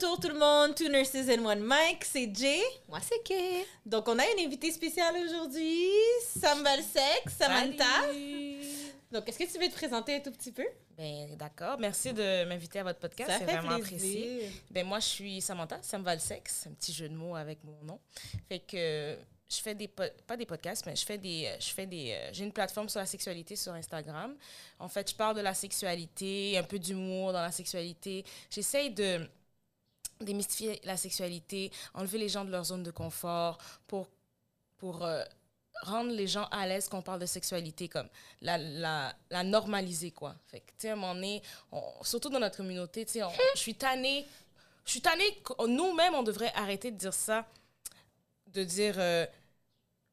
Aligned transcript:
retour 0.00 0.18
tout 0.18 0.28
le 0.28 0.38
monde, 0.38 0.74
Two 0.74 0.88
Nurses 0.88 1.28
and 1.28 1.44
One 1.44 1.62
Mic, 1.62 2.04
c'est 2.04 2.34
Jay. 2.34 2.62
Moi, 2.88 3.00
c'est 3.02 3.22
Kay. 3.22 3.66
Donc, 3.84 4.08
on 4.08 4.18
a 4.18 4.24
une 4.30 4.46
invitée 4.46 4.72
spéciale 4.72 5.14
aujourd'hui, 5.26 5.90
Sam 6.22 6.62
Valsec, 6.62 7.28
Samantha. 7.38 7.84
Salut. 8.06 8.62
Donc, 9.12 9.28
est-ce 9.28 9.38
que 9.38 9.52
tu 9.52 9.58
veux 9.58 9.68
te 9.68 9.74
présenter 9.74 10.14
un 10.14 10.20
tout 10.20 10.30
petit 10.30 10.52
peu? 10.52 10.64
Ben, 10.96 11.36
d'accord. 11.36 11.76
Merci 11.78 12.14
de 12.14 12.44
m'inviter 12.44 12.78
à 12.78 12.84
votre 12.84 12.98
podcast. 12.98 13.30
C'est 13.38 13.44
vraiment 13.44 13.72
apprécié. 13.72 14.50
Ben, 14.70 14.86
moi, 14.86 15.00
je 15.00 15.06
suis 15.06 15.40
Samantha, 15.42 15.78
Sam 15.82 16.02
Valsex, 16.02 16.66
un 16.68 16.72
petit 16.72 16.94
jeu 16.94 17.08
de 17.08 17.14
mots 17.14 17.36
avec 17.36 17.62
mon 17.62 17.84
nom. 17.84 18.00
Fait 18.48 18.60
que 18.60 19.18
je 19.50 19.60
fais 19.60 19.74
des 19.74 19.88
pas 19.88 20.36
des 20.36 20.46
podcasts 20.46 20.86
mais 20.86 20.94
je 20.94 21.04
fais 21.04 21.18
des 21.18 21.52
je 21.58 21.70
fais 21.70 21.84
des 21.84 22.12
euh, 22.12 22.30
j'ai 22.32 22.44
une 22.44 22.52
plateforme 22.52 22.88
sur 22.88 23.00
la 23.00 23.06
sexualité 23.06 23.56
sur 23.56 23.72
Instagram. 23.72 24.34
En 24.78 24.88
fait, 24.88 25.10
je 25.10 25.14
parle 25.16 25.36
de 25.36 25.40
la 25.40 25.54
sexualité, 25.54 26.56
un 26.56 26.62
peu 26.62 26.78
d'humour 26.78 27.32
dans 27.32 27.42
la 27.42 27.50
sexualité. 27.50 28.24
J'essaye 28.48 28.90
de 28.90 29.28
démystifier 30.20 30.80
la 30.84 30.96
sexualité, 30.96 31.70
enlever 31.94 32.18
les 32.18 32.28
gens 32.28 32.44
de 32.44 32.50
leur 32.50 32.64
zone 32.64 32.82
de 32.82 32.90
confort 32.90 33.58
pour 33.86 34.08
pour 34.78 35.04
euh, 35.04 35.22
rendre 35.82 36.10
les 36.10 36.26
gens 36.26 36.46
à 36.50 36.66
l'aise 36.66 36.88
quand 36.88 36.98
on 36.98 37.02
parle 37.02 37.20
de 37.20 37.26
sexualité, 37.26 37.88
comme 37.88 38.08
la, 38.40 38.58
la, 38.58 39.14
la 39.30 39.42
normaliser, 39.42 40.10
quoi. 40.10 40.34
Fait 40.46 40.60
que, 40.60 40.70
tu 40.70 40.74
sais, 40.78 40.88
à 40.90 40.92
un 40.92 40.96
moment 40.96 41.14
donné, 41.14 41.42
surtout 42.02 42.30
dans 42.30 42.40
notre 42.40 42.56
communauté, 42.56 43.04
tu 43.04 43.12
sais, 43.12 43.20
je 43.54 43.60
suis 43.60 43.74
tannée, 43.74 44.26
je 44.84 44.90
suis 44.92 45.00
tannée, 45.00 45.42
nous-mêmes, 45.68 46.14
on 46.14 46.22
devrait 46.22 46.52
arrêter 46.54 46.90
de 46.90 46.96
dire 46.96 47.14
ça, 47.14 47.46
de 48.48 48.64
dire, 48.64 48.94
euh, 48.98 49.26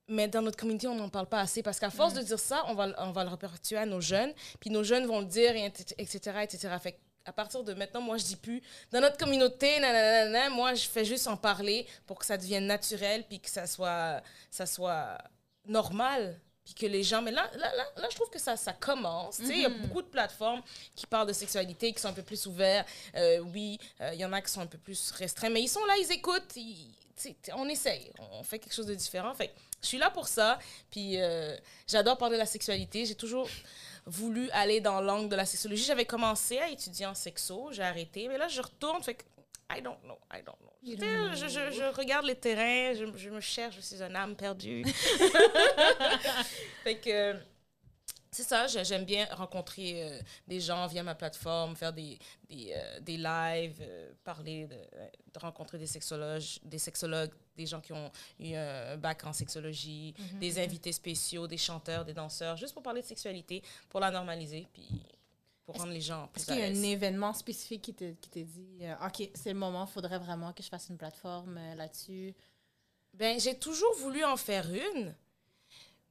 mais 0.07 0.27
dans 0.27 0.41
notre 0.41 0.57
communauté, 0.57 0.87
on 0.87 0.95
n'en 0.95 1.09
parle 1.09 1.27
pas 1.27 1.39
assez, 1.39 1.63
parce 1.63 1.79
qu'à 1.79 1.89
force 1.89 2.13
de 2.13 2.21
dire 2.21 2.39
ça, 2.39 2.63
on 2.67 2.73
va, 2.73 2.93
on 2.99 3.11
va 3.11 3.23
le 3.23 3.29
réperpétuer 3.29 3.77
à 3.77 3.85
nos 3.85 4.01
jeunes, 4.01 4.33
puis 4.59 4.69
nos 4.69 4.83
jeunes 4.83 5.05
vont 5.05 5.19
le 5.19 5.25
dire, 5.25 5.53
etc., 5.55 6.39
etc. 6.43 6.75
Fait 6.81 6.99
à 7.27 7.33
partir 7.33 7.63
de 7.63 7.73
maintenant, 7.73 8.01
moi, 8.01 8.17
je 8.17 8.23
dis 8.23 8.35
plus. 8.37 8.63
Dans 8.91 9.01
notre 9.01 9.17
communauté, 9.17 9.79
nanana, 9.79 10.49
moi, 10.49 10.73
je 10.73 10.87
fais 10.87 11.03
juste 11.03 11.27
en 11.27 11.35
parler 11.35 11.85
pour 12.05 12.17
que 12.17 12.25
ça 12.25 12.37
devienne 12.37 12.65
naturel, 12.65 13.25
puis 13.27 13.39
que 13.39 13.49
ça 13.49 13.67
soit, 13.67 14.21
ça 14.49 14.65
soit 14.65 15.17
normal 15.65 16.39
puis 16.63 16.73
que 16.73 16.85
les 16.85 17.01
gens 17.01 17.21
mais 17.21 17.31
là 17.31 17.49
là, 17.55 17.75
là, 17.75 17.83
là 17.95 18.07
je 18.09 18.15
trouve 18.15 18.29
que 18.29 18.39
ça 18.39 18.57
ça 18.57 18.73
commence. 18.73 19.37
Tu 19.37 19.47
sais 19.47 19.53
il 19.53 19.61
y 19.61 19.65
a 19.65 19.69
mhm. 19.69 19.83
beaucoup 19.83 20.01
de 20.01 20.07
plateformes 20.07 20.61
qui 20.95 21.07
parlent 21.07 21.27
de 21.27 21.33
sexualité 21.33 21.93
qui 21.93 21.99
sont 22.01 22.09
un 22.09 22.13
peu 22.13 22.23
plus 22.23 22.45
ouverts 22.45 22.85
euh, 23.15 23.39
oui 23.39 23.79
euh, 24.01 24.11
il 24.13 24.19
y 24.19 24.25
en 24.25 24.33
a 24.33 24.41
qui 24.41 24.51
sont 24.51 24.61
un 24.61 24.67
peu 24.67 24.77
plus 24.77 25.11
restreints 25.11 25.49
mais 25.49 25.61
ils 25.61 25.69
sont 25.69 25.85
là 25.85 25.93
ils 25.97 26.11
écoutent 26.11 26.57
on 27.53 27.69
essaye 27.69 28.11
on 28.33 28.43
fait 28.43 28.59
quelque 28.59 28.73
chose 28.73 28.85
de 28.85 28.95
différent. 28.95 29.33
Fait 29.33 29.53
je 29.81 29.87
suis 29.87 29.97
là 29.97 30.09
pour 30.09 30.27
ça 30.27 30.59
puis 30.91 31.21
euh, 31.21 31.55
j'adore 31.87 32.17
parler 32.17 32.35
de 32.35 32.41
la 32.41 32.45
sexualité. 32.45 33.05
J'ai 33.05 33.15
toujours 33.15 33.47
voulu 34.07 34.49
aller 34.51 34.81
dans 34.81 35.01
l'angle 35.01 35.29
de 35.29 35.35
la 35.35 35.45
sexologie 35.45 35.83
j'avais 35.83 36.05
commencé 36.05 36.57
à 36.57 36.69
étudier 36.69 37.05
en 37.05 37.13
sexo 37.13 37.69
j'ai 37.71 37.83
arrêté 37.83 38.27
mais 38.27 38.37
là 38.37 38.47
je 38.47 38.61
retourne 38.61 39.03
fait 39.03 39.15
que 39.15 39.23
I 39.69 39.81
don't 39.81 40.01
know, 40.03 40.17
I 40.31 40.41
don't 40.41 40.55
know. 40.61 40.71
Je, 41.35 41.47
je, 41.49 41.71
je, 41.71 41.95
regarde 41.97 42.25
les 42.25 42.35
terrains, 42.35 42.93
je, 42.93 43.29
me 43.29 43.41
cherche, 43.41 43.75
je 43.75 43.81
suis 43.81 44.01
une 44.01 44.15
âme 44.15 44.33
perdue. 44.33 44.85
fait 46.85 46.97
que 46.99 47.35
c'est 48.37 48.43
ça, 48.43 48.67
j'aime 48.67 49.03
bien 49.03 49.25
rencontrer 49.31 50.03
euh, 50.03 50.19
des 50.47 50.59
gens 50.59 50.85
via 50.85 51.01
ma 51.01 51.15
plateforme, 51.15 51.75
faire 51.75 51.91
des, 51.91 52.19
des, 52.47 52.71
euh, 52.75 52.99
des 52.99 53.17
lives, 53.17 53.79
euh, 53.81 54.11
parler, 54.23 54.67
de, 54.67 54.75
de, 54.75 55.39
rencontrer 55.39 55.79
des 55.79 55.87
sexologues, 55.87 56.43
des 56.63 56.77
sexologues, 56.77 57.31
des 57.55 57.65
gens 57.65 57.81
qui 57.81 57.93
ont 57.93 58.11
eu 58.39 58.53
un 58.53 58.95
bac 58.97 59.25
en 59.25 59.33
sexologie, 59.33 60.13
mm-hmm, 60.13 60.39
des 60.39 60.59
invités 60.59 60.91
spéciaux, 60.91 61.47
des 61.47 61.57
chanteurs, 61.57 62.05
des 62.05 62.13
danseurs, 62.13 62.57
juste 62.57 62.75
pour 62.75 62.83
parler 62.83 63.01
de 63.01 63.07
sexualité, 63.07 63.63
pour 63.89 63.99
la 63.99 64.11
normaliser. 64.11 64.67
Puis 64.71 64.87
pour 65.65 65.75
rendre 65.75 65.91
les 65.91 66.01
gens 66.01 66.27
plus 66.27 66.41
Est-ce 66.41 66.51
qu'il 66.51 66.59
y 66.59 66.63
a 66.63 66.67
un 66.67 66.83
événement 66.83 67.33
spécifique 67.33 67.81
qui 67.81 67.93
t'a 67.95 68.05
qui 68.21 68.45
dit 68.45 68.81
OK, 69.03 69.29
c'est 69.33 69.51
le 69.51 69.59
moment, 69.59 69.85
il 69.89 69.91
faudrait 69.91 70.19
vraiment 70.19 70.53
que 70.53 70.61
je 70.61 70.69
fasse 70.69 70.89
une 70.89 70.97
plateforme 70.97 71.59
là-dessus? 71.75 72.35
Ben, 73.15 73.39
j'ai 73.39 73.57
toujours 73.57 73.95
voulu 73.95 74.23
en 74.23 74.37
faire 74.37 74.67
une. 74.71 75.15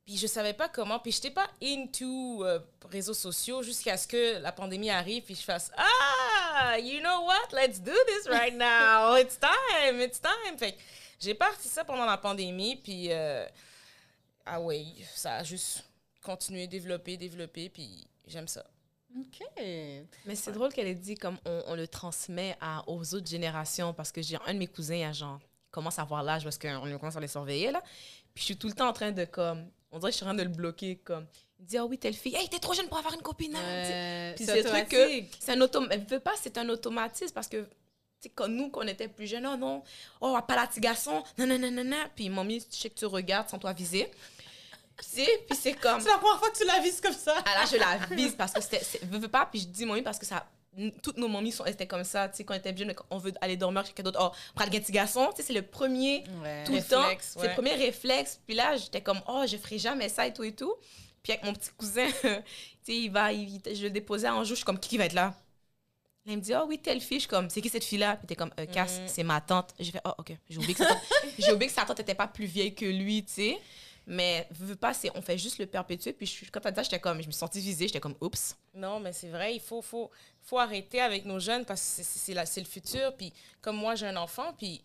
Puis 0.07 0.17
je 0.17 0.29
savais 0.29 0.53
pas 0.53 0.69
comment, 0.69 1.01
puis 1.01 1.11
j'étais 1.11 1.33
pas 1.33 1.51
into 1.61 2.45
euh, 2.45 2.61
réseaux 2.89 3.13
sociaux 3.13 3.63
jusqu'à 3.63 3.97
ce 3.97 4.07
que 4.07 4.39
la 4.39 4.53
pandémie 4.53 4.89
arrive 4.89 5.25
puis 5.25 5.35
je 5.35 5.43
fasse 5.43 5.71
ah, 5.77 6.79
you 6.79 7.01
know 7.01 7.25
what? 7.25 7.49
Let's 7.53 7.81
do 7.81 7.93
this 8.07 8.29
right 8.29 8.55
now. 8.57 9.17
It's 9.17 9.37
time, 9.37 10.01
it's 10.01 10.21
time. 10.21 10.57
Fait 10.57 10.79
j'ai 11.19 11.35
parti 11.35 11.67
ça 11.67 11.85
pendant 11.85 12.07
la 12.07 12.19
pandémie 12.19 12.77
puis 12.77 13.11
ah 13.13 14.61
oui, 14.61 15.05
ça 15.13 15.39
a 15.39 15.43
juste 15.43 15.83
continué 16.23 16.69
développer, 16.69 17.17
développer 17.17 17.69
puis 17.69 18.07
j'aime 18.29 18.47
ça. 18.47 18.65
OK. 19.19 19.45
Mais 20.25 20.35
c'est 20.35 20.53
drôle 20.53 20.73
qu'elle 20.73 20.87
ait 20.87 20.95
dit 20.95 21.17
comme 21.17 21.39
on, 21.45 21.75
le 21.75 21.89
transmet 21.89 22.57
à, 22.61 22.89
aux 22.89 23.15
autres 23.15 23.27
générations 23.29 23.93
parce 23.93 24.13
que 24.13 24.23
j'ai 24.23 24.39
un 24.47 24.55
de 24.55 24.59
mes 24.59 24.67
cousins, 24.67 25.09
à 25.09 25.13
genre, 25.13 25.41
commence 25.71 25.99
à 25.99 26.03
avoir 26.03 26.23
l'âge 26.23 26.45
parce 26.45 26.59
qu'on 26.59 26.81
commence 26.99 27.17
à 27.17 27.21
les 27.21 27.29
surveiller, 27.29 27.71
là. 27.71 27.83
Puis 28.35 28.43
je 28.43 28.45
suis 28.45 28.57
tout 28.57 28.67
le 28.67 28.75
temps 28.75 28.89
en 28.89 28.93
train 28.93 29.13
de, 29.13 29.25
comme, 29.25 29.67
on 29.97 29.99
dirait 29.99 30.11
que 30.11 30.15
je 30.15 30.17
suis 30.17 30.25
en 30.25 30.29
train 30.29 30.35
de 30.35 30.43
le 30.43 30.49
bloquer, 30.49 30.97
comme, 30.97 31.27
il 31.59 31.67
dit, 31.67 31.79
ah 31.79 31.87
oui, 31.87 31.99
telle 31.99 32.15
fille, 32.15 32.35
hey, 32.37 32.49
t'es 32.49 32.59
trop 32.59 32.75
jeune 32.75 32.89
pour 32.89 32.99
avoir 32.99 33.15
une 33.15 33.23
copine. 33.23 33.57
Hein, 33.57 34.33
puis 34.37 34.45
c'est 34.45 34.63
truc 34.63 34.89
que, 34.89 35.23
c'est 35.41 35.53
un 35.53 35.61
automatisme. 35.61 36.01
Elle 36.01 36.07
veut 36.07 36.21
pas, 36.21 36.35
c'est 36.41 36.59
un 36.59 36.69
automatisme 36.69 37.33
parce 37.35 37.49
que, 37.49 37.63
tu 38.21 38.29
sais, 38.29 38.49
nous, 38.49 38.69
quand 38.69 38.85
on 38.85 38.89
était 38.89 39.09
plus 39.09 39.27
jeunes, 39.27 39.47
oh 39.47 39.57
non, 39.57 39.83
oh, 40.21 40.39
pas 40.47 40.55
la 40.55 40.69
garçon, 40.79 41.23
non, 41.39 41.47
non, 41.47 41.59
non, 41.59 41.71
non, 41.71 41.85
non. 41.85 42.05
Puis, 42.15 42.29
mamie, 42.29 42.65
je 42.71 42.77
sais 42.77 42.91
que 42.91 42.99
tu 42.99 43.07
regardes 43.07 43.49
sans 43.49 43.59
toi 43.59 43.73
viser. 43.73 44.11
Puis 44.97 45.27
c'est 45.59 45.75
comme. 45.75 46.01
C'est 46.01 46.09
la 46.09 46.19
première 46.19 46.39
fois 46.39 46.51
que 46.51 46.59
tu 46.59 46.67
la 46.67 46.81
vises 46.81 47.01
comme 47.01 47.13
ça. 47.13 47.35
Ah 47.45 47.61
là, 47.61 47.65
je 47.71 47.77
la 47.77 48.17
vise 48.17 48.35
parce 48.35 48.53
que 48.53 48.61
c'était. 48.61 48.83
Je 49.03 49.19
veux 49.19 49.29
pas, 49.29 49.47
puis 49.47 49.61
je 49.61 49.67
dis 49.67 49.85
mamie 49.85 50.03
parce 50.03 50.19
que 50.19 50.27
ça. 50.27 50.47
Toutes 51.03 51.17
nos 51.17 51.29
mamies 51.29 51.53
sont, 51.53 51.65
étaient 51.65 51.87
comme 51.87 52.05
ça, 52.05 52.29
tu 52.29 52.37
sais, 52.37 52.45
quand 52.45 52.55
on 52.55 52.59
était 52.59 52.77
jeunes, 52.77 52.95
on 53.11 53.19
veut 53.19 53.33
aller 53.41 53.57
dormir 53.57 53.85
chez 53.85 53.93
quelqu'un 53.93 54.11
d'autre. 54.11 54.33
Oh, 54.33 54.37
prends 54.55 54.65
le 54.65 54.71
petit 54.71 54.93
garçon, 54.93 55.31
tu 55.31 55.37
sais, 55.37 55.49
c'est 55.49 55.55
le 55.55 55.63
premier 55.63 56.25
tout 56.65 56.73
le 56.73 56.83
temps. 56.83 57.09
C'est 57.21 57.49
le 57.49 57.55
premier 57.55 57.75
réflexe. 57.75 58.41
Puis 58.47 58.55
là, 58.55 58.77
j'étais 58.77 59.01
comme, 59.01 59.21
oh, 59.29 59.45
je 59.47 59.57
ferai 59.57 59.79
jamais 59.79 60.09
ça 60.09 60.27
et 60.27 60.33
tout 60.33 60.45
et 60.45 60.53
tout. 60.53 60.75
Puis 61.23 61.33
avec 61.33 61.45
mon 61.45 61.53
petit 61.53 61.71
cousin, 61.77 62.07
tu 62.23 62.29
sais, 62.83 62.97
il 62.97 63.11
va, 63.11 63.33
il, 63.33 63.61
je 63.67 63.83
le 63.83 63.91
déposais 63.91 64.29
en 64.29 64.45
joue, 64.45 64.51
je 64.51 64.57
suis 64.57 64.65
comme, 64.65 64.79
qui, 64.79 64.91
qui 64.91 64.99
va 64.99 65.07
être 65.07 65.13
là? 65.13 65.35
Là, 66.27 66.33
il 66.33 66.39
me 66.39 66.43
dit, 66.43 66.53
oh 66.55 66.67
oui, 66.69 66.79
telle 66.79 67.01
fille. 67.01 67.19
Je 67.19 67.23
suis 67.23 67.29
comme, 67.29 67.49
c'est 67.51 67.61
qui 67.61 67.69
cette 67.69 67.85
fille-là? 67.85 68.17
Puis 68.17 68.27
t'es 68.27 68.35
comme, 68.35 68.51
euh, 68.59 68.67
Cass, 68.67 69.01
mm. 69.01 69.03
c'est 69.07 69.23
ma 69.23 69.41
tante. 69.41 69.75
J'ai 69.79 69.93
fait, 69.93 70.01
oh, 70.05 70.13
ok. 70.19 70.37
J'ai 70.51 70.59
oublié 70.59 70.75
que 70.75 70.85
sa 70.85 70.87
tante, 70.87 71.03
j'ai 71.39 71.53
oublié 71.53 71.69
que 71.69 71.75
sa 71.75 71.85
tante 71.85 71.99
n'était 71.99 72.15
pas 72.15 72.27
plus 72.27 72.47
vieille 72.47 72.75
que 72.75 72.85
lui, 72.85 73.25
tu 73.25 73.33
sais. 73.33 73.59
Mais 74.07 74.47
veux 74.51 74.77
pas, 74.77 74.93
on 75.15 75.23
fait 75.23 75.37
juste 75.37 75.59
le 75.59 75.67
perpétuer. 75.67 76.13
Puis 76.13 76.27
je, 76.27 76.51
quand 76.51 76.61
tu 76.61 76.69
as 76.69 76.71
dit 76.71 76.77
ça, 76.77 76.83
j'étais 76.85 77.01
comme, 77.01 77.21
je 77.21 77.27
me 77.27 77.33
suis 77.33 77.39
sentie 77.39 77.61
visée, 77.61 77.89
j'étais 77.89 78.01
comme, 78.01 78.15
oups. 78.21 78.57
Non, 78.73 79.01
mais 79.01 79.13
c'est 79.13 79.29
vrai, 79.29 79.55
il 79.57 79.61
faut, 79.61 79.83
faut, 79.83 80.11
faut 80.43 80.59
arrêter 80.59 81.01
avec 81.01 81.25
nos 81.25 81.41
jeunes 81.41 81.65
parce 81.65 81.97
que 81.97 82.03
c'est 82.03 82.61
le 82.61 82.67
futur. 82.67 83.17
Puis 83.17 83.33
comme 83.61 83.77
moi, 83.77 83.97
j'ai 83.97 84.07
un 84.07 84.17
enfant, 84.17 84.53
puis 84.57 84.81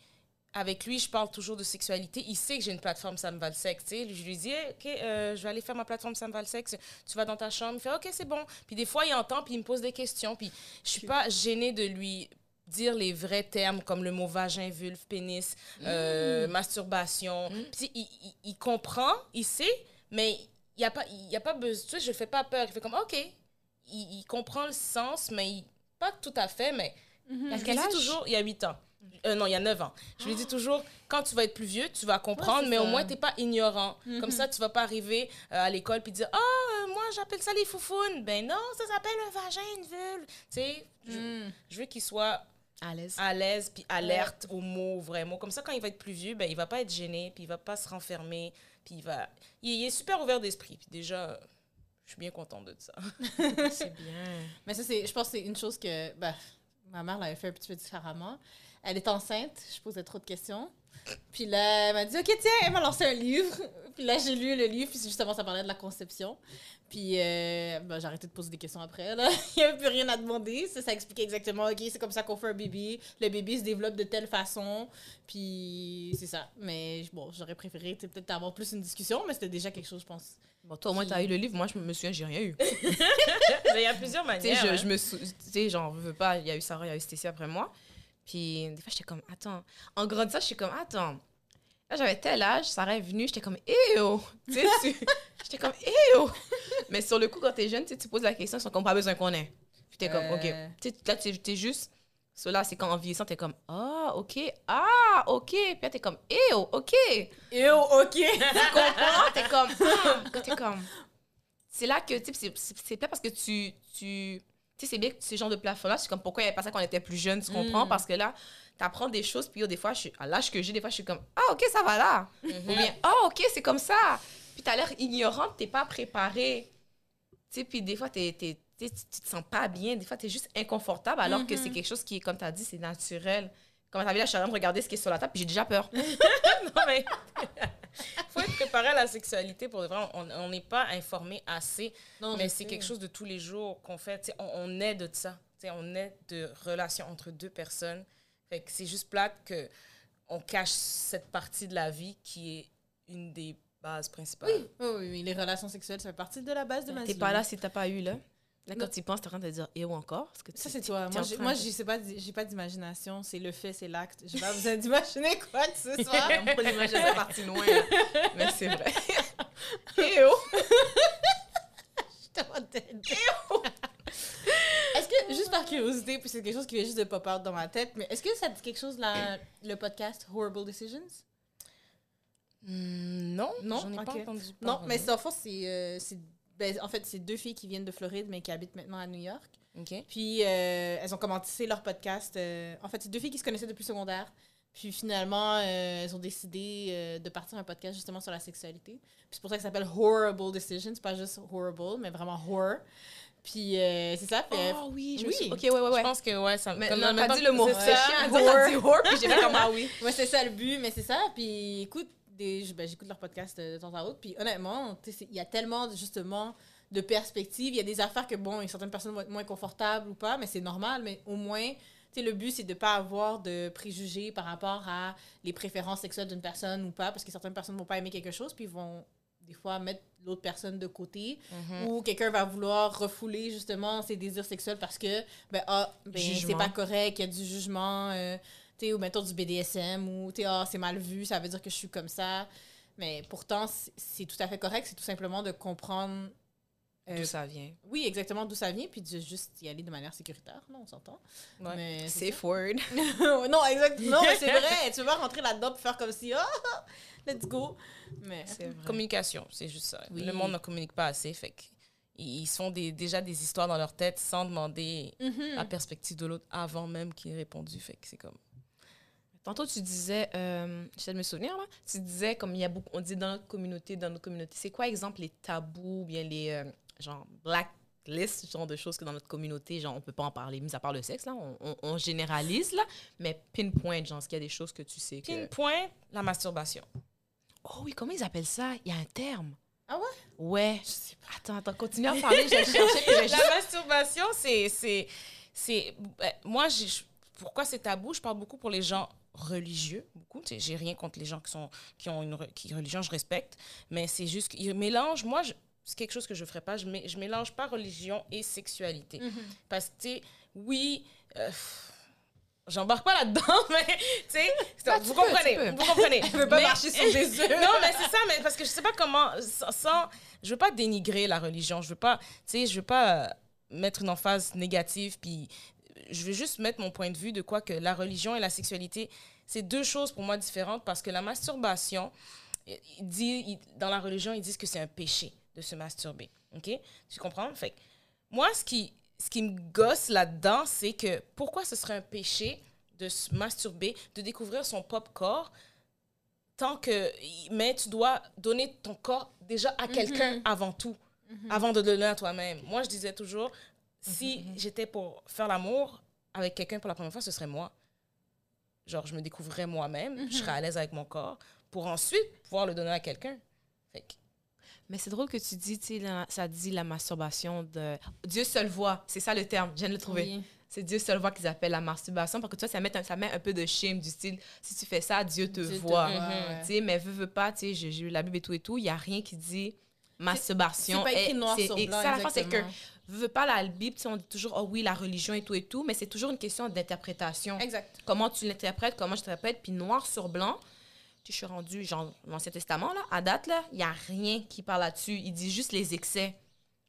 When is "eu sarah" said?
86.56-86.86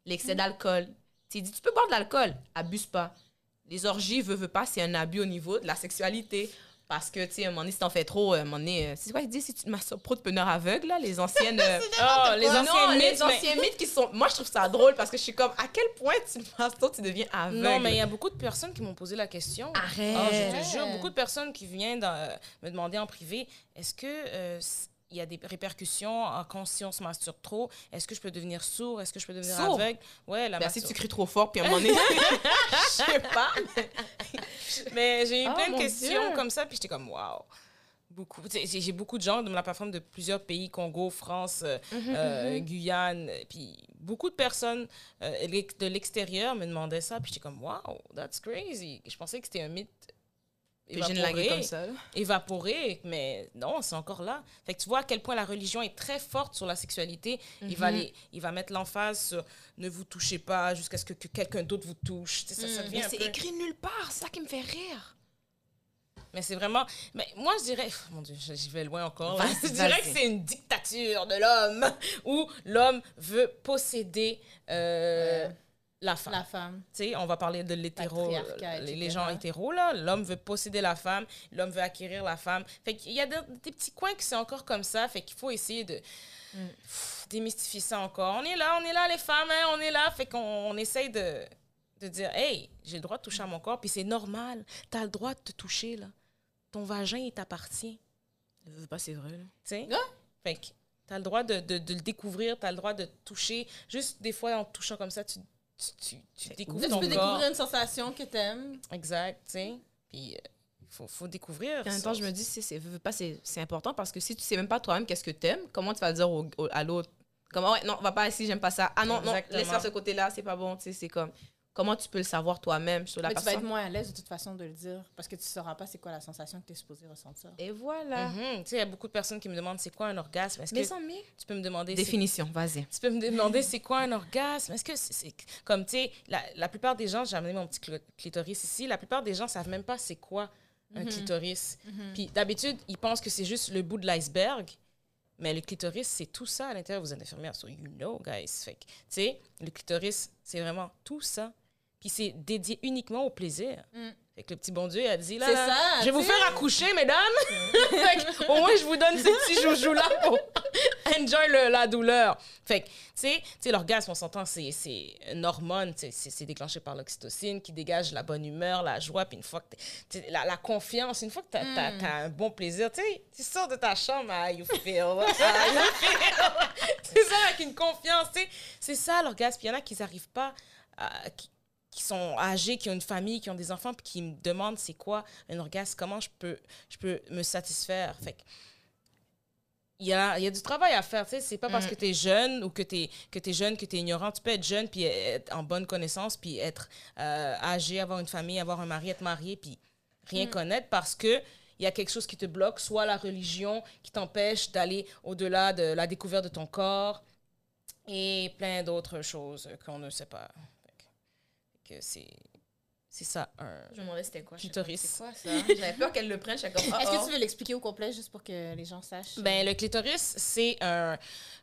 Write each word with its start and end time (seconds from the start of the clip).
l'excès 0.06 0.34
mm. 0.34 0.38
d'alcool. 0.38 0.88
Il 1.34 1.42
dit 1.42 1.52
tu 1.52 1.60
peux 1.60 1.72
boire 1.72 1.86
de 1.86 1.92
l'alcool, 1.92 2.34
abuse 2.54 2.86
pas. 2.86 3.14
Les 3.68 3.86
orgies, 3.86 4.20
veux, 4.20 4.34
veux 4.34 4.48
pas, 4.48 4.66
c'est 4.66 4.82
un 4.82 4.94
abus 4.94 5.20
au 5.20 5.26
niveau 5.26 5.58
de 5.58 5.66
la 5.66 5.74
sexualité. 5.74 6.50
Parce 6.88 7.10
que, 7.10 7.24
tu 7.24 7.34
sais, 7.34 7.44
à 7.44 7.48
un 7.48 7.50
moment 7.50 7.62
donné, 7.62 7.72
si 7.72 7.78
t'en 7.78 7.90
fais 7.90 8.04
trop, 8.04 8.34
à 8.34 8.38
un 8.38 8.44
moment 8.44 8.58
donné, 8.58 8.88
euh, 8.88 8.94
c'est 8.96 9.12
quoi, 9.12 9.22
ils 9.22 9.28
disent 9.28 9.46
si 9.46 9.54
tu 9.54 9.64
te 9.64 9.70
masturbes 9.70 10.02
trop 10.02 10.14
de 10.14 10.20
preneurs 10.20 10.48
aveugles, 10.48 10.88
là, 10.88 10.98
les 10.98 11.18
anciennes. 11.20 11.60
Euh, 11.72 11.80
oh, 12.00 12.36
les 12.38 12.48
anciens 12.48 12.94
mythes. 12.94 13.12
Les 13.12 13.22
anciens 13.22 13.54
mythes 13.56 13.76
qui 13.76 13.86
sont. 13.86 14.10
Moi, 14.12 14.28
je 14.28 14.34
trouve 14.34 14.50
ça 14.50 14.68
drôle 14.68 14.94
parce 14.94 15.10
que 15.10 15.16
je 15.16 15.22
suis 15.22 15.34
comme, 15.34 15.50
à 15.56 15.68
quel 15.72 15.84
point 15.96 16.14
tu 16.30 16.40
masturbes, 16.58 16.94
tu 16.94 17.02
deviens 17.02 17.26
aveugle? 17.32 17.62
Non, 17.62 17.78
mais 17.80 17.92
il 17.92 17.96
y 17.96 18.00
a 18.00 18.06
beaucoup 18.06 18.30
de 18.30 18.36
personnes 18.36 18.72
qui 18.72 18.82
m'ont 18.82 18.94
posé 18.94 19.16
la 19.16 19.26
question. 19.26 19.72
Arrête! 19.74 20.16
Oh, 20.18 20.28
je 20.32 20.58
te 20.58 20.70
jure, 20.70 20.86
beaucoup 20.88 21.08
de 21.08 21.14
personnes 21.14 21.52
qui 21.52 21.66
viennent 21.66 22.04
me 22.62 22.70
demander 22.70 22.98
en 22.98 23.06
privé, 23.06 23.46
est-ce 23.76 23.94
que 23.94 24.06
euh, 24.06 24.60
il 25.12 25.18
y 25.18 25.20
a 25.20 25.26
des 25.26 25.38
répercussions 25.42 26.24
quand 26.48 26.64
si 26.64 26.84
on 26.84 26.92
se 26.92 27.02
masturbe 27.02 27.36
trop. 27.42 27.70
Est-ce 27.92 28.08
que 28.08 28.14
je 28.14 28.20
peux 28.20 28.30
devenir 28.30 28.64
sourd? 28.64 29.00
Est-ce 29.00 29.12
que 29.12 29.20
je 29.20 29.26
peux 29.26 29.34
devenir 29.34 29.60
aveugle? 29.60 29.98
Ouais, 30.26 30.48
la 30.48 30.58
ben, 30.58 30.68
Si 30.68 30.82
tu 30.82 30.94
cries 30.94 31.08
trop 31.08 31.26
fort, 31.26 31.52
puis 31.52 31.60
à 31.60 31.64
un 31.64 31.68
moment 31.68 31.80
donné, 31.80 31.94
je 32.70 32.88
sais 32.88 33.20
pas. 33.20 33.52
Mais 34.94 35.26
j'ai 35.26 35.44
eu 35.44 35.48
oh, 35.48 35.54
plein 35.54 35.70
de 35.70 35.78
questions 35.78 36.32
comme 36.34 36.50
ça, 36.50 36.66
puis 36.66 36.76
j'étais 36.76 36.88
comme, 36.88 37.08
waouh! 37.10 37.42
Beaucoup. 38.10 38.42
J'ai 38.52 38.92
beaucoup 38.92 39.16
de 39.16 39.22
gens 39.22 39.42
de 39.42 39.50
la 39.50 39.62
plateforme 39.62 39.90
de 39.90 39.98
plusieurs 39.98 40.42
pays, 40.42 40.68
Congo, 40.68 41.08
France, 41.08 41.62
euh, 41.64 41.78
mhm, 41.92 42.02
euh, 42.08 42.50
mhm. 42.50 42.60
Guyane, 42.60 43.30
puis 43.48 43.78
beaucoup 43.94 44.28
de 44.28 44.34
personnes 44.34 44.86
euh, 45.22 45.46
de 45.46 45.86
l'extérieur 45.86 46.54
me 46.54 46.66
demandaient 46.66 47.00
ça, 47.00 47.20
puis 47.20 47.32
j'étais 47.32 47.40
comme, 47.40 47.62
wow, 47.62 48.02
that's 48.14 48.38
crazy. 48.38 49.00
Je 49.06 49.16
pensais 49.16 49.40
que 49.40 49.46
c'était 49.46 49.62
un 49.62 49.68
mythe 49.68 50.11
évaporé, 50.88 51.48
comme 51.48 51.62
ça. 51.62 51.84
évaporé, 52.14 53.00
mais 53.04 53.50
non, 53.54 53.82
c'est 53.82 53.94
encore 53.94 54.22
là. 54.22 54.42
Fait 54.64 54.74
que 54.74 54.82
tu 54.82 54.88
vois 54.88 55.00
à 55.00 55.04
quel 55.04 55.20
point 55.20 55.34
la 55.34 55.44
religion 55.44 55.82
est 55.82 55.96
très 55.96 56.18
forte 56.18 56.54
sur 56.54 56.66
la 56.66 56.76
sexualité. 56.76 57.40
il, 57.62 57.76
va 57.76 57.92
mhm. 57.92 58.06
il 58.32 58.40
va 58.40 58.52
mettre 58.52 58.72
l'emphase 58.72 59.28
sur 59.28 59.44
ne 59.78 59.88
vous 59.88 60.04
touchez 60.04 60.38
pas 60.38 60.74
jusqu'à 60.74 60.98
ce 60.98 61.04
que, 61.04 61.14
quelqu'un 61.14 61.62
d'autre 61.62 61.86
vous 61.86 61.94
touche. 61.94 62.44
Ça, 62.46 62.54
ça 62.54 62.82
mhm. 62.82 63.02
c'est 63.08 63.22
écrit 63.22 63.52
nulle 63.52 63.76
part, 63.76 64.10
ça 64.10 64.28
qui 64.28 64.40
me 64.40 64.46
fait 64.46 64.60
rire. 64.60 65.16
Mais 66.34 66.40
c'est 66.40 66.54
vraiment. 66.54 66.86
Mais 67.14 67.26
moi, 67.36 67.52
je 67.60 67.64
dirais. 67.64 67.88
Mon 68.10 68.22
Dieu, 68.22 68.34
j'y 68.38 68.70
vais 68.70 68.84
loin 68.84 69.04
encore. 69.04 69.40
Je 69.62 69.68
dirais 69.68 70.00
que 70.00 70.06
c'est 70.06 70.26
une 70.26 70.42
dictature 70.42 71.26
de 71.26 71.34
l'homme 71.34 71.92
où 72.24 72.48
l'homme 72.64 73.02
veut 73.18 73.52
posséder. 73.62 74.40
Euh, 74.70 75.50
la 76.02 76.16
femme. 76.16 76.32
La 76.32 76.44
femme. 76.44 76.82
Tu 76.92 77.04
sais, 77.04 77.16
on 77.16 77.26
va 77.26 77.36
parler 77.36 77.62
de 77.62 77.74
l'hétéro, 77.74 78.34
les, 78.80 79.10
gens 79.10 79.28
hétéros, 79.28 79.70
là. 79.70 79.92
L'homme 79.92 80.24
veut 80.24 80.36
posséder 80.36 80.80
la 80.80 80.96
femme, 80.96 81.24
l'homme 81.52 81.70
veut 81.70 81.80
acquérir 81.80 82.24
la 82.24 82.36
femme. 82.36 82.64
Fait 82.84 82.96
qu'il 82.96 83.12
y 83.12 83.20
a 83.20 83.26
des, 83.26 83.70
petits 83.70 83.92
coins 83.92 84.14
qui 84.14 84.24
sont 84.24 84.36
encore 84.36 84.64
comme 84.64 84.82
ça, 84.82 85.06
fait 85.08 85.22
qu'il 85.22 85.36
faut 85.36 85.50
essayer 85.50 85.84
de 85.84 86.00
mm. 86.54 86.58
démystifier 87.30 87.80
ça 87.80 88.00
encore. 88.00 88.34
On 88.34 88.42
est 88.42 88.56
là, 88.56 88.78
on 88.80 88.84
est 88.84 88.92
là, 88.92 89.06
les 89.08 89.18
femmes, 89.18 89.48
hein, 89.50 89.66
on 89.74 89.78
est 89.78 89.92
là. 89.92 90.10
Fait 90.10 90.26
qu'on 90.26 90.38
on 90.38 90.76
essaye 90.76 91.08
de, 91.08 91.44
de 92.00 92.08
dire, 92.08 92.30
hey, 92.34 92.68
j'ai 92.84 92.96
le 92.96 93.02
droit 93.02 93.16
de 93.16 93.22
toucher 93.22 93.44
à 93.44 93.46
mon 93.46 93.60
corps, 93.60 93.80
puis 93.80 93.88
c'est 93.88 94.04
normal. 94.04 94.64
Tu 94.90 94.98
as 94.98 95.02
le 95.02 95.08
droit 95.08 95.34
de 95.34 95.40
te 95.40 95.52
toucher, 95.52 95.96
là. 95.96 96.06
Ton 96.72 96.82
vagin, 96.82 97.18
il 97.18 97.32
t'appartient. 97.32 98.00
pas, 98.90 98.98
c'est 98.98 99.14
vrai, 99.14 99.30
Tu 99.64 99.76
sais? 99.76 99.88
Fait 100.42 100.56
que 100.56 100.66
tu 101.06 101.14
as 101.14 101.18
le 101.18 101.22
droit 101.22 101.44
de, 101.44 101.60
de, 101.60 101.78
de 101.78 101.94
le 101.94 102.00
découvrir, 102.00 102.58
tu 102.58 102.66
as 102.66 102.72
le 102.72 102.76
droit 102.76 102.94
de 102.94 103.04
toucher. 103.24 103.68
Juste 103.88 104.20
des 104.20 104.32
fois, 104.32 104.56
en 104.56 104.64
touchant 104.64 104.96
comme 104.96 105.10
ça, 105.10 105.22
tu 105.22 105.38
tu, 106.00 106.16
tu, 106.36 106.48
découvres 106.50 106.84
tu 106.84 106.98
peux 106.98 107.08
découvrir 107.08 107.48
une 107.48 107.54
sensation 107.54 108.12
que 108.12 108.22
tu 108.22 108.36
aimes. 108.36 108.78
Exact, 108.90 109.40
tu 109.44 109.52
sais. 109.52 109.78
Puis 110.08 110.18
il 110.18 110.34
euh, 110.34 110.40
faut, 110.90 111.06
faut, 111.06 111.28
découvrir. 111.28 111.80
en 111.80 111.90
même 111.90 112.02
temps, 112.02 112.14
je 112.14 112.22
me 112.22 112.30
dis, 112.30 112.44
c'est, 112.44 112.80
pas, 113.00 113.12
c'est, 113.12 113.40
important 113.58 113.94
parce 113.94 114.12
que 114.12 114.20
si 114.20 114.36
tu 114.36 114.42
sais 114.42 114.56
même 114.56 114.68
pas 114.68 114.80
toi-même 114.80 115.06
qu'est-ce 115.06 115.24
que 115.24 115.30
tu 115.30 115.46
aimes, 115.46 115.66
comment 115.72 115.94
tu 115.94 116.00
vas 116.00 116.12
dire 116.12 116.28
à 116.70 116.84
l'autre? 116.84 117.10
Comment, 117.52 117.72
ouais, 117.72 117.84
non, 117.84 117.96
va 118.00 118.12
pas 118.12 118.28
ici, 118.28 118.46
j'aime 118.46 118.60
pas 118.60 118.70
ça. 118.70 118.92
Ah 118.96 119.04
non, 119.04 119.20
non, 119.20 119.34
laisse 119.50 119.68
faire 119.68 119.82
ce 119.82 119.88
côté-là, 119.88 120.30
c'est 120.30 120.42
pas 120.42 120.56
bon, 120.56 120.76
tu 120.76 120.84
sais, 120.84 120.92
c'est 120.92 121.08
comme 121.08 121.30
comment 121.72 121.96
tu 121.96 122.08
peux 122.08 122.18
le 122.18 122.24
savoir 122.24 122.60
toi-même 122.60 123.06
sur 123.06 123.22
la 123.22 123.28
Mais 123.28 123.34
Tu 123.34 123.42
vas 123.42 123.52
être 123.54 123.62
moins 123.62 123.84
à 123.84 123.88
l'aise 123.88 124.10
de 124.10 124.16
toute 124.16 124.28
façon 124.28 124.54
de 124.54 124.64
le 124.64 124.72
dire 124.72 125.02
parce 125.16 125.28
que 125.28 125.36
tu 125.36 125.42
ne 125.42 125.46
sauras 125.46 125.74
pas 125.74 125.86
c'est 125.86 125.98
quoi 125.98 126.12
la 126.12 126.20
sensation 126.20 126.60
que 126.60 126.66
tu 126.66 126.72
es 126.72 126.76
supposé 126.76 127.06
ressentir. 127.06 127.50
Et 127.58 127.70
voilà. 127.70 128.28
Mhm. 128.28 128.64
Tu 128.64 128.70
sais, 128.70 128.76
il 128.76 128.78
y 128.78 128.82
a 128.82 128.86
beaucoup 128.86 129.06
de 129.06 129.12
personnes 129.12 129.40
qui 129.40 129.48
me 129.48 129.56
demandent 129.56 129.80
c'est 129.80 129.94
quoi 129.94 130.08
un 130.08 130.16
orgasme? 130.16 130.62
Est-ce 130.62 130.74
que 130.74 131.38
tu 131.38 131.46
peux 131.46 131.54
me 131.54 131.62
demander. 131.62 131.94
Définition, 131.94 132.48
vas-y. 132.52 132.86
Tu 132.86 133.00
peux 133.00 133.10
me 133.10 133.20
demander 133.20 133.62
c'est 133.62 133.80
quoi 133.80 134.00
un 134.00 134.12
orgasme? 134.12 134.72
Est-ce 134.72 134.84
que 134.84 134.96
c'est. 134.96 135.34
Comme, 135.64 135.84
tu 135.84 135.92
sais, 135.92 136.12
la, 136.28 136.42
la, 136.56 136.68
plupart 136.68 136.96
des 136.96 137.08
gens, 137.08 137.24
j'ai 137.24 137.36
amené 137.36 137.52
mon 137.52 137.66
petit 137.66 137.80
clitoris 138.16 138.64
ici, 138.64 138.86
la 138.86 138.98
plupart 138.98 139.22
des 139.22 139.34
gens 139.34 139.44
ne 139.44 139.50
savent 139.50 139.68
même 139.68 139.84
pas 139.84 139.98
c'est 139.98 140.16
quoi 140.16 140.50
un 140.94 141.04
mhm. 141.04 141.08
clitoris. 141.08 141.78
Mhm. 141.84 142.12
Puis 142.12 142.26
d'habitude, 142.26 142.76
ils 142.88 142.98
pensent 142.98 143.20
que 143.20 143.30
c'est 143.30 143.44
juste 143.44 143.70
le 143.70 143.82
bout 143.82 143.98
de 143.98 144.06
l'iceberg. 144.06 144.68
Mais 145.38 145.54
le 145.54 145.60
clitoris, 145.60 146.06
c'est 146.06 146.26
tout 146.26 146.46
ça 146.46 146.68
à 146.68 146.74
l'intérieur. 146.74 147.02
Vous 147.02 147.12
êtes 147.12 147.20
infirmière, 147.20 147.54
so 147.56 147.66
you 147.66 147.76
know, 147.98 148.20
guys. 148.24 148.46
Fait 148.64 148.76
tu 148.78 148.86
sais, 149.08 149.40
le 149.60 149.70
clitoris, 149.70 150.30
c'est 150.44 150.60
vraiment 150.60 150.90
tout 151.02 151.20
ça 151.20 151.52
puis 152.02 152.08
c'est 152.08 152.34
dédié 152.36 152.80
uniquement 152.82 153.24
au 153.24 153.30
plaisir. 153.30 153.80
Mm. 153.92 154.08
Fait 154.34 154.42
que 154.42 154.54
le 154.54 154.56
petit 154.56 154.72
bon 154.72 154.88
Dieu 154.88 155.08
a 155.08 155.16
dit 155.16 155.38
là, 155.38 155.46
je 156.00 156.06
vais 156.06 156.10
vous 156.10 156.22
faire 156.22 156.48
accoucher, 156.48 156.92
mesdames. 156.94 157.16
au 158.48 158.56
moins, 158.56 158.74
je 158.76 158.84
vous 158.84 158.96
donne 158.96 159.16
ces 159.18 159.30
petits 159.30 159.62
joujoux-là 159.62 160.02
pour 160.24 160.36
enjoy 161.20 161.48
la 161.70 161.86
douleur. 161.86 162.36
Fait 162.64 162.80
que, 162.80 162.86
tu 162.86 162.92
sais, 163.60 163.70
l'orgasme, 163.70 164.10
on 164.10 164.14
s'entend, 164.16 164.44
c'est 164.44 165.16
une 165.30 165.44
hormone, 165.44 165.92
c'est 165.96 166.44
déclenché 166.44 166.80
par 166.80 166.96
l'oxytocine 166.96 167.60
qui 167.60 167.72
dégage 167.72 168.12
la 168.12 168.24
bonne 168.24 168.44
humeur, 168.44 168.82
la 168.82 168.98
joie, 168.98 169.26
puis 169.26 169.36
une 169.36 169.44
fois 169.44 169.60
que 169.60 169.76
la, 170.30 170.44
la, 170.44 170.56
confiance, 170.56 171.22
une 171.22 171.30
fois 171.30 171.42
que 171.42 171.50
tu 171.52 171.58
as, 171.58 171.92
mm. 171.92 172.04
un 172.04 172.28
bon 172.30 172.50
plaisir, 172.50 172.90
tu 172.90 173.00
sais, 173.00 173.22
tu 173.36 173.44
sors 173.44 173.68
de 173.68 173.76
ta 173.76 173.94
chambre, 173.94 174.30
ah, 174.32 174.50
you 174.50 174.64
feel, 174.82 175.04
ah, 175.20 175.26
c'est 177.02 177.24
ça, 177.24 177.36
avec 177.48 177.60
une 177.60 177.74
confiance, 177.74 178.28
tu 178.34 178.40
sais. 178.40 178.48
C'est 178.80 178.96
ça 178.96 179.22
l'orgasme. 179.22 179.60
Il 179.62 179.66
y 179.66 179.70
en 179.70 179.74
a 179.74 179.80
qui 179.80 179.94
n'arrivent 179.94 180.30
pas 180.30 180.52
à, 180.96 181.30
qui 181.30 181.48
sont 182.00 182.36
âgés, 182.38 182.76
qui 182.78 182.88
ont 182.88 182.92
une 182.92 183.00
famille, 183.00 183.40
qui 183.40 183.50
ont 183.50 183.54
des 183.54 183.72
enfants, 183.72 183.92
puis 183.92 184.04
qui 184.04 184.22
me 184.22 184.34
demandent 184.42 184.78
c'est 184.78 184.94
quoi 184.94 185.24
un 185.50 185.58
orgasme, 185.58 185.94
comment 185.98 186.20
je 186.20 186.30
peux, 186.38 186.56
je 186.88 186.96
peux 186.96 187.20
me 187.30 187.42
satisfaire. 187.42 188.16
Fait 188.22 188.36
il 189.98 190.08
y 190.08 190.12
a, 190.12 190.36
il 190.36 190.42
y 190.42 190.46
a 190.48 190.50
du 190.50 190.62
travail 190.62 190.94
à 190.94 191.02
faire, 191.02 191.24
tu 191.24 191.30
sais, 191.30 191.40
c'est 191.40 191.58
pas 191.58 191.68
parce 191.68 191.86
mm. 191.86 191.90
que 191.90 191.94
tu 191.94 192.08
es 192.08 192.12
jeune 192.12 192.64
ou 192.64 192.70
que 192.70 192.82
tu 192.82 193.02
es, 193.02 193.10
que 193.30 193.38
es 193.38 193.52
jeune, 193.52 193.76
que 193.76 193.84
tu 193.84 193.96
es 193.96 194.00
ignorant. 194.00 194.32
Tu 194.32 194.42
peux 194.42 194.50
être 194.50 194.64
jeune, 194.64 194.88
puis 194.88 195.04
être 195.04 195.54
en 195.54 195.62
bonne 195.62 195.86
connaissance, 195.86 196.36
puis 196.36 196.58
être 196.58 196.88
euh, 197.20 197.54
âgé, 197.62 198.00
avoir 198.00 198.18
une 198.18 198.26
famille, 198.26 198.58
avoir 198.58 198.80
un 198.80 198.86
mari, 198.86 199.10
être 199.10 199.20
marié, 199.20 199.56
puis 199.56 199.78
rien 200.26 200.46
mm. 200.46 200.50
connaître 200.50 200.88
parce 200.88 201.14
que 201.14 201.40
il 201.78 201.84
y 201.84 201.86
a 201.86 201.92
quelque 201.92 202.10
chose 202.10 202.26
qui 202.26 202.36
te 202.36 202.46
bloque, 202.46 202.80
soit 202.80 203.06
la 203.06 203.16
religion 203.16 203.82
qui 204.02 204.10
t'empêche 204.10 204.70
d'aller 204.72 205.06
au-delà 205.24 205.72
de 205.72 205.94
la 205.94 206.06
découverte 206.06 206.44
de 206.44 206.48
ton 206.48 206.66
corps 206.66 207.24
et 208.06 208.52
plein 208.58 208.82
d'autres 208.82 209.22
choses 209.22 209.68
qu'on 209.84 209.98
ne 209.98 210.10
sait 210.10 210.26
pas 210.26 210.48
que 211.84 212.00
c'est 212.00 212.28
c'est 213.14 213.24
ça, 213.26 213.50
un 213.58 213.76
Je 213.92 214.00
me 214.00 214.06
demandais 214.06 214.22
c'était 214.22 214.40
quoi. 214.40 214.56
Clitoris. 214.56 215.02
C'est 215.02 215.18
quoi 215.18 215.34
ça? 215.34 215.50
J'avais 215.68 215.92
peur 215.92 216.12
qu'elle 216.12 216.28
le 216.28 216.38
prenne. 216.38 216.54
Est-ce 216.54 216.68
que 216.68 216.92
ah, 216.94 217.22
tu 217.26 217.30
veux 217.30 217.38
l'expliquer 217.38 217.74
au 217.74 217.80
complet 217.80 218.10
juste 218.10 218.30
pour 218.30 218.42
que 218.42 218.74
les 218.74 218.86
gens 218.86 219.02
sachent? 219.02 219.38
Ben, 219.38 219.66
le 219.66 219.74
clitoris, 219.74 220.32
c'est 220.38 220.78
un, 220.80 221.18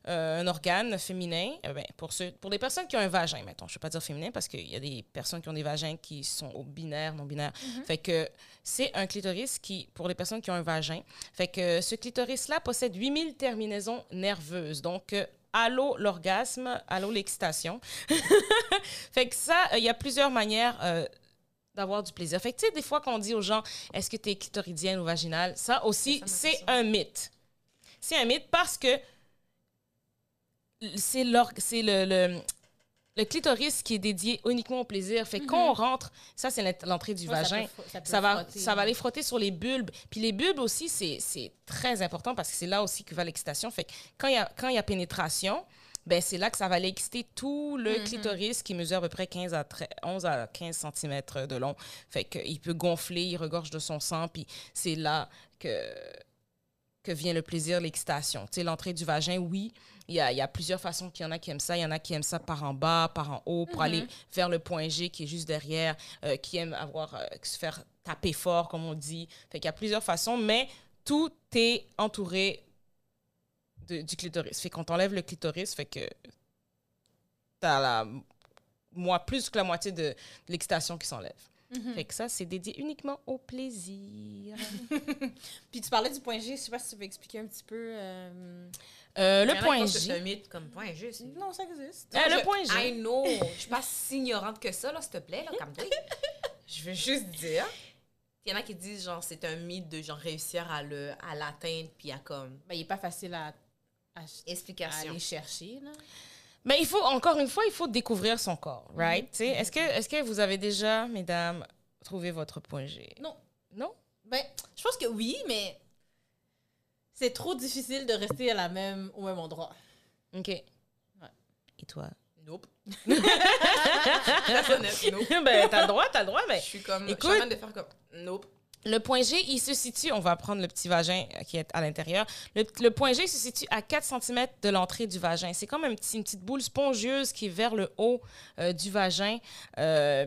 euh, 0.07 0.41
un, 0.41 0.45
organe 0.45 0.99
féminin. 0.99 1.53
Euh, 1.65 1.73
ben, 1.73 1.83
pour, 1.97 2.13
ceux, 2.13 2.29
pour 2.39 2.51
des 2.51 2.59
personnes 2.59 2.85
qui 2.85 2.97
ont 2.97 2.99
un 2.99 3.07
vagin, 3.07 3.41
mettons. 3.43 3.67
Je 3.67 3.71
ne 3.71 3.75
vais 3.77 3.79
pas 3.79 3.89
dire 3.89 4.03
féminin 4.03 4.29
parce 4.31 4.47
qu'il 4.47 4.67
y 4.69 4.75
a 4.75 4.79
des 4.79 5.03
personnes 5.11 5.41
qui 5.41 5.49
ont 5.49 5.53
des 5.53 5.63
vagins 5.63 5.97
qui 5.97 6.23
sont 6.23 6.51
au 6.51 6.63
binaire, 6.63 7.15
non 7.15 7.25
binaire. 7.25 7.51
Mm-hmm. 7.51 7.83
Fait 7.83 7.97
que 7.97 8.29
c'est 8.63 8.95
un 8.95 9.07
clitoris 9.07 9.57
qui, 9.57 9.89
pour 9.95 10.07
les 10.07 10.13
personnes 10.13 10.43
qui 10.43 10.51
ont 10.51 10.53
un 10.53 10.61
vagin, 10.61 11.01
fait 11.33 11.47
que 11.47 11.81
ce 11.81 11.95
clitoris-là 11.95 12.59
possède 12.59 12.95
8000 12.95 13.33
terminaisons 13.33 14.05
nerveuses. 14.11 14.83
Donc, 14.83 15.13
euh, 15.13 15.25
allô 15.53 15.97
l'orgasme, 15.97 16.81
allô 16.87 17.11
l'excitation. 17.11 17.79
fait 19.11 19.27
que 19.27 19.35
ça, 19.35 19.77
il 19.77 19.83
y 19.83 19.89
a 19.89 19.93
plusieurs 19.93 20.31
manières 20.31 20.77
euh, 20.83 21.05
d'avoir 21.75 22.03
du 22.03 22.11
plaisir. 22.11 22.39
Fait 22.41 22.53
que 22.53 22.59
tu 22.59 22.65
sais, 22.65 22.71
des 22.71 22.81
fois 22.81 23.01
qu'on 23.01 23.19
dit 23.19 23.33
aux 23.33 23.41
gens, 23.41 23.63
est-ce 23.93 24.09
que 24.09 24.17
tu 24.17 24.29
es 24.29 24.35
clitoridienne 24.35 24.99
ou 24.99 25.05
vaginale, 25.05 25.53
ça 25.55 25.85
aussi, 25.85 26.21
c'est 26.25 26.63
un 26.67 26.83
mythe. 26.83 27.31
C'est 27.99 28.17
un 28.17 28.25
mythe 28.25 28.49
parce 28.49 28.77
que 28.77 28.99
c'est 30.95 31.23
le, 31.23 32.05
le, 32.05 32.41
le 33.19 33.25
clitoris 33.25 33.83
qui 33.83 33.95
est 33.95 33.99
dédié 33.99 34.39
uniquement 34.45 34.79
au 34.79 34.83
plaisir. 34.85 35.27
Fait 35.27 35.41
quand 35.41 35.71
on 35.71 35.73
mhm. 35.73 35.79
rentre, 35.79 36.11
ça 36.35 36.49
c'est 36.49 36.85
l'entrée 36.85 37.13
du 37.13 37.27
vagin, 37.27 37.65
ça, 38.03 38.21
va, 38.21 38.45
ça 38.49 38.75
va 38.75 38.81
aller 38.83 38.93
frotter 38.93 39.23
sur 39.23 39.37
les 39.37 39.51
bulbes. 39.51 39.91
Puis 40.09 40.21
les 40.21 40.31
bulbes 40.31 40.59
aussi, 40.59 40.87
c'est 40.87 41.51
très 41.65 42.01
important 42.01 42.33
parce 42.33 42.49
que 42.49 42.55
c'est 42.55 42.67
là 42.67 42.81
aussi 42.81 43.03
que 43.03 43.13
va 43.13 43.23
l'excitation. 43.23 43.69
Fait 43.71 43.85
quand 44.17 44.29
il 44.29 44.35
y 44.35 44.37
a, 44.37 44.49
quand 44.55 44.69
il 44.69 44.75
y 44.75 44.77
a 44.77 44.83
pénétration, 44.83 45.63
ben 46.05 46.21
c'est 46.21 46.37
là 46.37 46.49
que 46.49 46.57
ça 46.57 46.69
va 46.69 46.75
aller 46.75 46.87
exciter 46.87 47.27
tout 47.35 47.77
le 47.77 47.99
mhm. 47.99 48.03
clitoris 48.05 48.63
qui 48.63 48.73
mesure 48.73 48.97
à 48.97 49.01
peu 49.01 49.09
près 49.09 49.27
15 49.27 49.53
à 49.53 49.65
11 50.03 50.25
à 50.25 50.47
15 50.47 50.85
cm 50.95 51.21
de 51.47 51.55
long. 51.57 51.75
Fait 52.09 52.23
qu'il 52.23 52.59
peut 52.61 52.73
gonfler, 52.73 53.23
il 53.23 53.37
regorge 53.37 53.69
de 53.69 53.79
son 53.79 53.99
sang, 53.99 54.29
puis 54.29 54.47
c'est 54.73 54.95
là 54.95 55.29
que 55.59 55.69
que 57.09 57.13
vient 57.13 57.33
le 57.33 57.41
plaisir, 57.41 57.81
l'excitation. 57.81 58.45
Tu 58.45 58.55
sais, 58.55 58.63
l'entrée 58.63 58.93
du 58.93 59.03
vagin, 59.03 59.37
oui, 59.37 59.73
il 60.07 60.15
y 60.15 60.19
a, 60.19 60.31
y 60.31 60.41
a, 60.41 60.47
plusieurs 60.47 60.79
façons 60.79 61.09
qu'il 61.09 61.23
y 61.23 61.27
en 61.27 61.31
a 61.31 61.39
qui 61.39 61.49
aiment 61.49 61.59
ça. 61.59 61.75
Il 61.75 61.81
y 61.81 61.85
en 61.85 61.91
a 61.91 61.97
qui 61.97 62.13
aiment 62.13 62.23
ça 62.23 62.39
par 62.39 62.63
en 62.63 62.73
bas, 62.73 63.11
par 63.13 63.31
en 63.31 63.43
haut, 63.47 63.65
pour 63.65 63.81
aller 63.81 64.01
mhm. 64.01 64.07
vers 64.33 64.49
le 64.49 64.59
point 64.59 64.87
G 64.89 65.09
qui 65.09 65.23
est 65.23 65.27
juste 65.27 65.47
derrière, 65.47 65.95
euh, 66.23 66.37
qui 66.37 66.57
aiment 66.57 66.75
avoir, 66.75 67.15
euh, 67.15 67.25
se 67.41 67.57
faire 67.57 67.83
taper 68.03 68.33
fort, 68.33 68.69
comme 68.69 68.85
on 68.85 68.93
dit. 68.93 69.27
Fait 69.49 69.59
qu'il 69.59 69.65
y 69.65 69.69
a 69.69 69.73
plusieurs 69.73 70.03
façons, 70.03 70.37
mais 70.37 70.69
tout 71.03 71.31
est 71.55 71.87
entouré 71.97 72.63
de, 73.87 74.01
du 74.01 74.15
clitoris. 74.15 74.59
Fait 74.59 74.69
qu'on 74.69 74.83
t'enlève 74.83 75.13
le 75.13 75.23
clitoris, 75.23 75.73
fait 75.73 75.85
que 75.85 76.07
t'as 77.59 77.79
la, 77.79 78.07
moi, 78.93 79.19
plus 79.25 79.49
que 79.49 79.57
la 79.57 79.63
moitié 79.63 79.91
de, 79.91 80.03
de 80.03 80.15
l'excitation 80.47 80.95
qui 80.97 81.07
s'enlève. 81.07 81.33
Mhm. 81.71 81.93
Fait 81.93 82.03
que 82.03 82.13
ça, 82.13 82.27
c'est 82.27 82.45
dédié 82.45 82.79
uniquement 82.79 83.19
au 83.27 83.37
plaisir. 83.37 84.55
Puis 85.71 85.81
tu 85.81 85.89
parlais 85.89 86.09
du 86.09 86.19
point 86.19 86.39
G, 86.39 86.55
je 86.55 86.61
sais 86.61 86.71
pas 86.71 86.79
si 86.79 86.89
tu 86.89 86.95
veux 86.95 87.03
expliquer 87.03 87.39
un 87.39 87.45
petit 87.45 87.63
peu. 87.63 87.91
Euh... 87.93 88.69
Euh, 89.17 89.45
le 89.45 89.59
point 89.61 89.85
G. 89.85 89.99
C'est 89.99 90.13
un 90.13 90.19
mythe 90.19 90.49
comme 90.49 90.69
point 90.69 90.93
G. 90.93 91.11
Non, 91.37 91.51
ça 91.51 91.63
existe. 91.63 92.15
Euh, 92.15 92.37
le 92.37 92.43
point 92.43 92.63
G. 92.63 92.89
I 92.89 92.93
know. 92.93 93.25
Je 93.25 93.59
suis 93.59 93.69
pas 93.69 93.81
si 93.81 94.17
ignorante 94.17 94.59
que 94.59 94.71
ça, 94.71 94.91
là, 94.91 95.01
s'il 95.01 95.11
te 95.11 95.17
plaît, 95.19 95.43
là, 95.43 95.51
comme 95.59 95.73
Je 96.67 96.83
veux 96.83 96.93
juste 96.93 97.25
dire. 97.31 97.65
Il 98.45 98.51
y 98.51 98.55
en 98.55 98.57
a 98.57 98.63
qui 98.63 98.73
disent, 98.73 99.05
genre, 99.05 99.23
c'est 99.23 99.43
un 99.45 99.57
mythe 99.57 99.89
de, 99.89 100.01
genre, 100.01 100.17
réussir 100.17 100.71
à 100.71 100.81
le 100.81 101.11
à 101.21 101.35
l'atteindre, 101.35 101.89
puis 101.97 102.11
à 102.11 102.19
comme. 102.19 102.57
Ben, 102.67 102.75
il 102.75 102.81
est 102.81 102.85
pas 102.85 102.97
facile 102.97 103.33
à, 103.33 103.53
à, 104.15 104.21
Explication. 104.47 105.09
à 105.09 105.11
aller 105.11 105.19
chercher, 105.19 105.79
là. 105.83 105.91
Mais 106.65 106.79
il 106.79 106.85
faut, 106.85 107.01
encore 107.01 107.39
une 107.39 107.47
fois, 107.47 107.63
il 107.65 107.71
faut 107.71 107.87
découvrir 107.87 108.39
son 108.39 108.55
corps, 108.55 108.91
right? 108.95 109.33
Mm 109.39 109.43
Est-ce 109.43 109.71
que, 109.71 109.79
est 109.79 110.07
que 110.07 110.21
vous 110.21 110.39
avez 110.39 110.57
déjà, 110.57 111.07
mesdames, 111.07 111.65
trouvé 112.03 112.31
votre 112.31 112.59
point 112.59 112.85
G? 112.85 113.15
Non. 113.21 113.35
Non? 113.75 113.93
Ben, 114.25 114.43
je 114.75 114.83
pense 114.83 114.97
que 114.97 115.07
oui, 115.07 115.37
mais 115.47 115.79
c'est 117.13 117.31
trop 117.31 117.55
difficile 117.55 118.05
de 118.05 118.13
rester 118.13 118.51
à 118.51 118.53
la 118.53 118.69
même, 118.69 119.11
au 119.15 119.23
même 119.23 119.39
endroit. 119.39 119.71
OK. 120.33 120.47
Ouais. 120.47 120.63
Et 121.79 121.85
toi? 121.85 122.09
Nope. 122.45 122.67
nope. 123.07 123.19
ben, 125.43 125.69
t'as 125.69 125.81
le 125.81 125.87
droit, 125.87 126.05
t'as 126.11 126.21
le 126.21 126.27
droit, 126.27 126.41
mais... 126.47 126.59
Je 126.59 126.65
suis 126.65 126.81
comme... 126.81 127.07
Écoute, 127.07 127.31
je 127.31 127.39
suis 127.41 127.49
de 127.49 127.55
faire 127.55 127.73
comme... 127.73 127.85
Nope. 128.13 128.45
Le 128.85 128.97
point 128.99 129.21
G, 129.21 129.35
il 129.49 129.59
se 129.59 129.73
situe, 129.73 130.11
on 130.13 130.19
va 130.19 130.35
prendre 130.37 130.61
le 130.61 130.67
petit 130.67 130.87
vagin 130.87 131.25
qui 131.45 131.57
est 131.57 131.69
à 131.73 131.81
l'intérieur. 131.81 132.25
Le, 132.55 132.89
point 132.89 133.11
G 133.11 133.27
se 133.27 133.37
situe 133.37 133.65
à 133.69 133.81
4 133.81 134.21
cm 134.21 134.47
de 134.61 134.69
l'entrée 134.69 135.05
du 135.05 135.19
vagin. 135.19 135.51
C'est 135.53 135.67
comme 135.67 135.83
une 135.83 135.95
petite 135.95 136.39
boule 136.39 136.61
spongieuse 136.61 137.33
qui 137.33 137.47
est 137.47 137.49
vers 137.49 137.75
le 137.75 137.91
haut 137.97 138.21
euh, 138.59 138.71
du 138.71 138.89
vagin. 138.89 139.37
Euh, 139.79 140.25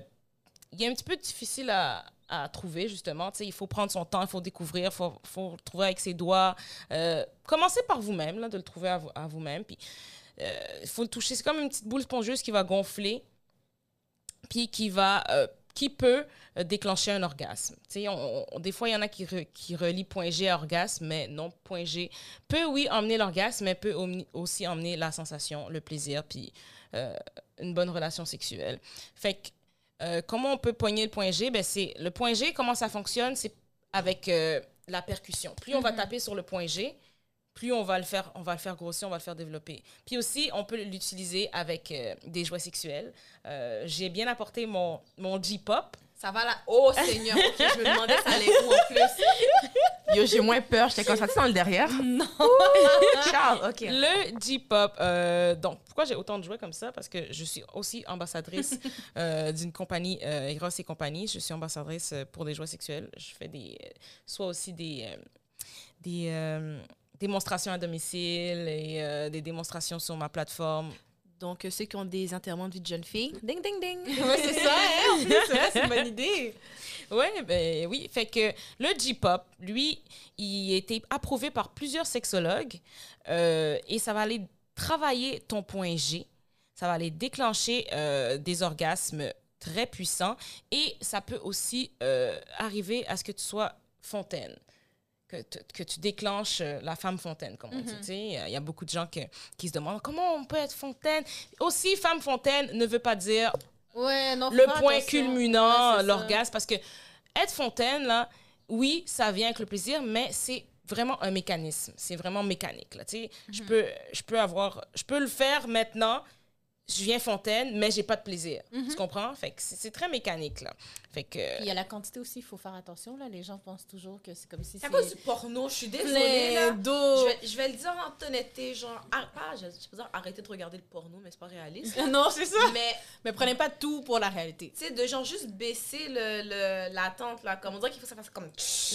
il 0.73 0.83
est 0.83 0.87
un 0.87 0.93
petit 0.93 1.05
peu 1.05 1.17
difficile 1.17 1.71
à, 1.71 2.05
à 2.29 2.47
trouver, 2.49 2.89
justement. 2.89 3.31
il 3.41 3.53
faut 3.53 3.67
prendre 3.67 3.91
son 3.91 4.05
temps, 4.05 4.21
il 4.21 4.29
faut 4.29 4.41
découvrir, 4.41 4.91
il 4.91 4.95
faut, 4.95 5.15
faut, 5.25 5.57
trouver 5.65 5.87
avec 5.87 6.01
ses 6.01 6.13
doigts. 6.13 6.55
Euh, 6.93 7.25
commencez 7.45 7.83
par 7.89 8.01
vous-même, 8.01 8.49
de 8.51 8.57
le 8.59 8.63
trouver 8.63 8.91
à, 9.15 9.27
vous-même. 9.29 9.65
Puis, 9.65 9.79
il 10.39 10.89
faut 10.89 11.03
le 11.03 11.09
toucher. 11.09 11.37
C'est 11.37 11.43
comme 11.43 11.59
une 11.59 11.71
petite 11.71 11.87
boule 11.87 12.03
spongieuse 12.03 12.43
qui 12.43 12.51
va 12.51 12.65
gonfler, 12.65 13.23
puis 14.51 14.69
qui 14.69 14.91
va 14.91 15.25
qui 15.75 15.91
peut 15.91 16.25
euh, 16.59 16.65
déclencher 16.65 17.13
un 17.13 17.23
orgasme. 17.23 17.77
On, 17.97 18.61
des 18.61 18.73
fois, 18.73 18.89
il 18.89 18.93
y 18.93 18.97
en 18.97 19.03
a 19.03 19.09
qui, 19.09 19.27
qui 19.53 19.77
relient 19.77 20.05
point 20.05 20.31
G 20.31 20.49
à 20.49 20.57
orgasme, 20.57 21.07
mais 21.07 21.29
non, 21.29 21.51
point 21.65 21.85
G 21.85 22.11
peut, 22.49 22.65
oui, 22.65 22.89
emmener 22.91 23.17
l'orgasme, 23.17 23.65
mais 23.65 23.75
peut 23.75 23.95
aussi 24.33 24.67
emmener 24.67 24.97
la 24.97 25.13
sensation, 25.13 25.69
le 25.69 25.81
plaisir, 25.81 26.25
puis 26.25 26.53
euh, 26.95 27.15
une 27.59 27.75
bonne 27.75 27.91
relation 27.91 28.25
sexuelle. 28.25 28.79
Fait 29.15 29.35
que, 29.35 29.49
euh, 30.03 30.23
comment 30.27 30.53
on 30.53 30.59
peut 30.59 30.73
poigner 30.73 31.05
le 31.05 31.11
point 31.11 31.31
G? 31.31 31.51
Ben, 31.51 31.63
c'est, 31.63 31.95
le 31.99 32.11
point 32.11 32.35
G, 32.35 32.53
comment 32.53 32.75
ça 32.75 32.89
fonctionne? 32.89 33.37
C'est 33.37 33.55
avec 33.93 34.31
la 34.89 35.03
percussion. 35.03 35.55
Plus 35.61 35.75
on 35.75 35.81
va 35.81 35.93
mm-hmm. 35.93 35.97
taper 35.97 36.19
sur 36.19 36.35
le 36.35 36.43
point 36.43 36.67
G, 36.67 36.97
plus 37.55 37.73
on 37.73 37.83
va 37.83 37.99
le 37.99 38.05
faire, 38.05 38.31
on 38.35 38.43
va 38.43 38.53
le 38.53 38.59
faire 38.59 38.77
grossir, 38.77 39.09
on 39.09 39.11
va 39.11 39.19
le 39.19 39.23
faire 39.23 39.37
développer. 39.37 39.83
Puis 40.07 40.17
aussi, 40.17 40.51
on 40.53 40.65
peut 40.65 40.83
l'utiliser 40.83 41.49
avec 41.53 41.91
euh, 41.91 42.15
des 42.27 42.45
jouets 42.45 42.59
sexuels. 42.59 43.13
Euh, 43.47 43.83
j'ai 43.87 44.09
bien 44.09 44.27
apporté 44.27 44.67
mon, 44.67 45.01
mon 45.19 45.43
G-pop. 45.43 45.97
Ça 46.15 46.31
va 46.31 46.45
là? 46.45 46.57
Oh 46.69 46.93
Seigneur, 46.95 47.37
je 47.59 47.79
me 47.81 47.85
demandais 47.85 48.17
ça 48.19 48.31
allait 48.31 48.49
où 48.65 48.73
en 48.73 48.87
plus. 48.89 50.15
Yo, 50.17 50.25
j'ai 50.25 50.41
moins 50.41 50.61
peur. 50.61 50.89
J'étais 50.89 51.05
comme 51.05 51.17
ça, 51.17 51.27
dans 51.27 51.47
le 51.47 51.53
derrière. 51.53 51.91
Non. 52.03 52.29
Charles, 53.31 53.71
ok. 53.71 53.81
Le 53.81 54.39
G-pop. 54.41 54.95
Euh, 55.01 55.57
donc, 55.57 55.81
pourquoi 55.85 56.05
j'ai 56.05 56.15
autant 56.15 56.39
de 56.39 56.45
jouets 56.45 56.59
comme 56.59 56.73
ça? 56.73 56.93
Parce 56.93 57.09
que 57.09 57.33
je 57.33 57.45
suis 57.45 57.65
aussi 57.75 58.05
ambassadrice 58.07 58.79
d'une 59.55 59.73
compagnie, 59.73 60.21
Eros 60.23 60.69
et 60.79 60.85
compagnie. 60.85 61.27
Je 61.27 61.41
suis 61.41 61.55
ambassadrice 61.55 62.15
pour 62.31 62.45
des 62.45 62.55
jouets 62.55 62.69
sexuels. 62.69 63.11
Je 63.17 63.35
fais 63.35 63.49
des, 63.49 63.77
soit 64.25 64.47
aussi 64.47 64.73
des, 64.73 65.09
des 66.01 66.31
démonstrations 67.23 67.73
à 67.73 67.79
domicile 67.79 68.67
et 68.69 69.01
euh, 69.01 69.31
des 69.31 69.41
démonstrations 69.41 69.99
sur 70.01 70.17
ma 70.17 70.29
plateforme. 70.29 70.91
Donc, 71.39 71.65
euh, 71.65 71.71
ceux 71.71 71.85
qui 71.85 71.97
ont 71.97 72.05
des 72.05 72.35
enterrements 72.35 72.69
de 72.69 72.75
vie 72.75 72.81
de 72.81 72.87
jeune 72.87 73.05
fille, 73.05 73.33
ding, 73.43 73.61
ding, 73.63 73.81
ding. 73.81 74.01
ouais, 74.07 74.39
c'est 74.39 74.61
ça, 74.61 74.75
hein? 74.75 75.71
c'est 75.73 75.83
une 75.83 75.89
bonne 75.89 76.07
idée. 76.19 76.55
Ouais, 77.11 77.43
ben 77.43 77.87
oui. 77.87 78.09
Fait 78.13 78.27
que 78.27 78.53
le 78.79 78.89
J-pop, 78.99 79.45
lui, 79.61 80.03
il 80.37 80.75
a 80.75 80.77
été 80.77 81.03
approuvé 81.11 81.51
par 81.51 81.71
plusieurs 81.71 82.07
sexologues 82.07 82.77
euh, 83.29 83.79
et 83.87 83.99
ça 83.99 84.13
va 84.13 84.21
aller 84.21 84.41
travailler 84.75 85.41
ton 85.41 85.63
point 85.63 85.97
G. 85.97 86.27
Ça 86.75 86.87
va 86.87 86.95
aller 86.95 87.11
déclencher 87.11 87.87
des 88.41 88.63
orgasmes 88.63 89.31
très 89.61 89.87
puissants 89.87 90.37
et 90.73 90.97
ça 91.01 91.21
peut 91.21 91.39
aussi 91.45 91.93
arriver 92.59 93.07
à 93.07 93.17
ce 93.17 93.23
que 93.23 93.31
tu 93.31 93.45
sois 93.45 93.73
fontaine 94.01 94.57
que, 95.41 95.83
tu 95.83 96.01
déclenches 96.01 96.61
euh, 96.61 96.81
la 96.83 96.97
femme 96.97 97.19
fontaine, 97.19 97.57
comme 97.57 97.71
on 97.73 97.81
dit. 97.81 97.93
Mm-hmm. 97.93 98.47
Il 98.47 98.53
y 98.53 98.57
a 98.57 98.61
beaucoup 98.61 98.85
de 98.85 98.91
gens 98.91 99.07
qui 99.07 99.69
se 99.69 99.73
demandent 99.73 100.03
comment 100.03 100.35
on 100.35 100.45
peut 100.45 100.57
être 100.57 100.75
fontaine? 100.75 101.25
Aussi, 101.61 101.97
femme 101.97 102.21
fontaine 102.21 102.71
ne 102.77 102.87
veut 102.87 102.99
pas 102.99 103.17
dire 103.17 103.53
ouais, 103.95 104.37
non, 104.37 104.51
le 104.51 104.67
point 104.79 105.01
culminant, 105.01 106.03
l'orgasme, 106.03 106.53
parce 106.53 106.67
que 106.67 106.75
être 106.75 107.53
fontaine, 107.53 108.05
là, 108.05 108.29
oui, 108.69 109.05
ça 109.07 109.33
vient 109.33 109.47
avec 109.47 109.59
le 109.59 109.67
plaisir, 109.67 110.03
mais 110.03 110.29
c'est 110.33 110.65
vraiment 110.87 111.23
un 111.23 111.31
mécanisme. 111.31 111.93
C'est 111.97 112.17
vraiment 112.17 112.43
mécanique. 112.43 112.95
Là, 112.95 113.05
je, 113.09 113.17
mm-hmm. 113.17 113.67
peux, 113.67 113.85
je, 114.13 114.23
peux 114.23 114.39
avoir, 114.39 114.85
je 114.95 115.05
peux 115.05 115.19
le 115.19 115.27
faire 115.27 115.67
maintenant 115.69 116.23
je 116.97 117.05
viens 117.05 117.19
fontaine, 117.19 117.79
mais 117.79 117.91
j'ai 117.91 118.03
pas 118.03 118.17
de 118.17 118.23
plaisir. 118.23 118.63
Tu 118.73 118.79
mhm. 118.79 118.95
comprends? 118.95 119.35
Fait 119.35 119.51
que 119.51 119.63
c'est 119.63 119.91
très 119.91 120.09
mécanique, 120.09 120.61
là. 120.61 120.75
Fait 121.13 121.25
que... 121.25 121.61
il 121.61 121.67
y 121.67 121.71
a 121.71 121.75
la 121.75 121.85
quantité 121.85 122.21
aussi, 122.21 122.39
il 122.39 122.45
faut 122.45 122.57
faire 122.57 122.75
attention, 122.75 123.17
là. 123.19 123.29
Les 123.29 123.43
gens 123.43 123.59
pensent 123.59 123.87
toujours 123.87 124.21
que 124.23 124.33
c'est 124.35 124.49
comme 124.49 124.65
si 124.65 124.79
c'est... 124.79 124.87
à 124.87 124.89
cause 124.89 125.11
du 125.11 125.17
porno, 125.17 125.69
je 125.69 125.75
suis 125.75 125.89
désolée, 125.89 126.55
là. 126.55 126.75
Je 126.75 127.27
vais, 127.27 127.47
je 127.47 127.57
vais, 127.57 127.69
le 127.69 127.75
dire 127.75 127.93
en 127.93 128.27
honnêteté, 128.27 128.75
genre... 128.75 128.99
pas, 129.11 129.55
je, 129.57 129.67
je 129.67 129.89
peux 129.91 129.97
dire 129.97 130.09
arrêtez 130.13 130.41
de 130.41 130.49
regarder 130.49 130.79
le 130.79 130.83
porno, 130.85 131.21
mais 131.23 131.31
c'est 131.31 131.39
pas 131.39 131.49
réaliste. 131.49 131.99
non, 132.09 132.29
c'est 132.31 132.47
ça! 132.47 132.57
Mais, 132.73 132.95
mais 133.25 133.33
prenez 133.33 133.55
pas 133.55 133.69
tout 133.69 134.01
pour 134.03 134.19
la 134.19 134.31
réalité. 134.31 134.73
Tu 134.77 134.87
sais, 134.87 134.91
de 134.91 135.07
genre 135.07 135.25
juste 135.25 135.49
baisser 135.49 136.09
l'attente, 136.93 137.43
le, 137.43 137.47
là. 137.47 137.57
Comme 137.57 137.75
on 137.75 137.79
dirait 137.79 137.91
qu'il 137.91 138.01
faut 138.01 138.07
que 138.07 138.11
ça 138.11 138.17
fasse 138.17 138.31
comme... 138.31 138.51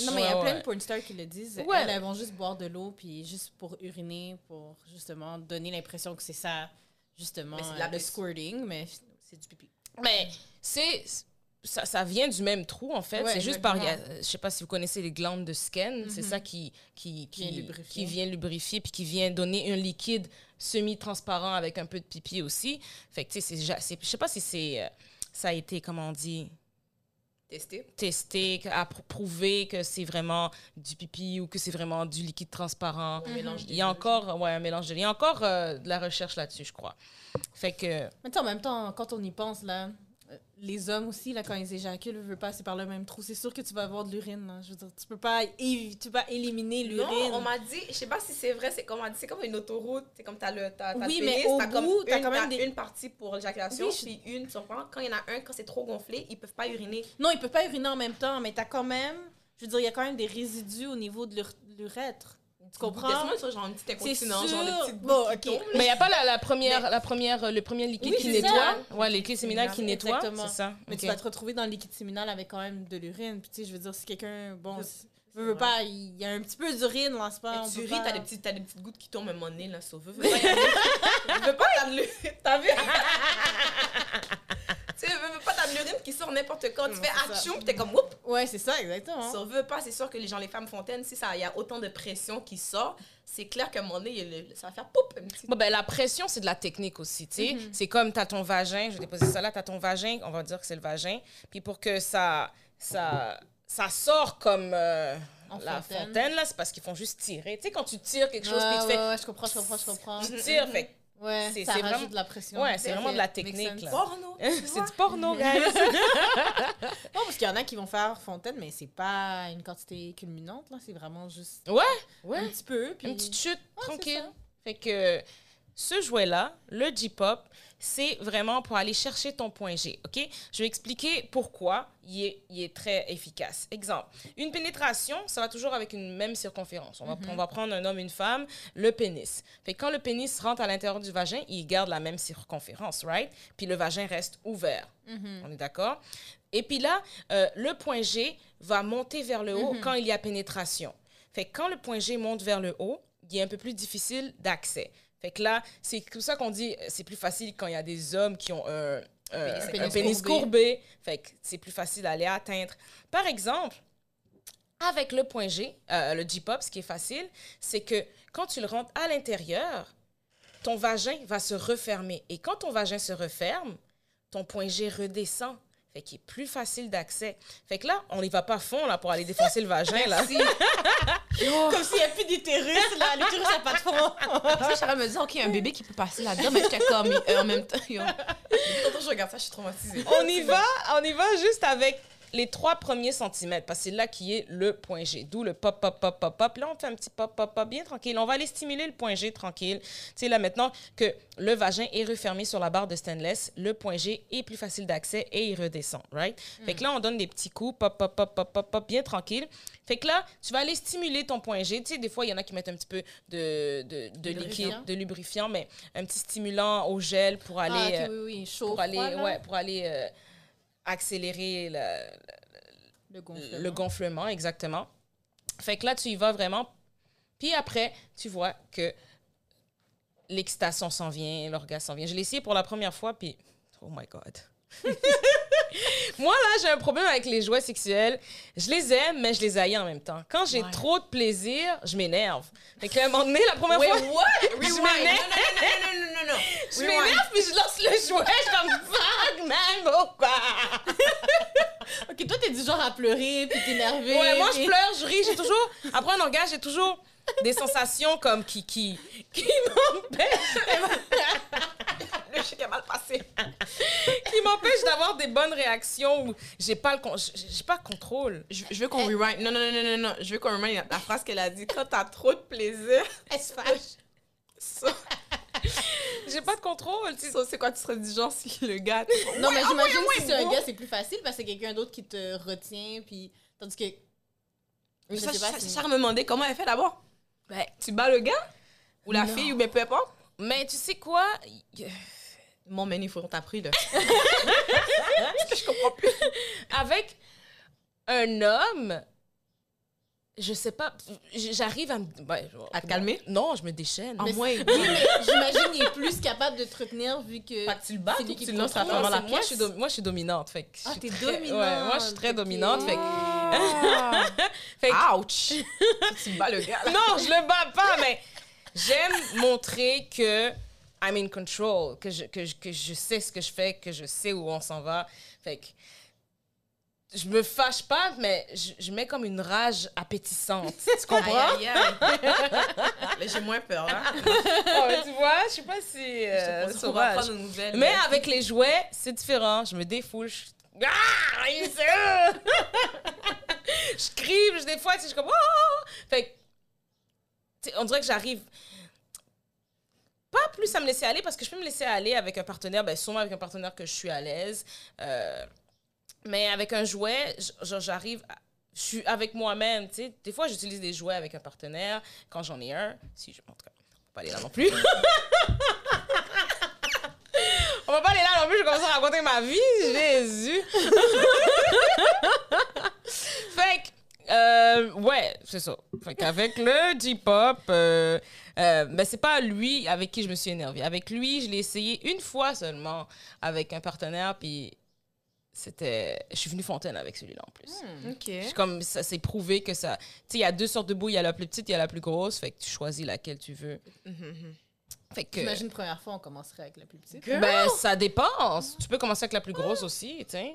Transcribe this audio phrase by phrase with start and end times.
[0.06, 1.60] Non, mais il y a plein de porn stars qui le disent.
[1.60, 6.16] Elles, elles vont juste boire de l'eau, puis juste pour uriner, pour justement donner l'impression
[6.16, 6.70] que c'est ça
[7.18, 8.88] justement la, le squirting, mais
[9.24, 9.70] c'est du pipi.
[10.04, 10.30] Mais
[10.62, 11.04] c'est
[11.64, 13.26] ça, ça, vient du même trou, en fait.
[13.28, 13.78] c'est juste par.
[13.78, 16.10] Je sais pas si vous connaissez les glandes de Skene.
[16.10, 16.30] C'est mhm.
[16.30, 20.28] ça qui, qui, qui, vient qui, vient lubrifier puis qui vient donner un liquide
[20.58, 22.80] semi-transparent avec un peu de pipi aussi.
[23.12, 24.84] Fait que, tu sais, je sais pas si c'est.
[24.84, 24.88] Euh,
[25.34, 26.50] ça a été, comment on dit
[27.50, 27.86] Testé.
[27.96, 33.24] Testé, à prouver que c'est vraiment du pipi ou que c'est vraiment du liquide transparent.
[33.26, 35.78] Un mélange Il y a encore, ouais, un mélange de Il y a encore euh,
[35.78, 36.96] de la recherche là-dessus, je crois.
[37.54, 38.10] Fait que.
[38.24, 39.90] Mais en même temps, quand on y pense, là,
[40.60, 43.22] les hommes aussi, là, quand ils éjaculent, ne veulent passer par le même trou.
[43.22, 44.60] C'est sûr que tu vas avoir de l'urine.
[44.64, 47.32] Je veux dire, tu peux pas, tu peux pas éliminer l'urine.
[47.32, 49.56] Non, on m'a dit, je sais pas si c'est vrai, c'est comme, c'est comme une
[49.56, 50.06] autoroute.
[50.16, 53.10] C'est comme as le, as, oui, mais au as bout, as quand même une partie
[53.10, 54.58] pour l'éjaculation, puis une, tu
[54.92, 57.06] Quand il y en a un, quand c'est trop gonflé, ils peuvent pas uriner.
[57.20, 59.18] Non, ils peuvent pas uriner en même temps, mais tu as quand même,
[59.60, 61.44] je veux dire, il y a quand même des résidus au niveau de
[61.78, 62.37] l'urètre.
[62.74, 63.10] Tu comprends?
[63.38, 65.60] C'est genre un petit incontinent, genre des petites bon, okay.
[65.74, 68.76] Mais il n'y a pas la, la première, la première, le premier liquide qui nettoie?
[68.92, 70.20] Ouais, les liquide séminal qui nettoie.
[70.22, 70.74] C'est ça.
[70.88, 73.40] Mais tu vas te retrouver dans le liquide séminal avec quand même de l'urine.
[73.42, 74.78] Puis tu sais, je veux dire, si quelqu'un, bon,
[75.44, 77.64] veux pas, il y a un petit peu d'urine, là, c'est pas.
[77.72, 80.02] tu ris, t'as des, petites, des petites gouttes qui tombent à moment donné, là, sauf.
[80.04, 80.28] Veux pas
[81.46, 81.66] veux pas
[82.44, 82.70] T'as vu?
[85.72, 86.90] Tu veux pas t'as de l'urine qui sort n'importe quand.
[86.90, 88.16] Tu fais action, puis t'es comme, whoop!
[88.26, 89.32] Ouais, c'est ça, exactement.
[89.32, 91.56] Ça veut pas, c'est sûr que les gens, les femmes fontaines, si il y a
[91.58, 95.14] autant de pression qui sort, c'est clair qu'à un moment donné, ça va faire poup!
[95.48, 97.54] Bon, ben, la pression, c'est de la technique aussi, tu sais.
[97.54, 97.70] Mm-hmm.
[97.74, 100.44] C'est comme, t'as ton vagin, je vais déposer ça là, t'as ton vagin, on va
[100.44, 101.20] dire que c'est le vagin.
[101.50, 104.72] Puis pour que ça, ça, ça sort comme.
[104.74, 105.18] Euh,
[105.62, 107.58] la fontaine, là, c'est parce qu'ils font juste tirer.
[107.58, 108.98] Tu sais, quand tu tires quelque chose, puis tu fais.
[108.98, 110.22] Ouais, je comprends, je comprends, je comprends.
[110.22, 112.62] Tu tires, fait Ouais, c'est vraiment de la pression.
[112.62, 113.82] Ouais, c'est vraiment de la technique.
[113.82, 113.90] Là.
[113.90, 114.38] Porno.
[114.40, 115.44] c'est du porno, guys.
[117.16, 120.14] non, parce qu'il y en a qui vont faire fontaine, mais c'est pas une quantité
[120.14, 120.78] culminante, là.
[120.86, 121.68] C'est vraiment juste.
[121.70, 121.84] Ouais,
[122.24, 122.38] ouais.
[122.38, 122.94] Un petit peu.
[122.98, 123.08] Puis...
[123.08, 124.30] Une petite chute, tranquille.
[124.64, 125.22] Fait que
[125.74, 127.48] ce jouet-là, le J-pop,
[127.80, 130.28] c'est vraiment pour aller chercher ton point G, OK?
[130.52, 133.68] Je vais expliquer pourquoi il est, il est très efficace.
[133.70, 137.02] Exemple, une pénétration, ça va toujours avec une même circonférence.
[137.02, 137.30] On va, mhm.
[137.30, 139.44] on va prendre un homme, une femme, le pénis.
[139.64, 143.32] Fait quand le pénis rentre à l'intérieur du vagin, il garde la même circonférence, right?
[143.58, 144.88] Puis le vagin reste ouvert.
[145.08, 145.44] Mhm.
[145.46, 146.02] On est d'accord?
[146.52, 149.82] Et puis là, euh, le point G va monter vers le haut mhm.
[149.82, 150.94] quand il y a pénétration.
[151.34, 154.34] Fait quand le point G monte vers le haut, il est un peu plus difficile
[154.40, 154.92] d'accès.
[155.20, 157.84] Fait que là, c'est tout ça qu'on dit, c'est plus facile quand il y a
[157.84, 159.02] des hommes qui ont un,
[159.92, 160.82] pénis, courbé.
[161.02, 162.74] Fait que c'est plus facile d'aller atteindre.
[163.10, 163.76] Par exemple,
[164.80, 167.28] avec le point G, euh, le G-pop, ce qui est facile,
[167.60, 169.94] c'est que quand tu le rentres à l'intérieur,
[170.64, 172.24] ton vagin va se refermer.
[172.30, 173.76] Et quand ton vagin se referme,
[174.30, 175.58] ton point G redescend
[175.98, 177.36] fait qu'il est plus facile d'accès.
[177.68, 180.06] Fait que là, on n'y va pas à fond là, pour aller défoncer le vagin.
[180.06, 180.18] là.
[181.40, 183.16] Comme s'il n'y a plus d'utérus, là.
[183.18, 184.76] L'utérus n'a pas de fond.
[184.80, 186.86] Charles me dit, OK, il y a un bébé qui peut passer là-dedans, mais j'étais
[186.88, 187.80] comme, euh, en même temps.
[187.90, 190.04] Quand je regarde ça, je suis traumatisée.
[190.22, 190.62] On y va,
[191.00, 192.00] on y va juste avec
[192.34, 195.24] les trois premiers centimètres, parce que c'est là qui est le point G.
[195.24, 196.58] D'où le pop, pop, pop, pop, pop.
[196.58, 198.18] Là, on fait un petit pop, pop, pop, bien tranquille.
[198.18, 199.80] On va aller stimuler le point G tranquille.
[199.80, 201.06] Tu sais, là, maintenant que
[201.38, 204.86] le vagin est refermé sur la barre de stainless, le point G est plus facile
[204.86, 206.40] d'accès et il redescend, right?
[206.66, 209.04] Fait que là, on donne des petits coups, pop, pop, pop, pop, pop, pop, bien
[209.04, 209.48] tranquille.
[209.86, 211.82] Fait que là, tu vas aller stimuler ton point G.
[211.82, 214.10] Tu sais, des fois, il y en a qui mettent un petit peu de, de,
[214.18, 217.98] de liquide, de lubrifiant, mais un petit stimulant au gel pour aller...
[218.00, 219.84] Ah, oui, oui, chaud, pour, aller ouais, pour aller...
[219.86, 220.08] Euh,
[220.88, 221.70] accélérer
[223.12, 224.28] le, gonflement.
[224.28, 224.88] exactement.
[225.60, 226.70] Fait que là, tu y vas vraiment.
[227.38, 228.94] Puis après, tu vois que
[230.30, 232.08] l'excitation s'en vient, l'orgasme s'en vient.
[232.08, 233.38] Je l'ai essayé pour la première fois, puis
[233.82, 234.38] oh my God.
[236.18, 238.20] Moi, là, j'ai un problème avec les jouets sexuels.
[238.56, 240.24] Je les aime, mais je les haïs en même temps.
[240.30, 242.46] Quand j'ai trop de plaisir, je m'énerve.
[242.80, 244.00] Fait qu'à un moment donné, la première Wait, fois.
[244.00, 244.24] What?
[244.62, 245.20] Je m'énerve.
[245.62, 246.40] Non, non, non, non, non, non.
[246.72, 247.98] Je m'énerve, puis je lance le jouet.
[247.98, 250.28] Je suis comme fuck, man, pourquoi?
[252.10, 254.18] ok, toi, t'es du genre à pleurer, puis t'énerver.
[254.18, 255.24] Ouais, moi, je pleure, je ris.
[255.24, 255.70] J'ai toujours.
[255.94, 257.00] Après un orgasme, j'ai toujours
[257.44, 259.00] des sensations comme qui, qui,
[259.34, 260.58] qui m'empêchent.
[262.36, 263.22] le chèque a mal passé.
[264.30, 264.84] qui m'empêche
[265.48, 268.46] bonnes réactions où j'ai pas le j'ai pas le contrôle.
[268.50, 269.40] Je, veux qu'on rewind.
[269.40, 271.66] Non, non, non, non, non, Je veux qu'on rewind la, phrase qu'elle a dit.
[271.68, 273.98] Quand t'as trop de plaisir, elle se fâche.
[276.28, 277.16] J'ai pas de contrôle.
[277.18, 279.06] c'est quoi, tu serais du genre si le gars.
[279.40, 281.74] Non, mais j'imagine que si c'est un gars, c'est plus facile parce que c'est quelqu'un
[281.74, 283.02] d'autre qui te retient.
[283.06, 283.32] Puis...
[283.60, 283.86] Tandis que.
[285.10, 287.02] Je ça, sais pas ça, me demandait comment elle fait d'abord.
[287.48, 288.54] Ben, tu bats le gars
[289.06, 291.26] Ou la fille, ou bien peu importe Mais tu sais quoi?
[292.70, 293.72] Mon menu, il faut qu'on t'appris, là.
[293.94, 296.10] je comprends plus.
[296.80, 297.16] Avec
[298.08, 299.02] un homme,
[300.38, 300.94] je sais pas,
[301.34, 302.06] j'arrive à me.
[302.72, 303.20] à te calmer?
[303.28, 304.20] Non, je me déchaîne.
[304.20, 307.66] En moins, j'imagine qu'il est plus capable de te retenir vu que.
[307.66, 309.30] Pas que tu le bats ou tu le lances à la pièce?
[309.30, 310.50] Moi, je suis, moi, je suis dominante.
[310.50, 311.60] Fait ah, t'es dominante.
[311.60, 312.84] Ouais, moi, je suis très dominante.
[312.84, 312.98] Fait
[314.80, 315.54] fait Ouch!
[316.24, 316.84] tu bats le gars.
[316.88, 318.20] Non, je le bats pas, mais
[318.76, 320.52] j'aime montrer que
[321.02, 324.06] I'm in control, que je, que, que je sais ce que je fais, que je
[324.06, 325.08] sais où on s'en va.
[325.44, 325.68] Fait que
[327.14, 330.76] je me fâche pas, mais je, je, mets comme une rage appétissante.
[331.00, 331.56] Tu comprends?
[331.56, 331.94] Aïe, aïe,
[333.20, 336.26] mais j'ai moins peur, oh, tu vois, je sais pas si.
[336.26, 337.30] Euh, sauvage.
[337.30, 339.64] Nouvelles, mais avec les jouets, c'est différent.
[339.64, 340.28] Je me défoule.
[340.28, 340.46] Je...
[340.84, 341.46] Ah,
[343.98, 345.28] je crie, je, des fois, je suis comme.
[345.28, 345.86] Oh!
[346.10, 346.36] Fait
[347.78, 348.42] on dirait que j'arrive
[350.32, 352.44] pas plus à me laisser aller parce que je peux me laisser aller avec un
[352.44, 354.66] partenaire, ben, sûrement avec un partenaire que je suis à l'aise.
[355.02, 355.46] Euh,
[356.26, 358.24] mais avec un jouet, j'arrive,
[358.74, 360.14] je suis avec moi-même, tu sais.
[360.24, 362.96] Des fois, j'utilise des jouets avec un partenaire quand j'en ai un.
[363.16, 364.70] Si, je, en tout cas, on va pas aller là non plus.
[367.88, 370.62] on va pas aller là non plus, je commence à raconter ma vie, Jésus.
[374.30, 375.78] euh, ouais, c'est ça.
[376.04, 378.20] Fait qu'avec le J-pop, euh,
[378.60, 380.82] euh, ben c'est pas lui avec qui je me suis énervée.
[380.82, 383.08] Avec lui, je l'ai essayé une fois seulement
[383.42, 384.78] avec un partenaire, puis
[385.54, 387.72] c'était je suis venue fontaine avec celui-là en plus.
[387.82, 388.12] Hmm.
[388.12, 388.54] ok.
[388.54, 391.12] Comme ça c'est prouvé que ça tu sais il y a deux sortes de boules
[391.12, 392.70] il y a la plus petite il y a la plus grosse fait que tu
[392.70, 393.80] choisis laquelle tu veux.
[394.06, 394.52] Mm
[395.14, 397.26] fait que j'imagine première fois on commencerait avec la plus petite.
[397.28, 398.60] Ben ça dépend.
[398.80, 400.54] Tu peux commencer avec la plus grosse aussi tu sais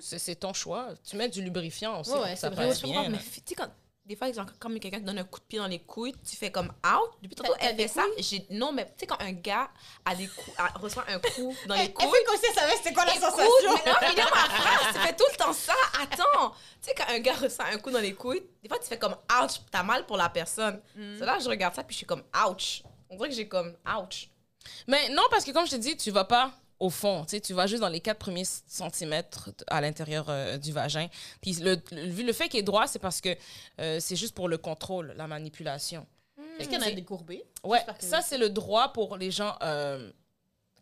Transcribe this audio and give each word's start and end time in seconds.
c'est 0.00 0.36
ton 0.36 0.52
choix 0.52 0.88
tu 1.04 1.16
mets 1.16 1.28
du 1.28 1.42
lubrifiant 1.42 2.00
aussi 2.00 2.12
ouais, 2.12 2.36
ça 2.36 2.50
passe 2.50 2.82
bien 2.82 3.08
mais 3.08 3.18
tu 3.18 3.42
sais 3.44 3.54
quand 3.54 3.70
des 4.06 4.14
fois, 4.14 4.28
exemple, 4.28 4.52
quand 4.60 4.72
quelqu'un 4.78 5.00
te 5.00 5.04
donne 5.04 5.18
un 5.18 5.24
coup 5.24 5.40
de 5.40 5.44
pied 5.44 5.58
dans 5.58 5.66
les 5.66 5.80
couilles, 5.80 6.14
tu 6.24 6.36
fais 6.36 6.52
comme 6.52 6.72
out. 6.86 7.10
Depuis 7.22 7.34
tantôt, 7.34 7.54
elle 7.58 7.76
fait 7.76 7.88
ça. 7.88 8.04
Non, 8.50 8.70
mais 8.70 8.84
tu 8.84 8.92
sais, 8.98 9.06
quand 9.06 9.20
un 9.20 9.32
gars 9.32 9.68
a 10.04 10.14
des 10.14 10.28
coups, 10.28 10.56
reçoit 10.76 11.04
un 11.08 11.18
coup 11.18 11.52
dans 11.66 11.74
les 11.74 11.92
couilles. 11.92 12.06
Elle 12.06 12.12
fait 12.12 12.24
comme 12.24 12.36
si 12.36 12.46
elle 12.48 12.54
savait 12.54 12.76
c'était 12.76 12.92
quoi 12.92 13.04
la 13.04 13.14
sensation? 13.14 13.42
Mais 13.84 13.90
non, 13.90 13.98
mais 14.00 14.14
ma 14.16 14.54
phrase, 14.54 14.94
tu 14.94 15.00
fais 15.00 15.16
tout 15.16 15.24
le 15.28 15.36
temps 15.36 15.52
ça. 15.52 15.74
Attends. 16.00 16.54
Tu 16.80 16.88
sais, 16.88 16.94
quand 16.94 17.08
un 17.08 17.18
gars 17.18 17.34
reçoit 17.34 17.64
un 17.64 17.78
coup 17.78 17.90
dans 17.90 17.98
les 17.98 18.14
couilles, 18.14 18.44
des 18.62 18.68
fois, 18.68 18.78
tu 18.78 18.86
fais 18.86 18.98
comme 18.98 19.16
ouch. 19.42 19.60
T'as 19.72 19.82
mal 19.82 20.06
pour 20.06 20.16
la 20.16 20.28
personne. 20.28 20.80
Mm. 20.94 21.16
C'est 21.18 21.26
là, 21.26 21.38
je 21.40 21.48
regarde 21.48 21.74
ça, 21.74 21.82
puis 21.82 21.94
je 21.94 21.98
suis 21.98 22.06
comme 22.06 22.22
ouch. 22.48 22.84
On 23.10 23.16
dirait 23.16 23.28
que 23.28 23.34
j'ai 23.34 23.48
comme 23.48 23.76
ouch. 23.98 24.30
Mais 24.86 25.08
non, 25.08 25.24
parce 25.30 25.44
que 25.44 25.50
comme 25.50 25.66
je 25.66 25.72
te 25.72 25.80
dis, 25.80 25.96
tu 25.96 26.12
vas 26.12 26.24
pas 26.24 26.52
au 26.78 26.90
fond. 26.90 27.24
Tu, 27.24 27.30
sais, 27.36 27.40
tu 27.40 27.54
vas 27.54 27.66
juste 27.66 27.80
dans 27.80 27.88
les 27.88 28.00
quatre 28.00 28.18
premiers 28.18 28.44
centimètres 28.44 29.50
à 29.66 29.80
l'intérieur 29.80 30.26
euh, 30.28 30.58
du 30.58 30.72
vagin. 30.72 31.08
Puis 31.40 31.54
le, 31.54 31.80
le, 31.92 32.22
le 32.22 32.32
fait 32.32 32.48
qu'il 32.48 32.60
est 32.60 32.64
droit, 32.64 32.86
c'est 32.86 32.98
parce 32.98 33.20
que 33.20 33.34
euh, 33.80 33.98
c'est 34.00 34.16
juste 34.16 34.34
pour 34.34 34.48
le 34.48 34.58
contrôle, 34.58 35.14
la 35.16 35.26
manipulation. 35.26 36.06
Hmm. 36.36 36.42
Est-ce 36.58 36.68
qu'il 36.68 36.78
y 36.78 36.82
en 36.82 36.86
a 36.86 36.90
des 36.90 37.04
courbés? 37.04 37.44
Ouais, 37.64 37.84
ça, 37.98 38.20
c'est 38.20 38.38
le 38.38 38.50
droit 38.50 38.92
pour 38.92 39.16
les 39.16 39.30
gens 39.30 39.56
euh, 39.62 40.10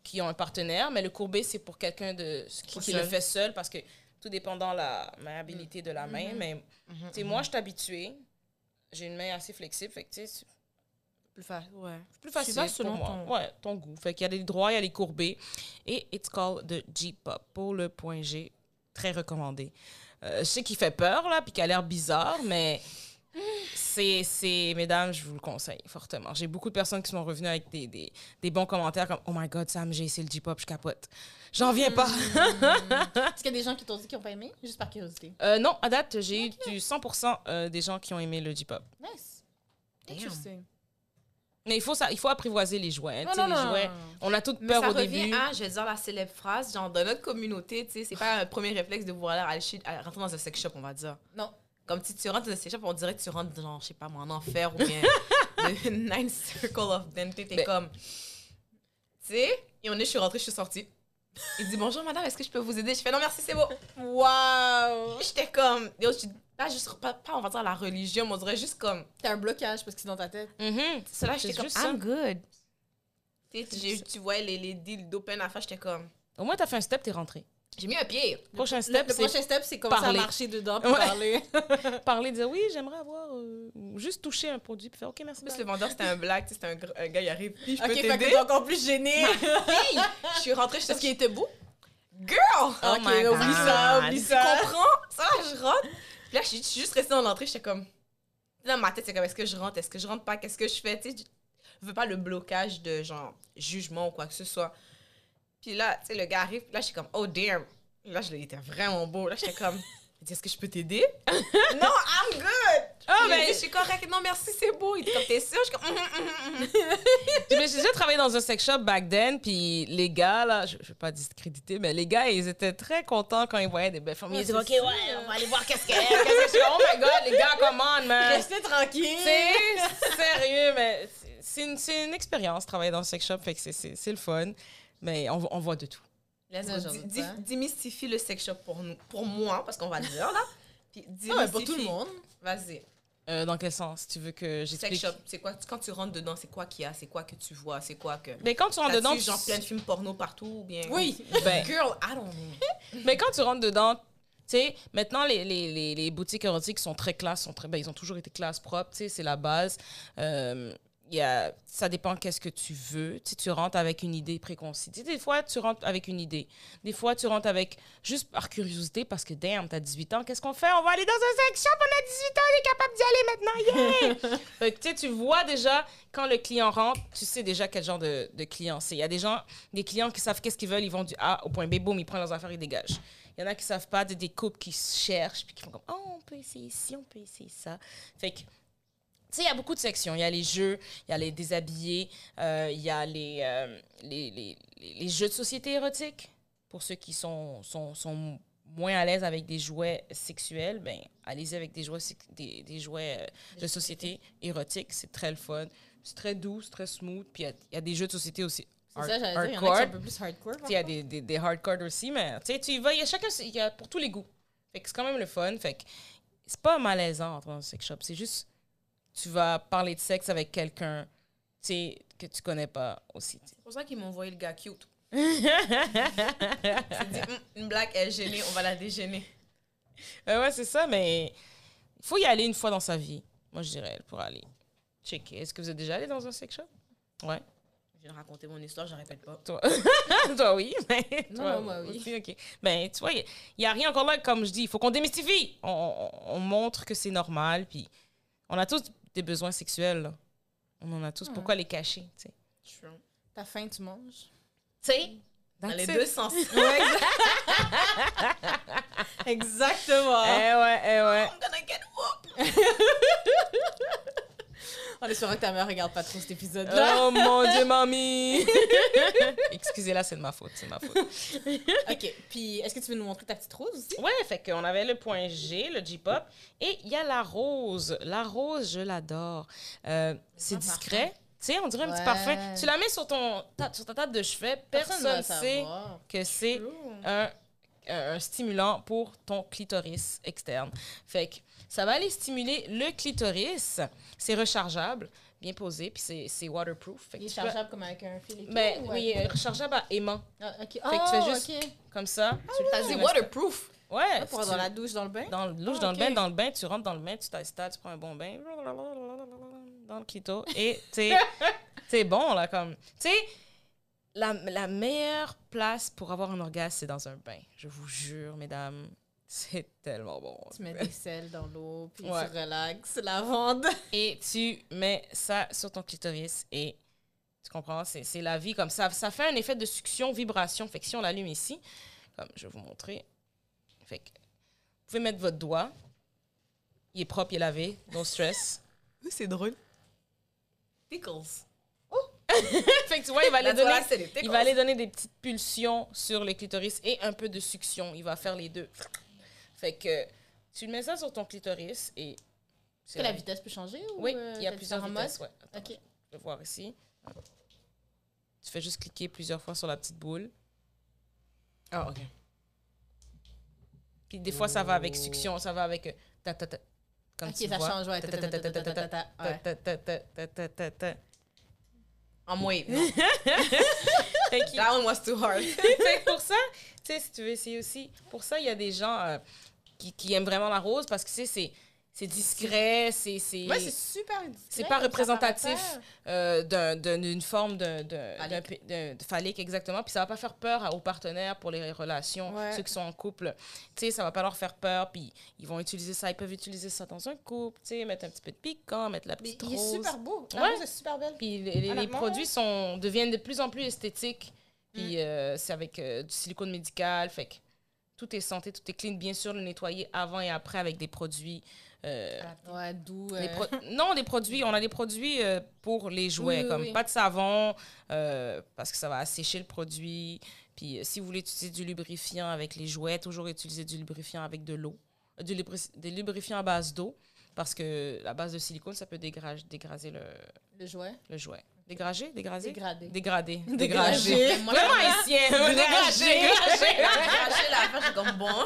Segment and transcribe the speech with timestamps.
[0.03, 3.53] qui ont un partenaire, mais le courbé, c'est pour quelqu'un de qui, le fait seul
[3.53, 3.77] parce que
[4.21, 6.33] tout dépendant la maniabilité de la main.
[6.33, 6.37] Hmm.
[6.37, 8.15] Mais moi, je suis habituée.
[8.91, 9.93] J'ai une main assez flexible.
[9.93, 10.09] Fait que,
[11.35, 11.99] plus facile, ouais.
[12.21, 13.25] Plus facile selon pour moi.
[13.25, 13.33] Ton...
[13.33, 13.95] Ouais, ton goût.
[14.01, 15.37] Fait qu'il y a les droits, il y a les courbés.
[15.85, 18.53] Et it's called the G-pop pour le point G.
[18.93, 19.73] Très recommandé.
[20.23, 22.81] Euh, je sais qu'il fait peur, là, puis qu'il a l'air bizarre, mais
[23.73, 26.33] c'est, c'est, mesdames, je vous le conseille fortement.
[26.33, 29.33] J'ai beaucoup de personnes qui sont revenues avec des, des, des bons commentaires comme Oh
[29.35, 31.09] my god, Sam, j'ai essayé le J-pop, je capote.
[31.51, 32.07] J'en viens pas.
[32.35, 34.89] Est-ce qu'il y a des gens qui t'ont dit qu'ils n'ont pas aimé, juste par
[34.89, 38.39] curiosité euh, Non, à date, j'ai eu du 100% euh, des gens qui ont aimé
[38.39, 38.81] le J-pop.
[39.01, 39.43] Nice.
[40.09, 40.63] Interesting.
[41.67, 43.25] Mais il faut, ça, il faut apprivoiser les jouets.
[43.25, 43.89] Non, non, les jouets,
[44.21, 45.33] on a toute peur Mais ça au début.
[45.33, 48.35] À, je vais dire la célèbre phrase, genre dans notre communauté, tu sais, c'est pas
[48.35, 49.59] un premier réflexe de vouloir aller,
[50.03, 51.17] rentrer dans un sex shop, on va dire.
[51.35, 51.51] Non.
[51.87, 53.85] Comme si tu rentres dans un sex shop, on dirait que tu rentres dans, je
[53.87, 55.01] sais pas en enfer ou bien
[55.83, 57.35] the Nine Circle of Dente.
[57.35, 57.89] T'es comme.
[57.89, 60.87] Tu sais, et on est, je suis rentrée, je suis sortie.
[61.59, 62.93] Il dit bonjour madame, est-ce que je peux vous aider?
[62.93, 63.67] Je fais non merci, c'est beau.
[63.97, 68.33] Waouh J'étais comme, yo, je pas juste pas, pas, on va dire la religion mais
[68.33, 70.49] on dirait juste comme t'as un blocage parce que c'est dans ta tête.
[70.59, 71.03] Mm -hmm.
[71.11, 72.37] c'est là j'étais comme I'm good.
[74.11, 77.01] Tu vois les, les deals d'open affaires j'étais comme au moins t'as fait un step
[77.03, 77.45] t'es rentré.
[77.77, 78.37] j'ai mis un pied.
[78.53, 81.41] Prochain step le, prochain step c'est commencer à marcher dedans pour parler.
[82.05, 85.57] Parler dire oui j'aimerais avoir euh, juste toucher un produit puis faire ok merci plus
[85.57, 88.17] le vendeur c'était un black c'était un, un, gars il arrive puis je peux t'aider.
[88.17, 89.17] t'es encore plus gêné.
[90.35, 91.47] Je suis rentrée je sais ce qui était beau.
[92.31, 92.73] Girl!
[92.83, 94.41] Oh ok oublie ça oublie ça.
[94.41, 94.95] Tu comprends?
[95.09, 95.87] Ça je rentre
[96.35, 97.85] là, je suis juste restée dans l'entrée, j'étais comme.
[98.65, 100.57] Dans ma tête, c'est comme est-ce que je rentre, est-ce que je rentre pas, qu'est-ce
[100.57, 101.17] que je fais, tu sais.
[101.81, 104.73] Je veux pas le blocage de genre jugement ou quoi que ce soit.
[105.61, 107.63] Puis là, tu sais, le gars arrive, là, je suis comme, oh damn.
[108.05, 109.27] Là, je était vraiment beau.
[109.27, 109.79] Là, j'étais comme,
[110.29, 111.05] est-ce que je peux t'aider?
[111.31, 112.94] non, I'm good!
[113.55, 113.59] Mais...
[113.59, 114.07] je suis correct.
[114.09, 114.95] Non, merci, c'est beau.
[114.95, 115.59] Il dit comme, t'es sûr?
[115.59, 119.39] Je suis comme, mm, mm, mm, j'ai déjà travaillé dans un sex shop back then,
[119.39, 123.03] puis les gars, là, je, ne vais pas discréditer, mais les gars, ils étaient très
[123.03, 124.33] contents quand ils voyaient des belles femmes.
[124.33, 124.81] ils disaient, OK, ouais,
[125.23, 126.07] on va aller voir qu'est-ce qu'elle est.
[126.07, 128.33] Qu'est-ce que je Oh my God, les gars, comment, man?
[128.33, 129.17] Restez tranquille.
[129.23, 131.09] C'est sérieux, mais
[131.41, 134.51] c'est une, une, expérience, travailler dans un sex shop, fait que c'est le fun.
[135.01, 136.01] Mais on, on voit de tout.
[137.39, 140.41] Démystifie le sex shop pour nous, pour moi, parce qu'on va le dire là.
[140.91, 142.07] Puis ah pour tout le monde.
[142.41, 142.81] Vas-y.
[143.27, 144.07] Euh, dans quel sens?
[144.07, 144.99] Tu veux que j'explique?
[144.99, 145.53] Sex shop, c'est quoi?
[145.67, 146.93] Quand tu rentres dedans, c'est quoi qu'il y a?
[146.93, 147.81] C'est quoi que tu vois?
[147.81, 150.63] C'est quoi que Mais quand tu rentres dedans, genre plein de films porno partout ou
[150.63, 151.17] bien Oui.
[151.43, 153.01] Ben, girl, I don't know.
[153.05, 154.01] Mais quand tu rentres dedans, tu
[154.57, 157.89] sais, maintenant les, les, les, les, boutiques érotiques sont très classes, sont très, ben, ils
[157.89, 159.77] ont toujours été classe propre, tu sais, c'est la base.
[160.19, 160.71] Euh,
[161.11, 163.19] y a, ça dépend qu'est-ce que tu veux.
[163.23, 164.89] Tu, tu rentres avec une idée préconçue.
[164.89, 166.47] des fois, tu rentres avec une idée.
[166.83, 170.41] Des fois, tu rentres avec juste par curiosité parce que, damn, t'as 18 ans, qu'est-ce
[170.41, 170.71] qu'on fait?
[170.79, 173.03] On va aller dans un sex shop, on a 18 ans, on est capable d'y
[173.03, 174.37] aller maintenant, yeah!
[174.59, 178.43] fait tu vois déjà, quand le client rentre, tu sais déjà quel genre de, de
[178.45, 178.95] client c'est.
[178.95, 179.39] Il y a des gens,
[179.73, 181.99] des clients qui savent qu'est-ce qu'ils veulent, ils vont du A au point B, boum,
[181.99, 182.99] ils prennent leurs affaires, ils dégagent.
[183.37, 185.71] Il y en a qui savent pas, des, des couples qui cherchent, puis qui font
[185.71, 187.77] comme, oh, on peut essayer ci, on peut essayer ça.
[188.17, 188.39] Fait que,
[189.31, 190.15] sais, il y a beaucoup de sections.
[190.15, 192.09] Il y a les jeux, il y a les déshabillés,
[192.39, 196.29] euh, il y a les, euh, les, les, les, jeux de société érotiques.
[196.69, 198.39] Pour ceux qui sont, sont, sont
[198.75, 201.99] moins à l'aise avec des jouets sexuels, ben, allez-y avec des jouets,
[202.35, 204.91] des, des jouets euh, de société érotiques.
[204.91, 205.67] C'est très le fun.
[206.03, 207.25] C'est très doux, c'est très smooth.
[207.31, 208.67] Puis il y, a des jeux de société aussi.
[208.95, 209.61] C'est ça, j'allais dire.
[209.61, 210.55] Il y en a qui un peu plus hardcore.
[210.69, 213.01] Il y a des, des, des hardcore aussi, mais tu tu y vas, il y
[213.01, 214.25] a chacun, il y a pour tous les goûts.
[214.71, 215.57] Fait que c'est quand même le fun.
[215.57, 215.83] Fait que
[216.45, 217.97] c'est pas malaisant dans un sex shop.
[218.01, 218.47] C'est juste
[219.15, 221.07] tu vas parler de sexe avec quelqu'un
[221.67, 223.39] que tu connais pas aussi.
[223.45, 224.87] C'est pour ça qu'ils m'ont envoyé le gars cute.
[225.11, 225.19] dit,
[227.21, 229.25] hum, une blague est gênée, on va la déjeuner.
[230.27, 231.33] ouais, c'est ça, mais
[232.01, 233.23] faut y aller une fois dans sa vie.
[233.51, 234.43] Moi, je dirais, pour aller
[235.03, 235.37] checker.
[235.39, 236.63] Est-ce que vous êtes déjà allé dans un sex shop?
[237.27, 237.39] Ouais.
[237.95, 239.39] Je viens de raconter mon histoire, je répète pas.
[239.45, 239.61] Toi,
[240.37, 240.75] toi oui.
[240.89, 241.97] Mais Non, toi moi, oui.
[241.97, 242.35] aussi, OK.
[242.61, 243.25] Ben, tu vois, il
[243.57, 244.63] n'y a rien encore là, comme je dis.
[244.63, 245.57] Il faut qu'on démystifie.
[245.63, 247.65] On, on- on montre que c'est normal.
[247.65, 247.87] Puis,
[248.49, 248.83] on a tous
[249.15, 250.03] des besoins sexuels.
[250.03, 250.13] là.
[250.81, 251.29] On en a tous.
[251.29, 252.07] Pourquoi les cacher?
[252.17, 252.33] tu sais?
[252.79, 252.89] True.
[253.33, 254.29] T'as faim, tu manges?
[254.81, 255.11] Tu sais,
[255.59, 256.33] dans les deux sens.
[259.25, 260.23] Exactement.
[260.25, 261.25] Eh ouais, eh ouais.
[261.25, 262.29] I'm gonna get whooped.
[265.05, 266.95] On est sûr que ta mère regarde pas trop cet épisode-là.
[266.97, 268.43] Oh mon Dieu, mamie!
[269.51, 270.97] Excusez-la, c'est de ma faute, c'est ma faute.
[270.97, 274.01] ok, puis est-ce que tu veux nous montrer ta petite rose aussi?
[274.01, 276.23] Ouais, fait qu'on avait le point G, le J-pop,
[276.59, 277.97] et il y a la rose.
[278.01, 279.47] La rose, je l'adore.
[279.87, 281.13] Euh, c'est Un discret.
[281.39, 282.35] Tu sais, on dirait un petit parfum.
[282.59, 285.65] Tu la mets sur, ton, ta, sur ta table de chevet, personne ne sait
[286.09, 286.59] que c'est
[287.05, 287.29] un,
[287.87, 290.71] un stimulant pour ton clitoris externe.
[291.05, 291.35] Fait que
[291.75, 293.81] ça va aller stimuler le clitoris.
[294.17, 295.09] C'est rechargeable,
[295.41, 297.01] bien posé, puis c'est- c'est waterproof.
[297.09, 298.45] Fait que Il est tu peux- chargeable comme avec un fil et?
[298.47, 300.21] Ben, ou oui, euh, rechargeable à aimant.
[300.41, 300.69] Ah, ok.
[300.69, 301.69] tu Ah, fais juste- ok.
[301.93, 302.37] Comme ça.
[302.57, 303.69] tu tu dit le- waterproof.
[303.89, 304.03] Ouais.
[304.21, 305.25] Ah, pour tu- dans la douche, dans le bain?
[305.29, 307.15] dans le louche, Ah, dans le bain, dans le bain, tu rentres dans le bain,
[307.17, 308.37] tu t'installes, tu prends un bon bain,
[309.87, 311.11] dans le clito, et t'es
[311.89, 312.75] t'es bon, là, comme...
[312.99, 313.15] Tu sais,
[314.15, 317.39] la, la meilleure place pour avoir un orgasme, c'est dans un bain.
[317.57, 318.87] Je vous jure, mesdames,
[319.27, 320.37] c'est tellement bon.
[320.55, 322.29] Tu mets des sels dans l'eau, puis Ouais.
[322.29, 323.65] tu relaxes la vente.
[323.93, 326.77] Et tu mets ça sur ton clitoris et...
[327.43, 327.85] Tu comprends?
[327.85, 328.89] C'est c'est la vie comme ça.
[328.89, 330.67] Ça fait un effet de succion, vibration.
[330.67, 331.59] Fait que si on l'allume ici,
[332.15, 333.05] comme je vais vous montrer.
[333.85, 335.71] Fait que vous pouvez mettre votre doigt.
[336.95, 337.77] Il est propre, il est lavé.
[337.91, 338.63] No stress.
[339.11, 339.53] C'est drôle.
[340.89, 341.45] Tickles.
[342.87, 343.79] fait que tu vois, il va aller donner,
[344.23, 347.93] il va aller donner des petites pulsions sur le clitoris et un peu de succion.
[347.93, 348.67] Il va faire les deux.
[349.55, 350.05] Fait que
[350.53, 352.11] tu mets ça sur ton clitoris et...
[352.11, 353.81] Est-ce que la vitesse peut changer?
[353.97, 355.19] Ou Oui, euh, il y a plusieurs vitesses.
[355.19, 355.29] Ouais.
[355.43, 355.79] Attends, Ok.
[356.11, 356.75] Je vais voir ici.
[358.43, 360.29] Tu fais juste cliquer plusieurs fois sur la petite boule.
[361.71, 361.97] Ah, ok.
[364.07, 365.87] Puis des fois, ça va avec succion, ça va avec...
[365.87, 365.91] euh,
[366.23, 366.57] ta, ta, ta,
[367.17, 367.69] comme Ok, tu ça vois.
[367.69, 368.01] change, ouais.
[368.01, 368.29] Ta, ta,
[374.31, 375.43] That one was too hard.
[375.43, 376.35] fait que pour ça,
[376.83, 379.17] tu sais, si tu veux essayer aussi, pour ça, il y a des gens euh,
[379.77, 381.51] qui, qui aiment vraiment la rose parce que, tu sais, c'est
[381.97, 387.21] c'est discret, c'est c'est Ouais, c'est super discret, c'est pas représentatif euh, d'un- d'un- d'une
[387.21, 387.85] forme de,
[389.07, 389.39] Phallique.
[389.39, 389.81] exactement.
[389.81, 392.51] Puis ça va pas faire peur aux partenaires pour les relations, Ouais.
[392.51, 393.33] ceux qui sont en couple.
[393.75, 396.33] Tu sais, ça va pas leur faire peur, puis ils vont utiliser ça, ils peuvent
[396.33, 399.15] utiliser ça dans un couple, tu sais, mettre un petit peu de piquant, mettre la
[399.21, 399.71] Mais petite il est rose.
[399.75, 400.27] super beau.
[400.33, 400.49] La Ouais.
[400.51, 401.15] rose est super belle.
[401.17, 404.33] Puis les, les- les produits sont, deviennent de plus en plus esthétiques.
[404.73, 407.09] Puis euh, c'est avec euh, du silicone médical.
[407.09, 407.35] Fait que
[407.97, 408.93] tout est santé, tout est clean.
[408.93, 411.43] Bien sûr, le nettoyer avant et après avec des produits.
[411.85, 412.19] euh,
[412.51, 413.07] Ouais, doux.
[413.13, 414.43] euh, pro- non, des produits.
[414.43, 416.73] On a des produits euh, pour les jouets, Oui, comme oui.
[416.73, 417.55] pas de savon,
[417.91, 420.19] euh, parce que ça va assécher le produit.
[420.55, 424.23] Puis euh, si vous voulez utiliser du lubrifiant avec les jouets, toujours utiliser du lubrifiant
[424.23, 424.77] avec de l'eau.
[425.23, 426.97] Du lubri- des lubrifiants à base d'eau,
[427.35, 430.01] parce que la base de silicone, ça peut dégra- dégraser le,
[430.59, 430.93] Le jouet.
[431.09, 431.43] le jouet.
[431.67, 433.41] Dégrager Dégraser Dégradé.
[433.47, 434.37] Dégradé.
[434.43, 435.19] Moi, Vraiment haïtien.
[435.49, 436.05] Dégagé.
[436.05, 436.83] Dégagé.
[436.83, 438.27] Cracher la face, j'ai comme bon.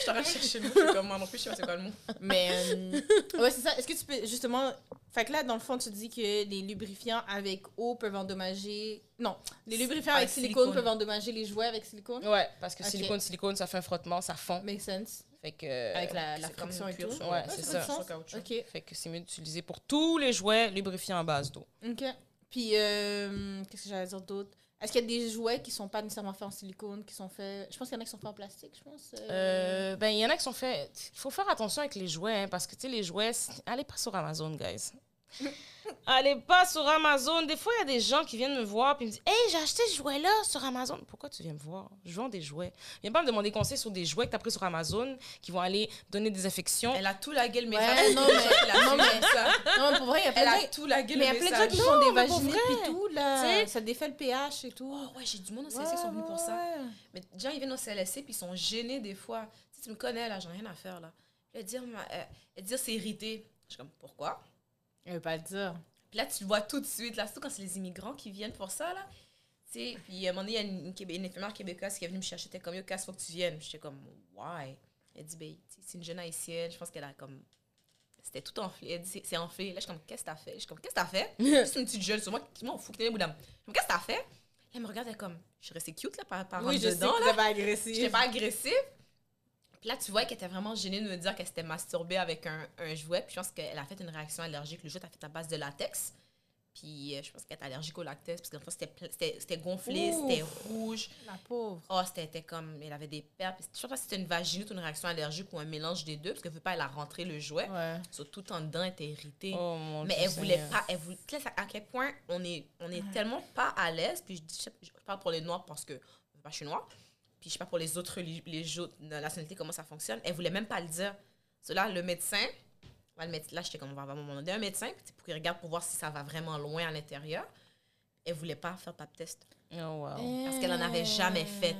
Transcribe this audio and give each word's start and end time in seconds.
Je 0.00 0.06
t'aurais 0.06 0.24
cherché 0.24 0.58
le 0.60 0.70
suis 0.70 0.86
comme 0.94 1.06
moi 1.06 1.18
non 1.18 1.26
plus, 1.26 1.36
je 1.38 1.44
sais 1.44 1.50
pas 1.50 1.56
c'est 1.56 1.62
quoi 1.62 1.76
le 1.76 1.82
mot. 1.82 1.90
Mais 2.20 2.48
euh, 2.72 3.00
ouais, 3.38 3.50
c'est 3.50 3.60
ça. 3.60 3.76
Est-ce 3.76 3.86
que 3.86 3.92
tu 3.92 4.04
peux 4.04 4.26
justement. 4.26 4.72
Fait 5.12 5.24
que 5.24 5.32
là, 5.32 5.42
dans 5.42 5.54
le 5.54 5.60
fond, 5.60 5.76
tu 5.76 5.90
dis 5.90 6.08
que 6.08 6.20
les 6.20 6.62
lubrifiants 6.62 7.20
avec 7.28 7.62
eau 7.76 7.94
peuvent 7.96 8.14
endommager. 8.14 9.02
Non, 9.18 9.36
les 9.66 9.76
lubrifiants 9.76 10.14
avec 10.14 10.28
silicone, 10.30 10.64
silicone. 10.64 10.74
peuvent 10.74 10.92
endommager 10.92 11.32
les 11.32 11.44
jouets 11.44 11.66
avec 11.66 11.84
silicone? 11.84 12.26
Ouais, 12.26 12.48
parce 12.60 12.74
que 12.74 12.82
Ok. 12.82 12.88
silicone, 12.88 13.20
silicone, 13.20 13.56
ça 13.56 13.66
fait 13.66 13.78
un 13.78 13.82
frottement, 13.82 14.20
ça 14.22 14.34
fond. 14.34 14.62
Makes 14.64 14.80
sense. 14.82 15.24
Fait 15.42 15.52
que. 15.52 15.94
Avec 15.96 16.12
la, 16.12 16.38
la 16.38 16.48
friction 16.50 16.86
et 16.88 16.94
tout? 16.94 17.08
Ouais, 17.08 17.42
Ah, 17.44 17.48
c'est 17.48 17.62
ça. 17.62 17.80
du 17.80 17.86
sens. 17.86 18.06
caoutchouc. 18.06 18.38
Ok. 18.38 18.64
Fait 18.66 18.80
que 18.82 18.94
c'est 18.94 19.08
mieux 19.08 19.20
d'utiliser 19.20 19.62
pour 19.62 19.80
tous 19.80 20.18
les 20.18 20.32
jouets 20.32 20.70
lubrifiants 20.70 21.18
à 21.18 21.24
base 21.24 21.50
d'eau. 21.50 21.66
Ok. 21.86 22.04
Puis, 22.50 22.72
euh, 22.74 23.62
qu'est-ce 23.70 23.84
que 23.84 23.88
j'allais 23.88 24.06
dire 24.08 24.20
d'autre? 24.20 24.50
Est-ce 24.82 24.92
qu'il 24.92 25.02
y 25.02 25.04
a 25.04 25.06
des 25.06 25.30
jouets 25.30 25.60
qui 25.60 25.70
sont 25.70 25.88
pas 25.88 26.00
nécessairement 26.02 26.32
faits 26.32 26.48
en 26.48 26.50
silicone, 26.50 27.04
qui 27.04 27.14
sont 27.14 27.28
faits. 27.28 27.68
Je 27.70 27.76
pense 27.78 27.88
qu'il 27.88 27.96
y 27.96 27.98
en 27.98 28.00
a 28.00 28.04
qui 28.04 28.10
sont 28.10 28.16
faits 28.16 28.26
en 28.30 28.32
plastique, 28.32 28.72
je 28.78 28.82
pense. 28.82 29.14
euh. 29.14 29.28
Euh, 29.30 29.96
ben, 29.96 30.08
il 30.08 30.18
y 30.18 30.24
en 30.26 30.30
a 30.30 30.36
qui 30.36 30.42
sont 30.42 30.54
faits. 30.54 30.90
Il 31.14 31.18
faut 31.18 31.28
faire 31.30 31.48
attention 31.50 31.80
avec 31.82 31.94
les 31.96 32.08
jouets, 32.08 32.34
hein, 32.44 32.48
parce 32.48 32.66
que, 32.66 32.74
tu 32.74 32.82
sais, 32.82 32.88
les 32.88 33.02
jouets, 33.02 33.30
allez 33.66 33.84
pas 33.84 33.96
sur 33.98 34.14
Amazon, 34.14 34.50
guys. 34.56 34.92
allez 36.06 36.36
pas 36.36 36.66
sur 36.66 36.86
Amazon. 36.86 37.42
Des 37.42 37.56
fois, 37.56 37.72
il 37.76 37.78
y 37.80 37.82
a 37.82 37.94
des 37.94 38.00
gens 38.00 38.24
qui 38.24 38.36
viennent 38.36 38.56
me 38.56 38.62
voir 38.64 38.96
et 39.00 39.04
me 39.04 39.10
disent 39.10 39.22
Hey, 39.26 39.34
j'ai 39.50 39.58
acheté 39.58 39.82
ce 39.88 39.96
jouet-là 39.96 40.28
sur 40.44 40.62
Amazon. 40.64 40.98
Pourquoi 41.08 41.28
tu 41.28 41.42
viens 41.42 41.52
me 41.52 41.58
voir? 41.58 41.88
Je 42.04 42.14
vends 42.14 42.28
des 42.28 42.40
jouets. 42.42 42.72
Viens 43.02 43.12
pas 43.12 43.22
me 43.22 43.26
demander 43.26 43.50
conseil 43.50 43.78
sur 43.78 43.90
des 43.90 44.04
jouets 44.04 44.26
que 44.26 44.30
tu 44.30 44.36
as 44.36 44.40
pris 44.40 44.50
sur 44.50 44.62
Amazon 44.62 45.16
qui 45.40 45.50
vont 45.52 45.60
aller 45.60 45.88
donner 46.10 46.30
des 46.30 46.46
infections. 46.46 46.94
Elle 46.94 47.06
a 47.06 47.14
tout 47.14 47.32
la 47.32 47.48
gueule, 47.48 47.66
mais 47.66 47.76
Ouais, 47.76 47.86
ça, 47.86 48.12
non, 48.14 48.26
mais- 48.26 48.32
elle 48.64 48.70
a 48.70 48.84
non, 48.84 48.90
tout 48.90 48.96
mais- 48.96 49.26
ça. 49.26 49.78
Non, 49.78 49.90
mais 49.92 49.98
pour 49.98 50.06
vrai, 50.08 50.20
il 50.20 50.24
y 50.24 50.28
a 50.28 50.32
plein 50.32 50.42
Elle 50.54 50.60
de 50.60 50.64
a 50.64 50.68
tout 50.68 50.86
la 50.86 51.02
gueule, 51.02 51.18
Mais 51.18 51.24
il 51.24 51.26
y 51.26 51.30
a 51.30 51.32
le 51.32 51.38
plein 51.38 51.50
de 51.50 51.54
gens 51.54 51.68
qui 51.68 51.76
message. 51.76 51.86
font 51.86 51.98
des 52.00 52.12
mais 52.12 52.26
pour 52.26 52.38
vaginés 52.40 52.52
vrai. 52.52 52.74
et 52.82 52.86
tout, 52.86 53.08
là. 53.12 53.66
Ça 53.66 53.80
défait 53.80 54.08
le 54.08 54.14
pH 54.14 54.64
et 54.64 54.72
tout. 54.72 54.92
Oh 54.94 55.18
ouais, 55.18 55.24
j'ai 55.26 55.38
du 55.38 55.52
monde 55.52 55.66
au 55.66 55.70
CLSC 55.70 55.94
qui 55.96 56.02
sont 56.02 56.10
venus 56.10 56.24
pour 56.26 56.38
ça. 56.38 56.54
Ouais. 56.56 56.84
Mais 57.14 57.20
des 57.20 57.38
gens, 57.38 57.50
ils 57.50 57.58
viennent 57.58 57.72
au 57.72 57.76
CLSC 57.76 58.22
puis 58.22 58.32
ils 58.32 58.34
sont 58.34 58.54
gênés 58.54 59.00
des 59.00 59.14
fois. 59.14 59.46
Tu, 59.72 59.76
sais, 59.78 59.82
tu 59.84 59.90
me 59.90 59.94
connais, 59.94 60.28
là, 60.28 60.38
j'en 60.40 60.50
ai 60.50 60.58
rien 60.58 60.66
à 60.70 60.74
faire, 60.74 61.00
là. 61.00 61.10
Elle 61.52 61.64
dire, 61.64 61.82
ma- 61.86 62.00
euh, 62.12 62.22
elle 62.56 62.64
dire 62.64 62.78
c'est 62.78 62.92
irrité. 62.92 63.46
Je 63.68 63.74
suis 63.74 63.78
comme, 63.78 63.90
pourquoi? 63.98 64.40
Elle 65.04 65.14
veut 65.14 65.20
pas 65.20 65.36
le 65.36 65.42
dire. 65.42 65.74
Puis 66.10 66.18
là, 66.18 66.26
tu 66.26 66.42
le 66.44 66.48
vois 66.48 66.60
tout 66.60 66.80
de 66.80 66.86
suite, 66.86 67.16
là, 67.16 67.26
surtout 67.26 67.40
quand 67.40 67.50
c'est 67.50 67.62
les 67.62 67.76
immigrants 67.76 68.14
qui 68.14 68.30
viennent 68.30 68.52
pour 68.52 68.70
ça, 68.70 68.92
là. 68.94 69.06
Tu 69.72 69.78
sais, 69.78 69.98
puis 70.04 70.26
à 70.26 70.30
un 70.30 70.32
moment 70.32 70.42
donné, 70.44 70.58
il 70.58 70.66
y 70.66 70.66
a 70.66 70.68
une, 70.68 70.86
une, 70.86 70.94
Québé- 70.94 71.14
une 71.14 71.24
infirmière 71.26 71.52
québécoise 71.54 71.96
qui 71.96 72.04
est 72.04 72.08
venue 72.08 72.18
me 72.18 72.22
chercher. 72.24 72.48
Était 72.48 72.58
comme, 72.58 72.74
yo, 72.74 72.82
Cass, 72.82 73.04
faut 73.06 73.12
que 73.12 73.20
tu 73.20 73.30
viennes. 73.32 73.60
J'étais 73.60 73.78
comme, 73.78 74.00
why? 74.34 74.76
Elle 75.14 75.24
dit, 75.24 75.36
ben, 75.36 75.54
sais, 75.68 75.80
c'est 75.86 75.98
une 75.98 76.02
jeune 76.04 76.18
haïtienne. 76.18 76.70
Je 76.72 76.76
pense 76.76 76.90
qu'elle 76.90 77.04
a 77.04 77.12
comme. 77.14 77.40
C'était 78.22 78.42
tout 78.42 78.58
enflé. 78.60 78.90
Elle 78.92 79.02
dit, 79.02 79.22
c'est- 79.24 79.36
enflé. 79.36 79.68
Là, 79.68 79.76
je 79.76 79.80
suis 79.80 79.86
comme, 79.86 80.00
qu'est-ce 80.06 80.22
que 80.22 80.26
t'as 80.26 80.36
fait? 80.36 80.54
Je 80.54 80.58
suis 80.58 80.66
comme, 80.66 80.80
qu'est-ce 80.80 80.94
que 80.94 81.00
t'as 81.00 81.06
fait? 81.06 81.34
C'est 81.38 81.78
une 81.80 81.86
petite 81.86 82.02
jeune 82.02 82.20
sur 82.20 82.32
moi 82.32 82.40
qui 82.52 82.64
m'en 82.64 82.76
fout, 82.78 82.96
que 82.96 83.02
t'es 83.02 83.10
bout 83.10 83.18
d'âme. 83.18 83.34
Je 83.38 83.44
suis 83.44 83.56
comme, 83.66 83.74
qu'est-ce 83.74 83.86
que 83.86 83.92
t'as 83.92 83.98
fait? 84.00 84.26
Elle 84.74 84.82
me 84.82 84.86
regarde, 84.88 85.06
elle 85.08 85.14
est 85.14 85.16
comme, 85.16 85.38
je 85.60 85.66
suis 85.66 85.74
restée 85.74 85.92
cute, 85.92 86.16
là, 86.16 86.24
par, 86.24 86.46
par 86.48 86.64
Oui, 86.64 86.74
je 86.78 86.88
sais 86.88 86.94
dedans, 86.96 87.12
que 87.12 87.24
là. 87.24 87.30
avez 87.30 87.60
agressif. 87.60 87.94
J'étais 87.94 88.10
pas 88.10 88.20
agressive. 88.22 88.72
Puis 89.80 89.88
là, 89.88 89.96
tu 89.96 90.10
vois 90.10 90.24
qu'elle 90.24 90.36
était 90.36 90.48
vraiment 90.48 90.74
gênée 90.74 91.00
de 91.00 91.08
me 91.08 91.16
dire 91.16 91.34
qu'elle 91.34 91.46
s'était 91.46 91.62
masturbée 91.62 92.18
avec 92.18 92.46
un, 92.46 92.68
un 92.78 92.94
jouet. 92.94 93.22
Puis 93.22 93.34
je 93.34 93.40
pense 93.40 93.50
qu'elle 93.50 93.78
a 93.78 93.84
fait 93.84 93.98
une 94.00 94.10
réaction 94.10 94.42
allergique. 94.42 94.82
Le 94.82 94.90
jouet 94.90 95.02
a 95.04 95.08
fait 95.08 95.24
à 95.24 95.28
base 95.28 95.48
de 95.48 95.56
latex. 95.56 96.14
Puis 96.74 97.16
euh, 97.16 97.22
je 97.22 97.32
pense 97.32 97.44
qu'elle 97.44 97.56
était 97.56 97.66
allergique 97.66 97.98
au 97.98 98.02
lactose 98.02 98.40
parce 98.40 98.76
que 98.76 98.86
c'était, 99.00 99.36
c'était 99.40 99.58
gonflé, 99.58 100.12
c'était 100.12 100.42
rouge. 100.68 101.10
La 101.26 101.36
pauvre. 101.48 101.82
Oh, 101.88 102.00
c'était 102.14 102.42
comme. 102.42 102.80
Elle 102.82 102.92
avait 102.92 103.08
des 103.08 103.22
pertes. 103.22 103.68
Je 103.74 103.78
sais 103.78 103.88
pas 103.88 103.96
si 103.96 104.04
c'était 104.04 104.16
une 104.16 104.26
vaginite 104.26 104.70
ou 104.70 104.74
une 104.74 104.78
réaction 104.78 105.08
allergique 105.08 105.52
ou 105.52 105.58
un 105.58 105.64
mélange 105.64 106.04
des 106.04 106.16
deux 106.16 106.30
parce 106.30 106.42
qu'elle 106.42 106.52
veut 106.52 106.60
pas, 106.60 106.74
elle 106.74 106.80
a 106.80 106.86
rentré 106.86 107.24
le 107.24 107.38
jouet. 107.40 107.68
Ouais. 107.68 108.00
tout 108.30 108.52
en 108.52 108.60
dedans, 108.60 108.82
elle 108.82 108.92
était 108.92 109.08
irritée. 109.08 109.54
Oh, 109.58 109.76
mon 109.76 110.04
Mais 110.04 110.16
elle 110.20 110.30
voulait 110.30 110.64
pas. 110.70 110.84
Elle 110.88 110.98
voulait, 110.98 111.18
à 111.56 111.64
quel 111.64 111.86
point 111.86 112.12
on 112.28 112.42
est, 112.44 112.66
on 112.78 112.90
est 112.90 113.10
tellement 113.12 113.42
pas 113.54 113.70
à 113.70 113.90
l'aise. 113.90 114.22
Puis 114.24 114.36
je, 114.36 114.42
dis, 114.42 114.58
je 114.82 114.90
parle 115.04 115.18
pour 115.18 115.32
les 115.32 115.40
Noirs 115.40 115.64
parce 115.64 115.84
que 115.84 115.94
pas, 116.42 116.50
je 116.50 116.56
suis 116.56 116.64
noire. 116.64 116.88
Puis 117.40 117.48
je 117.48 117.54
sais 117.54 117.58
pas 117.58 117.66
pour 117.66 117.78
les 117.78 117.96
autres, 117.96 118.20
les 118.20 118.78
autres 118.78 118.94
nationalités 119.00 119.54
comment 119.54 119.72
ça 119.72 119.84
fonctionne. 119.84 120.20
Elle 120.24 120.34
voulait 120.34 120.50
même 120.50 120.66
pas 120.66 120.80
le 120.80 120.88
dire. 120.88 121.14
Cela, 121.62 121.88
le 121.88 122.02
médecin 122.02 122.46
là, 123.52 123.62
j'étais 123.62 123.78
comme, 123.78 123.90
on 123.90 123.94
va 123.94 124.14
demander 124.14 124.52
un 124.52 124.58
médecin 124.58 124.88
pour 125.16 125.24
qu'il 125.24 125.34
regarde 125.34 125.58
pour 125.58 125.70
voir 125.70 125.82
si 125.82 125.96
ça 125.96 126.10
va 126.10 126.22
vraiment 126.22 126.58
loin 126.58 126.86
à 126.86 126.90
l'intérieur. 126.90 127.46
Elle 128.24 128.34
voulait 128.34 128.56
pas 128.56 128.76
faire 128.76 128.94
pap 128.94 129.14
test. 129.16 129.46
Oh, 129.72 129.76
wow. 129.76 130.44
Parce 130.44 130.58
qu'elle 130.58 130.72
en 130.72 130.80
avait 130.80 131.04
jamais 131.04 131.44
fait. 131.44 131.76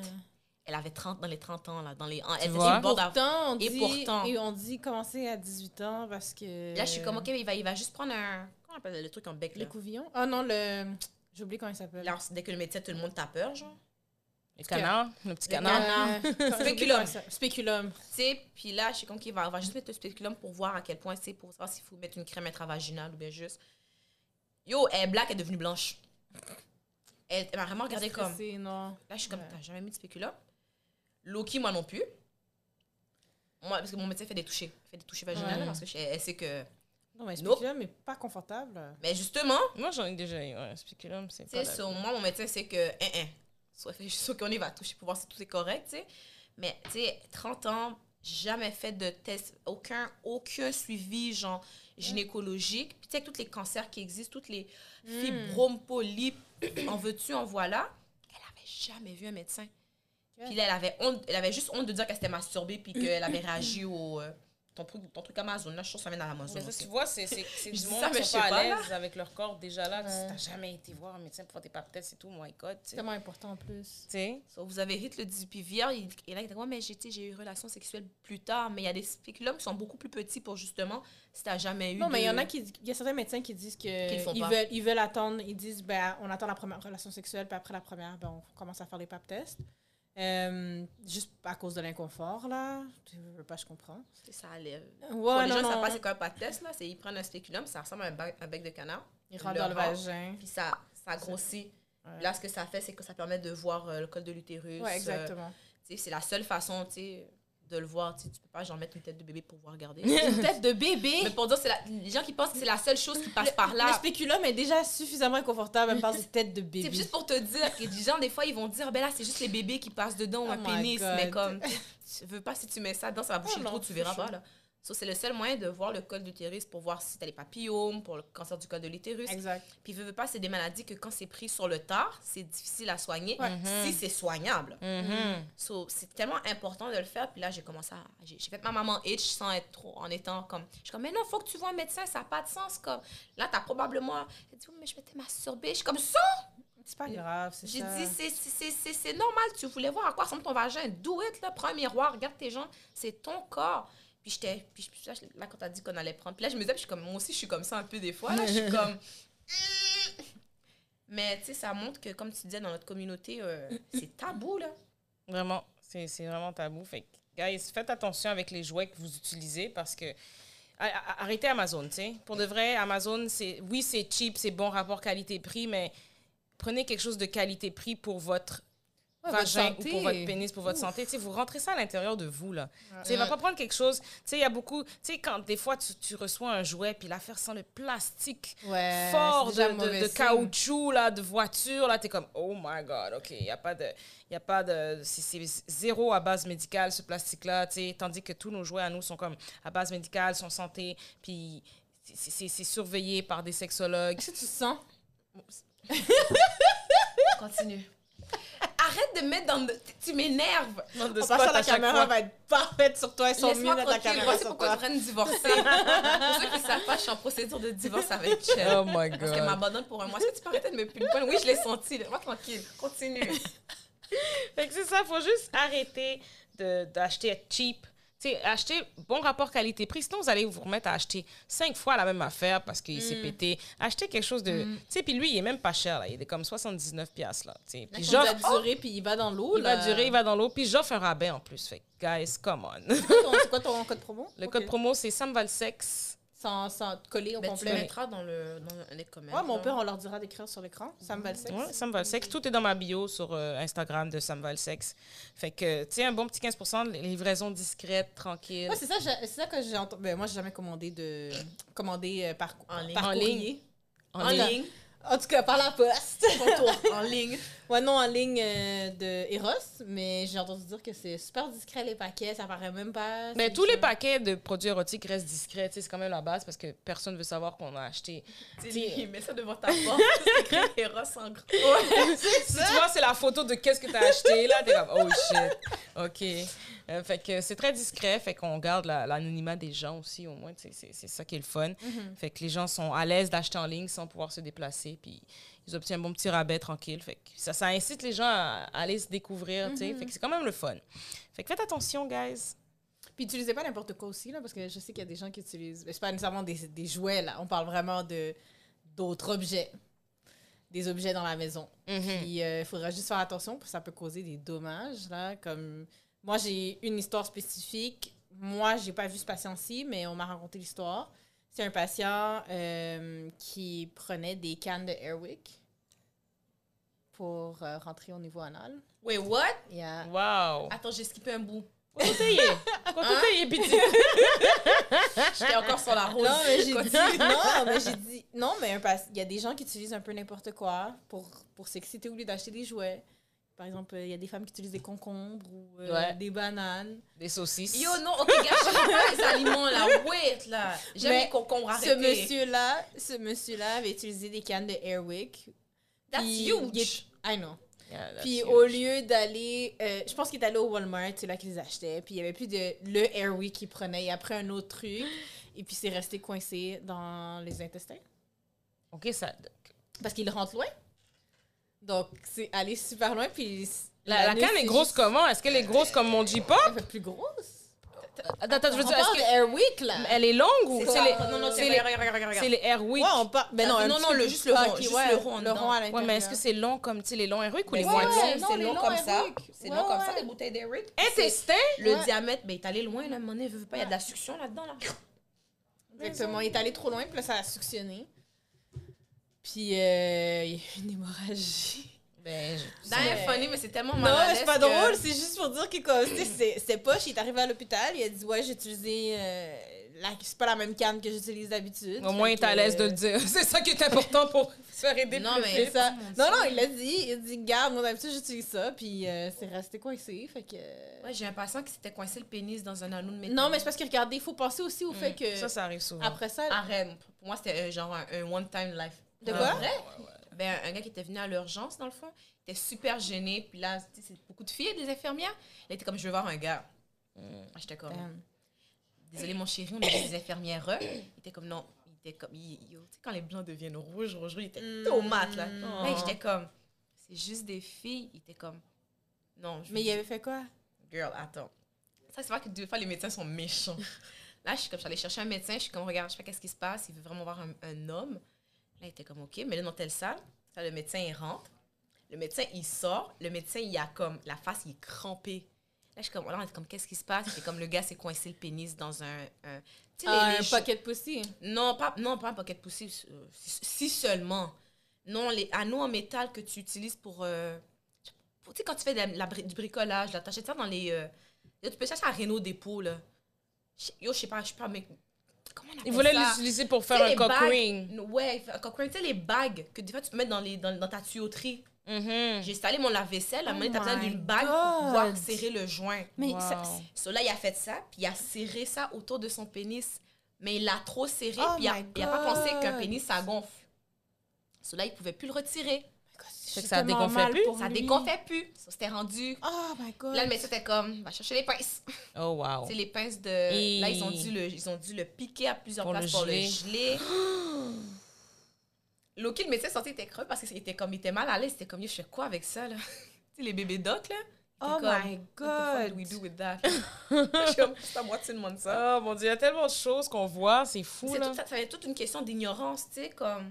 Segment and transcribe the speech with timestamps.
[0.65, 2.23] Elle avait 30 dans les 30 ans, là, dans les...
[2.41, 4.25] Elle et pourtant, on dit, et pourtant...
[4.25, 6.77] Et on dit commencer à 18 ans parce que...
[6.77, 8.47] Là, je suis comme, OK, il va, il va juste prendre un...
[8.63, 9.65] Comment on appelle le truc en bec, là?
[9.65, 10.09] Le couvillon?
[10.15, 10.87] Ah non, le...
[11.33, 12.09] J'ai oublié comment il s'appelle.
[12.31, 13.77] dès que le médecin, tout le monde t'a peur, genre.
[14.61, 16.21] Le canard, le petit canard.
[16.61, 17.05] spéculum.
[17.29, 17.91] Spéculum.
[17.93, 20.77] Tu sais, puis là, je sais qu'il va, va juste mettre le spéculum pour voir
[20.77, 23.59] à quel point c'est, pour savoir s'il faut mettre une crème intravaginale ou bien juste.
[24.67, 25.97] Yo, elle est black, elle est devenue blanche.
[27.29, 28.33] Elle, m'a vraiment regardé comme.
[28.59, 28.97] Non?
[29.09, 30.33] Là, je suis comme, t'as jamais mis de spéculum?
[31.25, 32.03] Loki, moi non plus.
[33.63, 34.73] Moi, parce que mon médecin fait des touchés.
[34.91, 36.65] fait des touchés vaginales parce qu'elle sait que.
[37.19, 38.79] Non, mais spéculum n'est pas confortable.
[39.03, 39.59] Mais justement.
[39.77, 40.55] Moi, j'en ai déjà eu.
[40.55, 41.83] Ouais, spéculum, c'est pas.
[41.93, 42.91] Moi, mon médecin sait que.
[42.91, 43.27] Hein, hein,
[43.81, 46.07] Soit suis sûre qu'on y va toucher pour voir si tout est correct, tu sais.
[46.59, 51.64] Mais, tu sais, 30 ans, jamais fait de test, aucun, aucun suivi, genre,
[51.97, 52.91] gynécologique.
[53.01, 54.66] Puis, tu sais, tous les cancers qui existent, toutes les
[55.05, 55.20] hmm.
[55.22, 56.39] fibromes, polypes,
[56.89, 57.91] en veux-tu, en voilà.
[58.28, 59.66] Elle avait jamais vu un médecin.
[60.45, 62.93] Puis là, elle avait, honte, elle avait juste honte de dire qu'elle s'était masturbée puis
[62.93, 64.20] qu'elle avait réagi au...
[64.20, 64.31] Euh,
[64.75, 66.55] ton truc, ton truc Amazon, là, je trouve ça vient dans Amazon.
[66.55, 69.59] Mais ça, tu vois, c'est du monde qui sont pas à l'aise avec leur corps
[69.59, 70.03] déjà là.
[70.03, 72.79] Tu n'as jamais été voir un médecin pour faire tes papetettes, c'est tout, moi, écoute.
[72.83, 74.07] C'est tellement important en plus.
[74.11, 77.27] Tu so, vous avez hit le 18 VR, et là, il dit, ouais, mais j'ai
[77.27, 79.97] eu une relation sexuelle plus tard, mais il y a des spéculums qui sont beaucoup
[79.97, 81.03] plus petits pour justement,
[81.33, 81.99] si tu n'as jamais eu.
[81.99, 83.91] Non, mais il y en a qui, il y a certains médecins qui disent qu'ils
[84.35, 87.57] ils veulent, ils veulent attendre, ils disent, ben, on attend la première relation sexuelle, puis
[87.57, 89.59] après la première, ben, on commence à faire les pap tests.
[90.21, 92.83] Euh, juste à cause de l'inconfort, là.
[93.11, 94.01] Je veux pas, je comprends.
[94.31, 94.83] Ça allait.
[95.12, 96.71] Ouais, les gens, ça passe quoi pas de test, là.
[96.73, 99.07] C'est ils prennent un spéculum, ça ressemble à un, bec, de canard.
[99.31, 100.35] Ils rentrent dans le vagin.
[100.39, 101.73] Puis ça, ça grossit.
[102.21, 104.33] Là, ce que ça fait, c'est que ça permet de voir euh, le col de
[104.33, 104.83] l'utérus.
[104.83, 105.53] Ouais, exactement.
[105.91, 107.31] Euh, c'est la seule façon, tu sais
[107.71, 108.16] de le voir.
[108.16, 110.03] Tu, tu peux pas genre mettre une tête de bébé pour voir regarder.
[110.03, 111.12] une tête de bébé?
[111.25, 113.53] Mais pour dire, c'est les gens qui pensent que c'est la seule chose qui passe
[113.53, 113.89] par là.
[113.89, 116.89] Le spéculum est déjà suffisamment inconfortable même par une tête de bébé.
[116.91, 119.11] C'est juste pour te dire que les gens, des fois, ils vont dire, ben là,
[119.14, 121.01] c'est juste les bébés qui passent dedans ou un oh pénis.
[121.16, 123.66] Mais comme, tu veux pas, si tu mets ça dedans, ça va boucher oh le
[123.66, 124.43] trou, tu verras pas, là
[124.83, 127.33] c'est le seul moyen de voir le col d'utérus pour voir si tu as les
[127.33, 129.31] papillomes, pour le cancer du col de l'utérus.
[129.31, 129.64] Exact.
[129.85, 132.43] Puis, veux, veux pas, c'est des maladies que quand c'est pris sur le tard, c'est
[132.43, 133.39] difficile à soigner
[133.85, 134.76] si c'est soignable.
[134.83, 135.87] Mm-hmm.
[135.89, 137.31] c'est tellement important de le faire.
[137.31, 138.05] Puis là, j'ai commencé à.
[138.24, 139.97] J'ai fait ma maman itch sans être trop.
[139.97, 140.64] En étant comme.
[140.72, 142.49] Je suis comme, mais non, faut que tu vois un médecin, ça n'a pas de
[142.49, 142.78] sens.
[142.78, 143.01] Comme,
[143.37, 144.26] là, tu as probablement.
[144.53, 145.70] Elle dit, mais je m'étais masturbée.
[145.70, 146.20] Je suis comme ça?
[146.85, 148.07] C'est pas grave, c'est J'ai dit,
[148.93, 150.89] c'est normal, tu voulais voir à quoi ressemble ton vagin.
[150.89, 153.89] Do it, là, prends un miroir, regarde tes jambes, c'est ton corps.
[154.31, 154.64] Puis j'étais.
[154.74, 154.91] Puis
[155.35, 156.37] là, quand t'as dit qu'on allait prendre.
[156.37, 157.01] Puis là, je me disais, puis je suis comme.
[157.01, 158.37] Moi aussi, je suis comme ça un peu des fois.
[158.37, 158.97] Là, je suis comme.
[161.09, 164.59] Mais tu sais, ça montre que, comme tu disais, dans notre communauté, euh, c'est tabou,
[164.59, 164.68] là.
[165.26, 165.64] Vraiment.
[165.81, 166.85] C'est vraiment tabou.
[166.85, 167.05] Fait
[167.37, 170.07] guys, faites attention avec les jouets que vous utilisez parce que.
[170.78, 172.14] Arrêtez Amazon, tu sais.
[172.24, 175.93] Pour de vrai, Amazon, c'est oui, c'est cheap, c'est bon rapport qualité-prix, mais
[176.57, 178.62] prenez quelque chose de qualité-prix pour votre
[179.23, 181.05] vagin ou pour votre pénis, pour votre santé.
[181.05, 182.68] Tu sais, vous rentrez ça à l'intérieur de vous, là.
[183.03, 184.01] Tu sais, va pas prendre quelque chose...
[184.01, 184.83] Tu sais, il y a beaucoup...
[184.85, 188.57] Tu sais, quand des fois, tu, tu, reçois un jouet, puis l'affaire sent le plastique
[188.62, 193.43] fort de, de, caoutchouc, là, de voiture, là, t'es comme, oh my God, OK, il
[193.43, 193.87] n'y a pas de...
[194.31, 195.01] Il a pas de...
[195.03, 198.91] C'est zéro à base médicale, ce plastique-là, tu sais, tandis que tous nos jouets à
[198.91, 201.62] nous sont comme à base médicale, sont santé, puis
[202.03, 204.16] c'est surveillé par des sexologues.
[204.16, 204.79] Qu'est-ce que tu sens?
[207.39, 207.85] Continue.
[208.91, 209.66] Arrête de mettre dans.
[210.03, 210.82] Tu m'énerves.
[211.01, 213.30] On passe la caméra va être parfaite sur toi.
[213.30, 214.36] Ils sont mieux la caméra.
[214.36, 215.34] C'est pourquoi je de divorcer.
[215.43, 218.68] pour ceux qui ne savent pas, je suis en procédure de divorce avec Chell.
[218.76, 219.20] Oh my God.
[219.20, 220.18] Parce qu'elle m'abandonne pour un mois.
[220.18, 221.09] Est-ce que tu peux arrêter de me punir?
[221.26, 222.01] Oui, je l'ai senti.
[222.09, 222.62] Moi, tranquille.
[222.78, 223.20] Continue.
[224.57, 225.01] fait que c'est ça.
[225.03, 226.20] Il faut juste arrêter
[226.59, 227.86] d'acheter cheap
[228.29, 228.75] sais, acheter
[229.09, 230.03] bon rapport qualité-prix.
[230.03, 233.16] Sinon, vous allez vous remettre à acheter cinq fois la même affaire parce qu'il s'est
[233.16, 233.23] mm.
[233.23, 233.59] pété.
[233.79, 234.64] Achetez quelque chose de.
[234.64, 234.77] Mm.
[234.77, 236.09] Tu sais, puis lui, il est même pas cher, là.
[236.09, 237.55] Il est comme 79 pièces là.
[237.71, 239.57] Puis il va durer, puis il va dans l'eau.
[239.57, 240.49] Il va durer, il va dans l'eau.
[240.51, 241.66] Puis j'offre un rabais en plus.
[241.66, 242.95] Fait guys, come on.
[242.95, 244.29] C'est quoi, ton code promo?
[244.39, 246.18] Le code promo, c'est Samvalsex.
[246.41, 247.70] Sans, sans coller au Ben, complet.
[247.70, 249.41] Tu mettras dans le dans les commentaires.
[249.41, 250.93] Ouais, mon père, on leur dira d'écrire sur l'écran.
[251.01, 251.53] Ça me va le sexe.
[251.53, 252.28] Ouais, Sam le.
[252.28, 254.95] Tout est dans ma bio sur euh, Instagram de Sam va le sexe.
[255.34, 258.70] Fait que, tu sais, un bon petit 15 de livraison discrète, tranquille.
[258.70, 260.03] Ouais, c'est ça, c'est ça que j'ai entendu.
[260.03, 261.30] Ben, moi, j'ai jamais commandé de
[261.74, 262.95] commandé euh, par, En ligne.
[262.95, 263.57] par En ligne.
[264.14, 264.47] En ligne.
[264.47, 264.64] ligne.
[265.05, 266.26] En tout cas, par la poste.
[266.93, 267.38] En ligne.
[267.71, 269.49] Ouais, non, en ligne euh, de Eros,
[269.87, 273.33] mais j'ai entendu dire que c'est super discret les paquets, ça paraît même pas.
[273.35, 275.68] Mais c'est tous les paquets de produits érotiques restent discrets.
[275.68, 278.23] tu sais, C'est quand même la base parce que personne veut savoir qu'on a acheté.
[278.62, 280.01] Tu sais, il met ça devant ta porte.
[280.25, 281.43] C'est écrit Eros en gros.
[282.16, 284.89] Si tu vois, c'est la photo de qu'est-ce que tu as acheté, là, t'es comme,
[285.07, 285.59] oh shit.
[285.97, 286.49] OK.
[286.91, 290.35] Euh, fait que c'est très discret, fait qu'on garde la- l'anonymat des gens aussi, au
[290.35, 291.68] moins, c'est c'est ça qui est le fun.
[291.68, 292.14] Mhm.
[292.16, 295.23] Fait que les gens sont à l'aise d'acheter en ligne sans pouvoir se déplacer, puis
[295.71, 297.03] ils obtiennent un bon petit rabais tranquille.
[297.03, 299.95] Fait que ça, ça incite les gens à, à aller se découvrir, tu sais.
[299.95, 300.75] Fait que c'est quand même le fun.
[301.33, 302.55] Fait que faites attention, guys.
[303.16, 305.16] Puis utilisez pas n'importe quoi aussi, là, parce que je sais qu'il y a des
[305.16, 305.85] gens qui utilisent.
[305.87, 307.37] C'est pas nécessairement des, des jouets, là.
[307.41, 308.35] On parle vraiment de
[308.97, 309.71] d'autres objets.
[310.71, 311.68] Des objets dans la maison.
[311.85, 315.37] Puis il faudra juste faire attention, parce que ça peut causer des dommages, là.
[315.37, 315.87] Comme.
[316.23, 318.14] Moi, j'ai une histoire spécifique.
[318.33, 321.11] Moi, j'ai pas vu ce patient-ci, mais on m'a raconté l'histoire.
[321.51, 325.60] C'est un patient euh, qui prenait des cannes de Airwick
[327.21, 328.81] pour euh, rentrer au niveau anal.
[329.03, 329.45] Wait, what?
[329.71, 330.07] Yeah.
[330.07, 330.68] Wow.
[330.71, 331.62] Attends, j'ai skippé un bout.
[331.95, 333.77] Quand Quand t'es petit.
[335.39, 336.27] J'étais encore sur la rose.
[336.27, 339.55] Non, mais j'ai dit, non, mais j'ai dit, non, mais il y a des gens
[339.55, 343.05] qui utilisent un peu n'importe quoi pour, pour s'exciter au lieu d'acheter des jouets.
[343.55, 346.14] Par exemple, il y a des femmes qui utilisent des concombres ou euh, Ouais.
[346.14, 347.01] des bananes.
[347.18, 347.79] Des saucisses.
[347.79, 349.87] Yo, non, ok, gâche pas les aliments, là.
[350.09, 350.75] Wait, là.
[350.95, 351.97] J'aime les concombres, Ce arrêtez.
[351.97, 355.51] monsieur-là, ce monsieur-là avait utilisé des cannes de Airwick.
[356.11, 357.10] That's huge.
[357.25, 357.57] Est- I know.
[357.91, 361.37] Yeah, Puis au lieu d'aller, euh, je pense qu'il est allé au Walmart, c'est là
[361.37, 362.01] qu'il les achetait.
[362.03, 364.05] Puis il y avait plus de le Airwick qu'il prenait.
[364.05, 365.05] Il a pris un autre truc.
[365.57, 367.97] Et puis c'est resté coincé dans les intestins.
[368.93, 369.33] OK, ça...
[370.03, 370.66] Parce qu'il rentre loin.
[371.83, 373.29] Donc, c'est aller super loin.
[373.29, 373.68] Puis
[374.07, 375.27] La, la canne est grosse juste- comment?
[375.27, 376.57] Est-ce qu'elle est grosse comme mon J-pop?
[376.68, 377.60] Elle fait plus grosse.
[378.41, 379.95] Attends, attends, je veux dire, est-ce de Airwick, là.
[380.05, 382.35] que elle est longue ou C'est les, Non, non, c'est c'est les, regarde, regarde, regarde.
[382.39, 383.05] c'est les Airwick?
[383.05, 383.49] Ouais, on parle.
[383.53, 385.71] Ben non, Ah, non, non, le- juste le rond, juste ouais, le rond Le rond
[385.71, 386.03] à Ouais, l'intérieur.
[386.07, 388.43] mais est-ce que c'est long comme, tu sais, les longs Airwick ou les Ouais, moitiés?
[388.49, 389.25] C'est long comme ça.
[389.53, 390.21] C'est Ouais, long comme ça, ouais.
[390.21, 390.87] les bouteilles d'Eric.
[391.11, 391.53] Intestin?
[391.79, 392.05] Le Ouais.
[392.05, 394.01] diamètre, ben, il est allé loin, là, mon veut pas, il y a de la
[394.01, 394.75] succion là-dedans, là.
[396.01, 396.41] Exactement.
[396.41, 398.07] Il est allé trop loin, puis là, ça a suctionné.
[399.43, 401.89] Puis, euh, il y a eu une hémorragie.
[402.31, 404.97] Ben, je- Mais- funny, mais c'est tellement Non, mal à mais c'est pas que- drôle,
[404.97, 407.93] c'est juste pour dire que comme, tu sais, c'est- poche, il est arrivé à l'hôpital,
[407.95, 409.57] il a dit ouais, j'ai utilisé euh,
[410.01, 412.05] la c'est pas la même canne que j'utilise d'habitude.
[412.07, 413.20] Au moins, il est à l'aise de le dire.
[413.26, 415.72] C'est ça qui est important pour se faire aider Non, plus mais- vite.
[415.74, 415.91] Ça.
[416.16, 416.97] Non, non, il l'a dit.
[417.09, 418.72] Il a dit, garde, moi d'habitude, j'utilise ça.
[418.72, 420.26] Puis euh, c'est resté coincé.
[420.33, 420.57] Fait que.
[420.57, 423.35] Ouais, j'ai un patient qui s'était coincé le pénis dans un anneau de métal.
[423.37, 425.37] non, mais c'est parce que regardez, il faut penser aussi au fait que.
[425.37, 426.03] Ça, ça arrive souvent.
[426.03, 426.45] après ça.
[426.51, 426.89] Arrête.
[427.18, 428.95] Pour moi, c'était euh, genre un, un one-time life.
[429.20, 429.53] De quoi?
[429.53, 429.68] vrai?
[430.37, 432.11] Ben, un gars qui était venu à l'urgence, dans le fond,
[432.47, 433.47] il était super gêné.
[433.51, 435.35] Puis là, c'est beaucoup de filles, des infirmières.
[435.68, 436.68] Il était comme, je veux voir un gars.
[437.57, 438.20] J'étais comme, Damn.
[439.12, 440.78] désolé, mon chéri, on est des infirmières.
[440.81, 441.66] Il était comme, non.
[441.87, 444.62] Il était comme, il- tu sais, quand les blancs deviennent rouges, rouges, rouges, il était
[444.62, 444.85] Mm.
[444.85, 445.49] tomate, là.
[445.51, 445.85] Oh.
[445.85, 446.49] Là, j'étais comme,
[446.97, 448.09] c'est juste des filles.
[448.14, 448.59] Il était comme,
[449.37, 449.62] non.
[449.64, 450.45] je Mais veux il avait fait quoi?
[450.91, 451.51] Girl, attends.
[452.11, 453.76] Ça, c'est vrai que des fois, les médecins sont méchants.
[454.47, 456.16] Là, je suis comme, je suis allée chercher un médecin, je suis comme, regarde, je
[456.16, 458.18] sais pas qu'est-ce qui se passe, il veut vraiment voir un, un homme.
[458.81, 460.18] Là, il était comme, OK, mais là, dans telle salle,
[460.55, 461.51] ça, le médecin, il rentre.
[462.11, 463.14] Le médecin, il sort.
[463.20, 465.47] Le médecin, il a comme, la face, il est crampé.
[465.97, 467.26] Là, je suis comme, là, on était comme, qu'est-ce qui se passe?
[467.35, 469.22] C'est comme, le gars s'est coincé le pénis dans un.
[469.45, 469.61] un
[469.99, 471.22] tu sais, les- Ah, un pocket pussy.
[471.43, 474.53] non, pas, non, pas un pocket pussy, euh, si, seulement.
[475.07, 477.22] Non, les anneaux en métal que tu utilises pour.
[477.22, 477.59] euh,
[478.47, 480.91] tu sais, quand tu fais de la- du bricolage, là, t'achètes ça dans les.
[480.91, 481.07] euh,
[481.62, 482.99] là, tu peux chercher à Renault Dépôt, là.
[484.01, 484.87] Yo, je sais pas, je sais pas, mais.
[485.55, 486.29] Comment on appelle Il voulait ça?
[486.31, 488.01] l'utiliser pour faire un cock ring.
[488.11, 490.41] Ouais, un cock ring, tu sais, les bagues que des fois tu peux mettre dans,
[490.41, 491.65] les, dans, dans ta tuyauterie.
[491.87, 492.43] Mhm.
[492.43, 495.17] J'ai installé mon lave-vaisselle, à un Oh moment donné, t'as besoin d'une bague pour pouvoir
[495.17, 496.03] serrer le joint.
[496.19, 496.39] Mais Wow.
[496.41, 496.63] ça-
[496.95, 500.01] So là, il a fait ça, puis il a serré ça autour de son pénis.
[500.39, 502.75] Mais il l'a trop serré, Oh puis il a, my il a pas pensé qu'un
[502.79, 503.49] pénis, ça gonfle.
[504.63, 505.85] So là, il pouvait plus le retirer.
[506.55, 507.45] Fait que ça dégonflait plus?
[507.59, 508.53] Ça dégonflait plus.
[508.57, 509.37] So, c'était rendu.
[509.43, 510.15] Oh my god.
[510.15, 511.83] Là, le médecin était comme, va chercher les pinces.
[512.17, 512.67] Oh, wow.
[512.67, 513.31] C'est les pinces de.
[513.53, 516.01] Et- Là, ils ont, dû le, ils ont dû le piquer à plusieurs Pour le
[516.01, 516.99] places pour le geler.
[519.17, 521.39] Loki, le médecin sorti, il était creux parce qu'il était comme, il était mal à
[521.39, 521.53] l'aise.
[521.53, 522.77] Il était comme, je fais quoi avec ça, là?
[523.35, 524.17] tu sais, les bébés doc, là?
[524.63, 525.89] Oh comme, my What the fuck god.
[525.91, 526.59] do we do with that?
[526.65, 526.69] Je
[527.47, 528.99] suis comme, c'est à moitié de ça.
[528.99, 531.29] Oh mon dieu, il y a tellement de choses qu'on voit, c'est fou là.
[531.29, 533.51] tout, ça, ça va être toute une question d'ignorance, tu sais, comme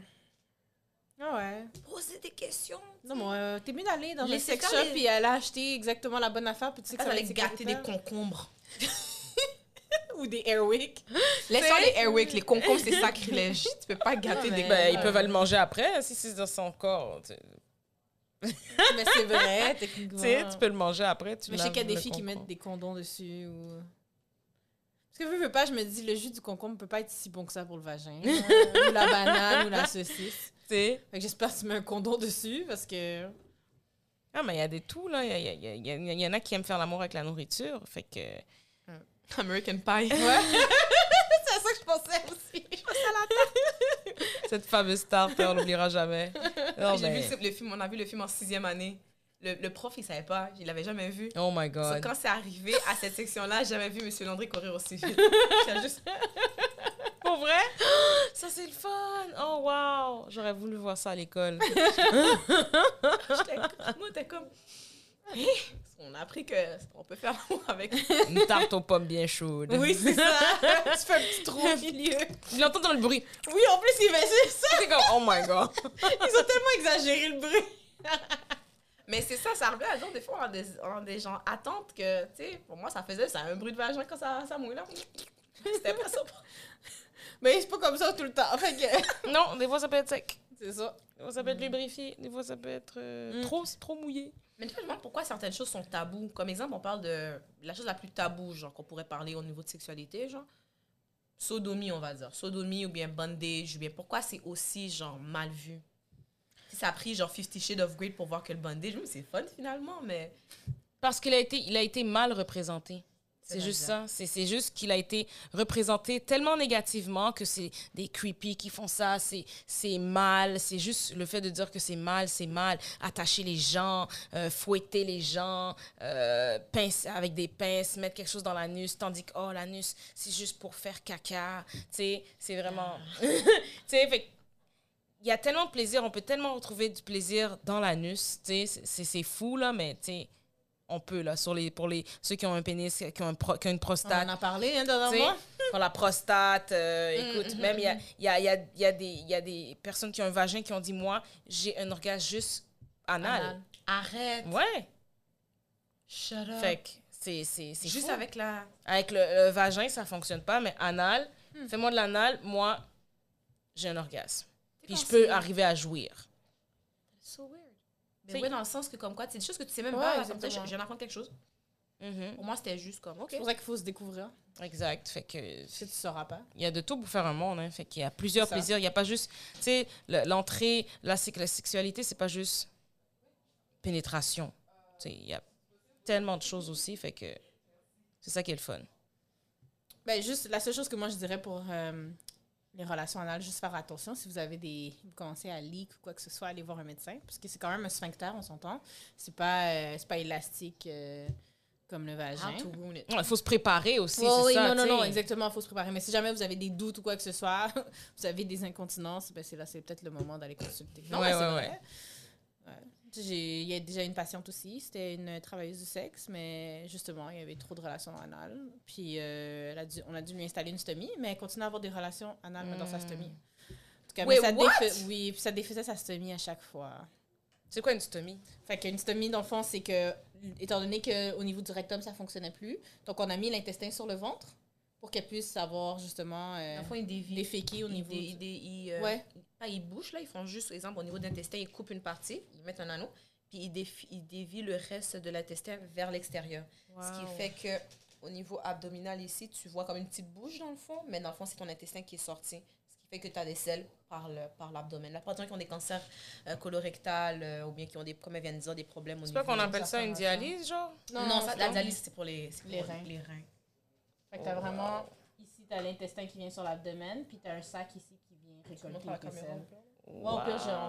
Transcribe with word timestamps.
Ah 1.22 1.36
ouais. 1.36 1.66
poser 1.90 2.18
des 2.20 2.30
questions. 2.30 2.80
tu 3.02 3.08
Non, 3.08 3.16
sais. 3.16 3.22
moi, 3.22 3.34
euh, 3.34 3.60
t'es 3.64 3.74
mieux 3.74 3.84
d'aller 3.84 4.16
dans 4.16 4.26
le 4.26 4.32
Laissez 4.32 4.54
sex 4.54 4.70
shop 4.70 4.96
et 4.96 5.10
aller 5.10 5.26
acheter 5.26 5.76
exactement 5.76 6.20
la 6.20 6.30
bonne 6.30 6.48
affaire, 6.48 6.74
puis 6.74 6.82
tu 6.82 6.90
sais 6.90 6.98
que 6.98 7.04
Pas 7.04 7.10
ça 7.10 7.16
va 7.16 7.22
gâter 7.22 7.66
des 7.66 7.76
concombres. 7.82 8.54
ou 10.18 10.28
des 10.28 10.44
Airwick. 10.46 11.04
Laisse-moi 11.50 11.80
les 11.82 11.94
Airwick. 11.98 12.34
Les 12.34 12.42
concombres, 12.42 12.80
c'est 12.80 13.00
sacrilège. 13.00 13.64
tu 13.64 13.88
peux 13.88 13.96
pas 13.96 14.16
gâter 14.16 14.52
des 14.52 14.64
ben, 14.64 14.94
Ils 14.94 15.00
peuvent 15.02 15.18
aller 15.18 15.28
manger 15.28 15.58
après 15.58 16.02
si 16.02 16.16
c'est 16.16 16.36
dans 16.36 16.48
son 16.48 16.72
corps. 16.72 17.22
mais 18.42 19.04
c'est 19.14 19.26
vrai, 19.26 19.76
techniquement. 19.76 20.22
tu 20.22 20.58
peux 20.58 20.68
le 20.68 20.74
manger 20.74 21.04
après. 21.04 21.36
Tu 21.38 21.52
mais 21.52 21.58
je 21.58 21.64
sais 21.64 21.70
qu'il 21.70 21.82
y 21.82 21.86
a 21.86 21.96
des 21.96 21.98
filles 21.98 22.12
qui 22.12 22.24
mettent 22.24 22.46
des 22.46 22.56
condoms 22.56 22.96
dessus. 22.96 23.48
Ou... 23.48 23.74
Parce 25.12 25.30
que 25.30 25.38
je 25.38 25.42
veux 25.42 25.52
pas, 25.52 25.66
je 25.66 25.74
me 25.74 25.84
dis, 25.84 26.04
le 26.04 26.16
jus 26.16 26.32
du 26.32 26.40
concombre 26.40 26.78
peut 26.78 26.88
pas 26.88 27.02
être 27.02 27.10
si 27.10 27.30
bon 27.30 27.44
que 27.44 27.52
ça 27.52 27.66
pour 27.66 27.76
le 27.76 27.84
vagin. 27.84 28.22
ou 28.24 28.94
la 28.94 29.08
banane 29.08 29.68
ou 29.68 29.70
la 29.70 29.86
saucisse. 29.86 30.54
Fait 30.70 31.02
que 31.14 31.20
j'espère 31.20 31.54
que 31.54 31.60
tu 31.60 31.66
mets 31.66 31.76
un 31.76 31.82
condom 31.82 32.18
dessus 32.18 32.64
parce 32.68 32.86
que. 32.86 33.26
Ah, 34.34 34.44
mais 34.44 34.56
il 34.56 34.60
y 34.60 34.62
a 34.62 34.68
des 34.68 34.82
tout, 34.82 35.08
là. 35.08 35.24
Il 35.24 35.32
y, 35.32 35.66
y, 35.66 35.90
y, 35.90 36.22
y, 36.22 36.28
en 36.28 36.34
a 36.34 36.40
qui 36.40 36.54
aiment 36.54 36.64
faire 36.64 36.78
l'amour 36.78 37.00
avec 37.00 37.14
la 37.14 37.24
nourriture. 37.24 37.82
Fait 37.86 38.04
que. 38.04 38.20
American 39.38 39.78
Pie. 39.78 40.12
Ouais. 40.12 40.12
c'est 41.46 41.56
à 41.56 41.60
ça 41.60 41.72
que 41.72 41.80
je 41.80 41.86
pensais 41.86 42.24
aussi. 42.32 42.66
Je 42.72 42.84
pensais 42.84 43.00
à 43.00 43.12
la 43.12 43.28
tarte. 43.28 43.58
Cette 44.50 44.66
fameuse 44.66 45.08
tarte, 45.08 45.40
on 45.40 45.54
l'oubliera 45.54 45.90
jamais. 45.90 46.32
J'ai 46.98 47.10
vu 47.10 47.44
le 47.44 47.52
film, 47.52 47.72
on 47.74 47.80
a 47.80 47.88
vu 47.88 47.98
le 47.98 48.06
film 48.06 48.22
en 48.22 48.28
sixième 48.28 48.66
année. 48.66 49.00
Le, 49.42 49.54
le, 49.56 49.70
prof, 49.70 49.94
il 49.98 50.04
savait 50.04 50.24
pas, 50.24 50.50
il 50.60 50.68
l'avait 50.68 50.84
jamais 50.84 51.10
vu. 51.10 51.30
Oh 51.38 51.50
my 51.56 51.70
god. 51.70 52.02
quand 52.04 52.14
c'est 52.14 52.28
arrivé 52.28 52.74
à 52.90 52.96
cette 52.96 53.16
section-là, 53.16 53.64
j'ai 53.64 53.70
jamais 53.70 53.88
vu 53.88 54.02
M. 54.02 54.12
Landry 54.28 54.50
courir 54.50 54.74
aussi 54.76 54.98
vite. 54.98 55.22
juste. 55.82 56.02
Pour 57.22 57.38
vrai? 57.38 57.60
Ça, 58.34 58.48
c'est 58.50 58.66
le 58.66 58.72
fun! 58.72 59.28
Oh, 59.40 59.62
wow! 59.64 60.26
J'aurais 60.30 60.54
voulu 60.54 60.78
voir 60.78 60.98
ça 60.98 61.12
à 61.12 61.16
l'école. 61.16 61.60
Moi, 63.98 64.10
t'es 64.14 64.26
comme. 64.26 64.48
on 66.00 66.14
a 66.14 66.20
appris 66.20 66.46
qu'on 66.46 67.04
peut 67.04 67.16
faire 67.16 67.34
l'amour 67.34 67.64
avec. 67.68 67.94
Une 68.30 68.46
tarte 68.46 68.74
aux 68.74 68.82
pommes 68.82 69.06
bien 69.06 69.28
chaude. 69.28 69.74
Oui, 69.78 69.94
c'est 69.94 70.14
ça. 70.14 70.32
tu 70.62 71.06
fais 71.06 71.16
un 71.16 71.20
petit 71.20 71.44
trou 71.44 71.60
au 71.60 71.78
milieu. 71.78 72.18
Il 72.54 72.64
entend 72.64 72.80
dans 72.80 72.94
le 72.94 73.00
bruit. 73.00 73.26
Oui, 73.48 73.62
en 73.72 73.78
plus, 73.80 73.92
il 74.02 74.10
fait 74.10 74.28
ça. 74.48 74.68
C'est 74.80 74.88
comme, 74.88 75.04
oh 75.14 75.20
my 75.20 75.46
god. 75.46 75.70
Ils 76.02 76.40
ont 76.40 76.44
tellement 76.44 76.74
exagéré 76.78 77.30
le 77.30 77.40
bruit. 77.40 77.66
Mais 79.08 79.22
c'est 79.22 79.38
ça, 79.38 79.50
ça 79.56 79.72
revient 79.72 79.86
à 79.92 79.98
genre, 79.98 80.12
des 80.12 80.22
fois, 80.22 80.40
on 80.46 80.52
des, 80.52 80.66
on 80.84 81.02
des 81.02 81.20
gens 81.20 81.40
attendent 81.44 81.92
que, 81.98 82.26
tu 82.26 82.30
sais, 82.38 82.62
pour 82.68 82.78
moi, 82.78 82.92
ça 82.92 83.02
faisait 83.02 83.28
ça, 83.28 83.40
un 83.40 83.56
bruit 83.56 83.72
de 83.72 83.78
vagin 83.78 84.06
quand 84.06 84.18
ça, 84.18 84.44
ça 84.48 84.58
mouille 84.60 84.76
là. 84.76 84.84
C'était 85.64 85.96
pas 85.96 86.08
ça. 86.08 86.22
Mais 87.42 87.62
c'est 87.62 87.68
pas 87.68 87.78
comme 87.78 87.98
ça 87.98 88.14
tout 88.14 88.24
le 88.24 88.34
temps. 88.34 88.58
Fait 88.58 88.76
que... 88.76 89.30
non, 89.32 89.56
des 89.58 89.68
fois, 89.68 89.80
ça 89.80 89.88
peut 89.88 89.96
être 89.96 90.10
sec. 90.10 90.40
C'est 90.58 90.74
ça. 90.74 90.96
Des 91.18 91.24
fois, 91.24 91.32
ça 91.32 91.44
peut 91.44 91.52
être 91.52 91.62
lubrifié. 91.62 92.16
Des 92.20 92.30
fois, 92.30 92.44
ça 92.44 92.58
peut 92.58 92.70
être 92.70 92.96
euh, 92.98 93.40
mm. 93.40 93.42
trop, 93.42 93.64
trop 93.80 93.96
mouillé. 93.96 94.34
Mais 94.58 94.68
tu 94.68 94.76
je 94.76 94.82
me 94.82 94.84
demande 94.84 95.02
pourquoi 95.02 95.24
certaines 95.24 95.54
choses 95.54 95.70
sont 95.70 95.84
tabous. 95.84 96.30
Comme 96.30 96.50
exemple, 96.50 96.74
on 96.74 96.80
parle 96.80 97.02
de 97.02 97.40
la 97.64 97.74
chose 97.74 97.86
la 97.86 97.94
plus 97.94 98.10
taboue, 98.10 98.54
genre, 98.54 98.74
qu'on 98.74 98.84
pourrait 98.84 99.06
parler 99.06 99.36
au 99.36 99.44
niveau 99.44 99.64
de 99.64 99.70
sexualité, 99.70 100.28
genre. 100.28 100.46
Sodomie, 101.38 101.94
on 101.94 102.00
va 102.00 102.14
dire. 102.14 102.36
Sodomie 102.36 102.86
ou 102.86 102.90
bien 102.90 103.08
bondage, 103.08 103.78
ou 103.78 103.80
bien 103.80 103.90
pourquoi 103.90 104.22
c'est 104.22 104.42
aussi, 104.44 104.90
genre, 104.90 105.18
mal 105.20 105.50
vu? 105.50 105.80
Ça 106.74 106.90
a 106.90 106.92
pris 106.92 107.16
genre 107.16 107.34
50 107.34 107.60
Shades 107.60 107.80
of 107.80 107.96
Grey 107.96 108.10
pour 108.10 108.28
voir 108.28 108.44
que 108.44 108.52
le 108.52 108.60
bondage, 108.60 108.96
c'est 109.06 109.24
fun 109.24 109.44
finalement, 109.56 110.02
mais. 110.04 110.36
Parce 111.00 111.22
qu'il 111.22 111.34
a 111.34 111.40
été, 111.40 111.58
il 111.58 111.78
a 111.78 111.82
été 111.82 112.04
mal 112.04 112.34
représenté. 112.34 113.06
C'est 113.50 113.62
juste 113.62 113.82
ça. 113.82 114.06
C'est 114.08 114.46
juste 114.46 114.76
qu'il 114.76 114.92
a 114.92 114.96
été 114.96 115.28
représenté 115.54 116.20
tellement 116.20 116.56
négativement 116.56 117.32
que 117.32 117.46
c'est 117.46 117.72
des 117.96 118.08
creepy 118.08 118.56
qui 118.56 118.70
font 118.70 118.88
ça, 118.88 119.18
c'est 119.20 119.98
mal. 119.98 120.60
C'est 120.60 120.78
juste 120.78 121.16
le 121.16 121.26
fait 121.26 121.42
de 121.42 121.50
dire 121.50 121.72
que 121.72 121.80
c'est 121.80 121.96
mal, 121.96 122.30
c'est 122.30 122.46
mal. 122.46 122.78
Attacher 123.02 123.42
les 123.42 123.58
gens, 123.58 124.08
euh, 124.36 124.52
fouetter 124.52 125.04
les 125.04 125.20
gens, 125.20 125.76
euh, 126.02 126.60
pince, 126.72 127.08
avec 127.08 127.34
des 127.34 127.48
pinces, 127.48 127.98
mettre 127.98 128.16
quelque 128.16 128.30
chose 128.30 128.44
dans 128.44 128.54
l'anus, 128.54 128.96
tandis 128.96 129.24
que, 129.24 129.32
oh, 129.36 129.52
l'anus, 129.52 129.96
c'est 130.14 130.32
juste 130.32 130.60
pour 130.60 130.76
faire 130.76 131.04
caca. 131.04 131.66
Tu 131.72 131.80
sais, 131.90 132.24
c'est 132.38 132.62
vraiment. 132.62 133.00
tu 133.20 133.28
sais, 133.88 134.30
il 135.22 135.28
y 135.28 135.32
a 135.32 135.38
tellement 135.38 135.66
de 135.66 135.72
plaisir, 135.72 136.04
on 136.04 136.12
peut 136.12 136.22
tellement 136.22 136.54
retrouver 136.54 136.90
du 136.90 137.02
plaisir 137.02 137.58
dans 137.64 137.80
l'anus, 137.80 138.40
tu 138.46 138.68
sais, 138.68 138.84
c'est 138.86 139.24
fou, 139.24 139.58
là, 139.58 139.74
mais 139.74 139.96
tu 139.96 140.12
sais, 140.12 140.30
on 140.90 141.00
peut, 141.00 141.22
là, 141.22 141.36
sur 141.36 141.54
les, 141.54 141.72
pour 141.72 141.88
les, 141.88 142.04
ceux 142.22 142.36
qui 142.36 142.46
ont 142.46 142.54
un 142.54 142.62
pénis, 142.62 143.04
qui 143.14 143.22
ont, 143.22 143.30
un 143.30 143.36
qui 143.36 143.68
ont 143.68 143.72
une 143.72 143.80
prostate. 143.80 144.28
On 144.28 144.32
en 144.32 144.34
a 144.34 144.38
parlé, 144.38 144.76
hein, 144.76 144.84
dernièrement. 144.84 145.36
Pour 145.70 145.78
la 145.78 145.92
prostate, 145.92 146.72
euh, 146.72 147.12
mm, 147.12 147.38
écoute, 147.38 147.56
mm, 147.56 147.62
même, 147.62 147.78
il 147.78 147.84
y 147.84 147.88
a, 147.88 147.94
mm. 147.96 148.00
y, 148.20 148.28
a, 148.28 148.40
y, 148.40 148.50
a, 148.50 148.58
y, 148.76 148.86
a 148.86 148.92
des, 148.92 149.06
y 149.06 149.36
a 149.36 149.42
des 149.42 149.78
personnes 149.84 150.12
qui 150.12 150.20
ont 150.22 150.26
un 150.26 150.32
vagin 150.32 150.64
qui 150.64 150.74
ont 150.74 150.80
dit, 150.80 150.94
moi, 150.94 151.22
j'ai 151.48 151.78
un 151.78 151.92
orgasme 151.92 152.28
juste 152.28 152.66
anal. 153.08 153.62
Arrête. 153.86 154.48
Ouais. 154.48 154.88
Shut 156.08 156.50
up. 156.50 156.60
Fait 156.60 156.78
que 156.78 156.90
c'est 157.12 157.44
Juste 157.84 158.08
fou. 158.08 158.12
avec 158.12 158.34
la... 158.34 158.66
Avec 158.86 159.12
le, 159.12 159.52
vagin, 159.52 159.88
ça 159.90 160.06
fonctionne 160.06 160.42
pas, 160.42 160.60
mais 160.60 160.76
anal, 160.80 161.30
hmm. 161.54 161.68
fais-moi 161.68 161.92
de 161.92 161.96
l'anal, 161.96 162.40
moi, 162.42 162.80
j'ai 163.76 163.90
un 163.90 163.98
orgasme. 163.98 164.48
Puis 164.82 164.96
je 164.96 165.06
peux 165.06 165.30
arriver 165.32 165.64
à 165.64 165.76
jouir. 165.76 166.29
Mais 168.34 168.42
oui, 168.42 168.50
dans 168.50 168.60
le 168.60 168.66
sens 168.66 168.90
que, 168.90 168.98
comme 168.98 169.16
quoi, 169.16 169.26
c'est 169.30 169.40
des 169.40 169.46
choses 169.46 169.58
que 169.58 169.64
tu 169.64 169.74
sais 169.74 169.84
même 169.84 169.96
pas. 169.96 170.24
Comme 170.26 170.40
ça, 170.40 170.50
je 170.50 170.60
viens 170.62 170.78
d'apprendre 170.78 171.00
quelque 171.00 171.14
chose. 171.14 171.32
Mm-hmm. 172.02 172.36
Pour 172.36 172.46
moi, 172.46 172.56
c'était 172.56 172.78
juste 172.78 173.02
comme, 173.02 173.20
OK. 173.20 173.28
C'est 173.30 173.38
pour 173.38 173.46
ça 173.46 173.54
qu'il 173.54 173.64
faut 173.64 173.76
se 173.76 173.84
découvrir. 173.84 174.32
Exact. 174.62 175.10
Fait 175.10 175.24
que. 175.24 175.68
Si 175.68 175.86
tu 175.86 175.94
sauras 175.94 176.26
pas. 176.26 176.42
Il 176.56 176.62
y 176.62 176.66
a 176.66 176.72
de 176.72 176.80
tout 176.80 176.98
pour 176.98 177.10
faire 177.10 177.26
un 177.26 177.34
monde. 177.34 177.60
Hein. 177.60 177.70
Fait 177.72 177.84
qu'il 177.84 178.02
y 178.02 178.06
a 178.06 178.12
plusieurs 178.12 178.48
plaisirs. 178.48 178.78
Il 178.78 178.82
n'y 178.82 178.88
a 178.88 178.92
pas 178.92 179.04
juste. 179.04 179.30
Tu 179.56 179.64
sais, 179.64 179.88
l'entrée, 180.08 180.88
la, 181.04 181.16
la 181.36 181.48
sexualité, 181.48 182.04
c'est 182.04 182.16
pas 182.16 182.30
juste 182.30 182.70
pénétration. 183.82 184.54
Tu 185.00 185.10
sais, 185.10 185.14
il 185.14 185.28
y 185.28 185.34
a 185.34 185.44
tellement 186.06 186.38
de 186.38 186.44
choses 186.44 186.70
aussi. 186.70 186.96
Fait 186.96 187.12
que 187.12 187.26
c'est 188.22 188.32
ça 188.32 188.44
qui 188.44 188.52
est 188.52 188.56
le 188.56 188.62
fun. 188.62 188.80
Ben, 190.06 190.22
juste, 190.22 190.50
la 190.50 190.60
seule 190.60 190.74
chose 190.74 190.90
que 190.90 190.96
moi 190.96 191.10
je 191.10 191.16
dirais 191.16 191.42
pour 191.42 191.64
euh, 191.70 192.10
les 192.80 192.86
relations 192.86 193.20
anales, 193.20 193.42
juste 193.42 193.60
faire 193.60 193.76
attention. 193.76 194.16
Si 194.16 194.30
vous 194.30 194.38
avez 194.38 194.56
des. 194.56 194.94
Vous 195.04 195.12
commencez 195.12 195.50
à 195.50 195.60
leak 195.60 195.92
ou 195.96 195.98
quoi 196.02 196.14
que 196.14 196.22
ce 196.22 196.30
soit, 196.30 196.48
allez 196.48 196.62
voir 196.62 196.80
un 196.80 196.86
médecin. 196.86 197.18
Parce 197.26 197.38
que 197.38 197.50
c'est 197.50 197.60
quand 197.60 197.70
même 197.70 197.86
un 197.86 197.90
sphincter, 197.90 198.32
on 198.34 198.42
s'entend. 198.42 198.82
C'est 199.18 199.36
pas, 199.36 199.74
euh, 199.74 199.98
pas 200.08 200.18
élastique 200.18 200.88
euh, 200.88 201.28
comme 201.90 202.06
le 202.06 202.16
vagin. 202.16 202.54
Il 203.10 203.24
faut 203.26 203.36
se 203.36 203.44
préparer 203.44 204.00
aussi. 204.00 204.22
oui, 204.22 204.54
ça, 204.54 204.70
non, 204.70 204.76
non, 204.76 204.88
non, 204.88 205.04
exactement, 205.04 205.50
il 205.50 205.52
faut 205.52 205.60
se 205.60 205.68
préparer. 205.68 205.92
Mais 205.92 206.00
si 206.00 206.10
jamais 206.10 206.32
vous 206.32 206.42
avez 206.42 206.56
des 206.56 206.70
doutes 206.70 207.00
ou 207.00 207.02
quoi 207.02 207.18
que 207.18 207.22
ce 207.22 207.34
soit, 207.34 207.68
vous 208.18 208.26
avez 208.26 208.46
des 208.46 208.64
incontinences, 208.64 209.34
ben 209.34 209.44
c'est 209.44 209.58
là, 209.58 209.66
c'est 209.66 209.82
peut-être 209.82 210.04
le 210.04 210.12
moment 210.12 210.38
d'aller 210.38 210.56
consulter. 210.56 211.04
Non, 211.12 211.20
ouais, 211.20 211.34
ouais, 211.34 211.54
ouais. 211.56 211.80
Il 213.16 213.64
y 213.64 213.74
a 213.74 213.80
déjà 213.80 214.04
une 214.04 214.14
patiente 214.14 214.48
aussi, 214.50 214.80
c'était 214.80 215.16
une 215.16 215.40
travailleuse 215.42 215.80
du 215.80 215.86
sexe, 215.86 216.28
mais 216.30 216.88
justement, 216.88 217.30
il 217.30 217.40
y 217.40 217.42
avait 217.42 217.56
trop 217.56 217.76
de 217.76 217.82
relations 217.82 218.16
anales. 218.18 218.60
Puis 218.86 219.16
euh, 219.18 219.72
elle 219.72 219.80
a 219.80 219.86
dû, 219.86 220.02
on 220.08 220.14
a 220.14 220.22
dû 220.22 220.34
lui 220.34 220.44
installer 220.44 220.72
une 220.72 220.78
stomie, 220.78 221.10
mais 221.20 221.32
elle 221.32 221.38
continue 221.38 221.64
à 221.64 221.68
avoir 221.68 221.82
des 221.82 221.90
relations 221.90 222.36
anales 222.44 222.78
dans 222.78 222.86
sa 222.86 223.00
stomie. 223.00 223.26
En 223.26 224.08
tout 224.08 224.16
cas, 224.16 224.26
Wait, 224.26 224.40
ça 224.40 224.52
oui, 225.08 225.32
puis 225.32 225.42
ça 225.42 225.52
défaisait 225.52 225.84
sa 225.84 225.96
stomie 225.96 226.34
à 226.34 226.38
chaque 226.38 226.62
fois. 226.62 227.08
C'est 227.70 227.82
quoi 227.82 227.94
une 227.94 228.00
stomie? 228.00 228.40
Fait 228.66 228.78
qu'une 228.80 228.98
stomie, 228.98 229.30
dans 229.30 229.40
le 229.40 229.46
fond, 229.46 229.62
c'est 229.62 229.82
que, 229.82 230.12
étant 230.60 230.80
donné 230.80 231.02
qu'au 231.02 231.44
niveau 231.44 231.62
du 231.62 231.72
rectum, 231.72 232.02
ça 232.02 232.14
fonctionnait 232.14 232.52
plus, 232.52 232.78
donc 233.06 233.20
on 233.20 233.30
a 233.30 233.38
mis 233.38 233.50
l'intestin 233.50 233.92
sur 233.92 234.08
le 234.08 234.16
ventre 234.16 234.48
pour 235.00 235.12
qu'elle 235.12 235.28
puisse 235.28 235.50
savoir 235.50 235.98
justement 235.98 236.56
euh, 236.56 236.84
fond, 236.84 236.96
ils 236.96 237.06
déféquer 237.06 237.84
au 237.84 237.90
niveau. 237.90 238.12
Ils, 238.12 238.42
ils, 238.42 238.92
euh, 238.92 239.02
ouais. 239.02 239.26
Pas 239.58 239.68
ils 239.68 239.82
bouchent, 239.82 240.12
là, 240.12 240.20
ils 240.20 240.28
font 240.28 240.46
juste, 240.46 240.70
par 240.70 240.76
exemple, 240.76 241.00
au 241.00 241.04
niveau 241.04 241.20
de 241.20 241.24
l'intestin, 241.24 241.58
ils 241.58 241.70
coupent 241.70 241.92
une 241.92 242.02
partie, 242.02 242.42
ils 242.54 242.64
mettent 242.64 242.80
un 242.80 242.90
anneau, 242.90 243.10
puis 243.50 243.60
ils, 243.60 243.88
ils 244.12 244.26
dévient 244.26 244.62
le 244.62 244.76
reste 244.90 245.18
de 245.18 245.30
l'intestin 245.30 245.78
vers 245.94 246.12
l'extérieur. 246.12 246.66
Ce 247.02 247.20
qui 247.20 247.26
fait 247.38 247.50
que 247.50 247.82
au 248.22 248.30
niveau 248.30 248.60
abdominal 248.64 249.22
ici, 249.22 249.50
tu 249.50 249.70
vois 249.70 249.86
comme 249.86 249.98
une 249.98 250.08
petite 250.08 250.30
bouche 250.34 250.60
dans 250.60 250.70
le 250.70 250.76
fond, 250.76 251.00
mais 251.08 251.20
dans 251.20 251.30
le 251.30 251.36
fond, 251.36 251.46
c'est 251.46 251.56
ton 251.56 251.68
intestin 251.68 252.02
qui 252.02 252.16
est 252.16 252.20
sorti. 252.20 252.62
Ce 252.90 252.98
qui 252.98 253.08
fait 253.08 253.20
que 253.20 253.28
tu 253.28 253.40
as 253.40 253.46
des 253.46 253.56
selles 253.56 253.86
par 254.10 254.28
l'abdomen. 254.72 255.14
La 255.14 255.20
plupart 255.20 255.36
des 255.36 255.44
gens 255.44 255.48
qui 255.48 255.54
ont 255.54 255.58
des 255.58 255.66
cancers 255.66 256.02
euh, 256.48 256.56
colorectals 256.58 257.42
euh, 257.42 257.66
ou 257.66 257.72
bien 257.72 257.86
qui 257.86 257.96
ont 257.98 258.04
des, 258.04 258.16
comme 258.16 258.36
elle 258.36 258.42
vient 258.42 258.54
de 258.54 258.58
dire, 258.58 258.76
des 258.76 258.84
problèmes 258.84 259.20
au 259.20 259.26
niveau... 259.26 259.40
C'est 259.40 259.46
pas 259.46 259.54
qu'on 259.54 259.60
appelle 259.60 259.86
ça 259.86 260.04
une 260.04 260.14
dialyse, 260.14 260.68
genre? 260.68 260.92
Non, 261.14 261.28
non, 261.28 261.46
la 261.58 261.70
dialyse, 261.70 262.02
c'est 262.04 262.14
pour 262.14 262.24
les, 262.24 262.50
les, 262.66 262.82
reins. 262.82 263.04
les 263.06 263.20
reins. 263.20 263.42
Fait 264.30 264.38
que 264.38 264.44
t'as 264.44 264.56
vraiment... 264.56 265.06
Ici, 265.40 265.66
t'as 265.70 265.82
l'intestin 265.82 266.28
qui 266.28 266.38
vient 266.38 266.50
sur 266.50 266.64
l'abdomen, 266.64 267.26
puis 267.26 267.40
t'as 267.40 267.54
un 267.54 267.62
sac 267.62 267.96
ici 267.96 268.20
qui 268.28 268.36
vient 268.36 268.62
récolter 268.66 269.28
les 269.28 269.32
selles. 269.32 269.66
Wow. 270.12 270.40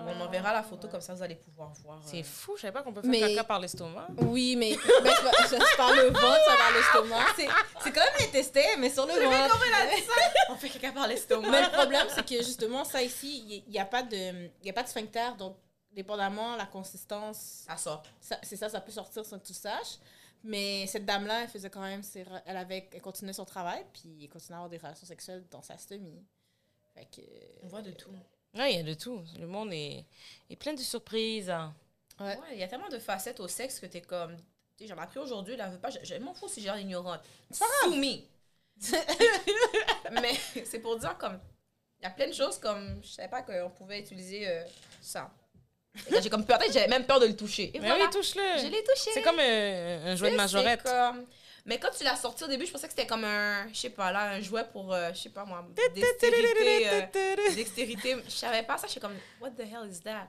On 0.07 0.21
enverra 0.23 0.53
la 0.53 0.63
photo 0.63 0.89
comme 0.89 1.01
ça, 1.01 1.15
vous 1.15 1.23
allez 1.23 1.35
pouvoir 1.35 1.73
voir. 1.85 2.01
C'est 2.05 2.21
euh. 2.21 2.25
fou, 2.25 2.57
je 2.57 2.63
savais 2.63 2.73
pas 2.73 2.83
qu'on 2.83 2.93
peut 2.93 3.03
faire 3.03 3.29
caca 3.29 3.45
par 3.45 3.61
l'estomac. 3.61 4.09
Oui, 4.23 4.57
mais 4.57 4.75
ben, 5.05 5.13
je, 5.13 5.77
parle 5.77 5.97
le 5.97 6.07
ventre, 6.07 6.45
ça 6.47 6.57
par 6.57 6.73
l'estomac. 6.73 7.27
C'est 7.83 7.93
quand 7.93 8.01
même 8.01 8.15
l'intestin, 8.19 8.77
mais 8.79 8.89
sur 8.89 9.07
le 9.07 9.13
ventre. 9.13 9.61
on 10.51 10.57
fait 10.57 10.71
caca 10.71 10.93
par 10.93 11.07
l'estomac. 11.07 11.51
Mais 11.51 11.63
le 11.63 11.71
problème, 11.71 12.07
c'est 12.09 12.27
que 12.27 12.37
justement, 12.37 12.85
ça 12.85 13.03
ici, 13.03 13.63
il 13.67 13.71
n'y 13.71 13.79
a, 13.79 13.85
pas 13.85 14.03
de, 14.03 14.51
y 14.65 14.71
a 14.71 14.73
pas 14.73 14.83
de 14.83 14.89
sphincter, 14.89 15.37
donc 15.39 15.57
dépendamment 15.93 16.57
la 16.57 16.67
consistance. 16.67 17.65
Ça 17.67 17.77
sort. 17.77 18.03
C'est 18.43 18.57
ça, 18.57 18.71
ça 18.71 18.81
peut 18.81 18.93
sortir 18.93 19.25
sans 19.25 19.39
que 19.39 19.47
tu 19.47 19.55
saches. 19.55 19.99
Mais 20.43 20.87
cette 20.87 21.05
dame-là, 21.05 21.43
elle 21.43 21.49
faisait 21.49 21.69
quand 21.69 21.83
même, 21.83 22.03
elle, 22.47 22.57
avait, 22.57 22.89
elle 22.93 23.03
continuait 23.03 23.33
son 23.33 23.45
travail, 23.45 23.85
puis 23.93 24.19
elle 24.23 24.29
continuait 24.29 24.55
à 24.55 24.59
avoir 24.59 24.71
des 24.71 24.79
relations 24.79 25.07
sexuelles 25.07 25.45
dans 25.51 25.63
sa 25.63 25.77
stomie. 25.77 26.25
Fait 26.95 27.05
que. 27.05 27.23
On 27.63 27.69
voit 27.69 27.83
de 27.83 27.93
tout. 27.93 28.11
Oui, 28.55 28.73
il 28.73 28.77
y 28.77 28.81
a 28.81 28.83
de 28.83 28.95
tout. 28.95 29.23
Le 29.39 29.47
monde 29.47 29.73
est, 29.73 30.05
est 30.49 30.57
plein 30.57 30.73
de 30.73 30.81
surprises. 30.81 31.53
Ouais. 32.19 32.39
il 32.53 32.59
y 32.59 32.63
a 32.63 32.69
tellement 32.69 32.89
de 32.89 32.99
facettes 32.99 33.41
au 33.41 33.49
sexe 33.49 33.81
que 33.81 33.87
tu 33.87 33.99
es 33.99 34.03
comme. 34.03 34.37
J'en 34.81 34.97
ai 34.97 35.01
appris 35.01 35.19
aujourd'hui, 35.19 35.57
là, 35.57 35.71
je, 35.71 35.77
pas, 35.77 35.91
je, 35.91 36.15
m'en 36.17 36.33
fous 36.33 36.49
si 36.49 36.61
j'ai 36.61 36.67
l'air 36.67 36.79
ignorante. 36.79 37.21
Soumis. 37.51 38.27
mais 40.13 40.35
c'est 40.65 40.81
pour 40.81 40.99
dire 40.99 41.17
comme. 41.19 41.39
Il 42.01 42.05
y 42.05 42.07
a 42.07 42.11
plein 42.11 42.29
de 42.29 42.33
choses 42.33 42.59
comme. 42.59 43.01
Je 43.03 43.09
savais 43.09 43.29
pas 43.29 43.43
qu'on 43.43 43.71
pouvait 43.71 44.01
utiliser 44.01 44.49
euh, 44.49 44.65
ça. 45.03 45.31
J'ai 46.23 46.31
comme 46.31 46.45
peur, 46.45 46.61
j'avais 46.73 46.89
même 46.89 47.05
peur 47.05 47.21
de 47.21 47.27
le 47.27 47.37
toucher. 47.37 47.71
Et 47.75 47.81
mais 47.81 47.91
oui, 47.93 48.09
touche-le. 48.13 48.63
Je 48.63 48.67
l'ai 48.67 48.83
touché. 48.85 49.11
C'est 49.13 49.23
comme 49.23 49.39
un, 49.39 50.15
jouet 50.17 50.31
de 50.31 50.37
majorette. 50.37 50.83
Comme... 50.83 51.27
Mais 51.67 51.79
quand 51.79 51.91
tu 51.97 52.05
l'as 52.05 52.17
sorti 52.17 52.45
au 52.45 52.47
début, 52.47 52.67
je 52.67 52.73
pensais 52.73 52.87
que 52.87 52.93
c'était 52.93 53.07
comme 53.07 53.25
un, 53.25 53.69
je 53.73 53.79
sais 53.79 53.91
pas, 53.91 54.11
là, 54.13 54.31
un 54.31 54.41
jouet 54.41 54.65
pour, 54.73 54.93
euh, 54.93 55.11
je 55.13 55.21
sais 55.21 55.29
pas 55.29 55.45
moi, 55.45 55.67
dextérité. 55.95 56.89
Euh, 56.89 57.55
dextérité. 57.55 58.17
Je 58.25 58.31
savais 58.31 58.63
pas 58.63 58.79
ça, 58.79 58.87
je 58.87 58.93
suis 58.93 59.01
comme, 59.01 59.17
what 59.41 59.51
the 59.51 59.61
hell 59.61 59.89
is 59.91 60.01
that? 60.01 60.29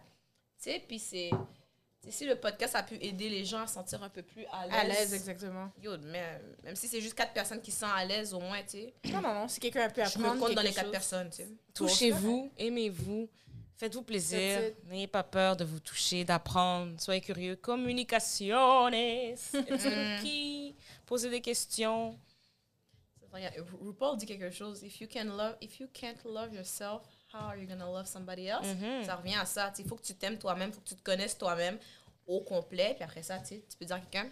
Tu 0.62 0.72
sais, 0.72 0.84
puis 0.86 1.00
c'est 1.00 1.32
si 2.10 2.26
le 2.26 2.36
podcast 2.36 2.76
a 2.76 2.84
pu 2.84 2.96
aider 2.96 3.30
les 3.30 3.46
gens 3.46 3.62
à 3.62 3.68
sentir 3.68 4.02
un 4.02 4.10
peu 4.10 4.24
plus 4.24 4.46
à 4.52 4.66
l'aise. 4.66 4.76
À 4.76 4.84
l'aise, 4.84 5.14
exactement. 5.14 5.72
Yo, 5.82 5.92
mais, 6.00 6.42
même 6.64 6.76
si 6.76 6.88
c'est 6.88 7.00
juste 7.00 7.14
quatre 7.14 7.34
personnes 7.34 7.62
qui 7.62 7.72
sont 7.72 7.86
à 7.86 8.04
l'aise, 8.04 8.34
au 8.34 8.40
moins, 8.40 8.62
tu 8.64 8.70
sais. 8.70 8.94
Non, 9.06 9.22
non, 9.22 9.34
non. 9.34 9.48
Si 9.48 9.60
quelqu'un 9.60 9.84
a 9.84 9.90
pu 9.90 10.02
apprendre. 10.02 10.28
Je 10.28 10.34
me 10.34 10.40
compte 10.40 10.56
dans 10.56 10.62
les 10.62 10.74
quatre 10.74 10.90
personnes, 10.90 11.30
tu 11.30 11.44
sais. 11.44 11.50
Touchez-vous, 11.76 12.52
aimez-vous, 12.58 13.30
faites-vous 13.82 14.04
plaisir. 14.04 14.60
N'ayez 14.90 15.08
pas 15.08 15.24
peur 15.24 15.58
de 15.58 15.66
vous 15.66 15.80
toucher, 15.80 16.24
d'apprendre. 16.24 17.02
Soyez 17.02 17.20
curieux. 17.20 17.56
Communicationes. 17.56 18.92
qui? 20.22 20.76
Posez 21.08 21.32
des 21.32 21.42
questions. 21.42 22.16
RuPaul 23.82 24.18
dit 24.18 24.28
quelque 24.28 24.52
chose. 24.52 24.84
If 24.84 25.02
you, 25.02 25.08
can 25.12 25.36
love, 25.36 25.56
if 25.62 25.80
you 25.80 25.88
can't 25.94 26.24
love 26.26 26.54
yourself, 26.54 27.02
how 27.34 27.48
are 27.48 27.58
you 27.58 27.66
gonna 27.66 27.90
love 27.92 28.06
somebody 28.06 28.46
else? 28.48 28.68
Mm-hmm. 28.68 29.06
Ça 29.06 29.16
revient 29.16 29.38
à 29.38 29.46
ça. 29.46 29.74
Il 29.80 29.88
faut 29.88 29.96
que 29.96 30.04
tu 30.04 30.14
t'aimes 30.14 30.38
toi-même, 30.38 30.70
il 30.70 30.74
faut 30.74 30.82
que 30.82 30.90
tu 30.90 30.96
te 30.96 31.02
connaisses 31.02 31.38
toi-même 31.38 31.80
au 32.28 32.42
complet. 32.42 32.94
Puis 32.94 33.04
après 33.04 33.24
ça, 33.24 33.40
tu 33.40 33.62
peux 33.80 33.86
dire 33.86 33.96
à 33.96 34.00
quelqu'un, 34.00 34.30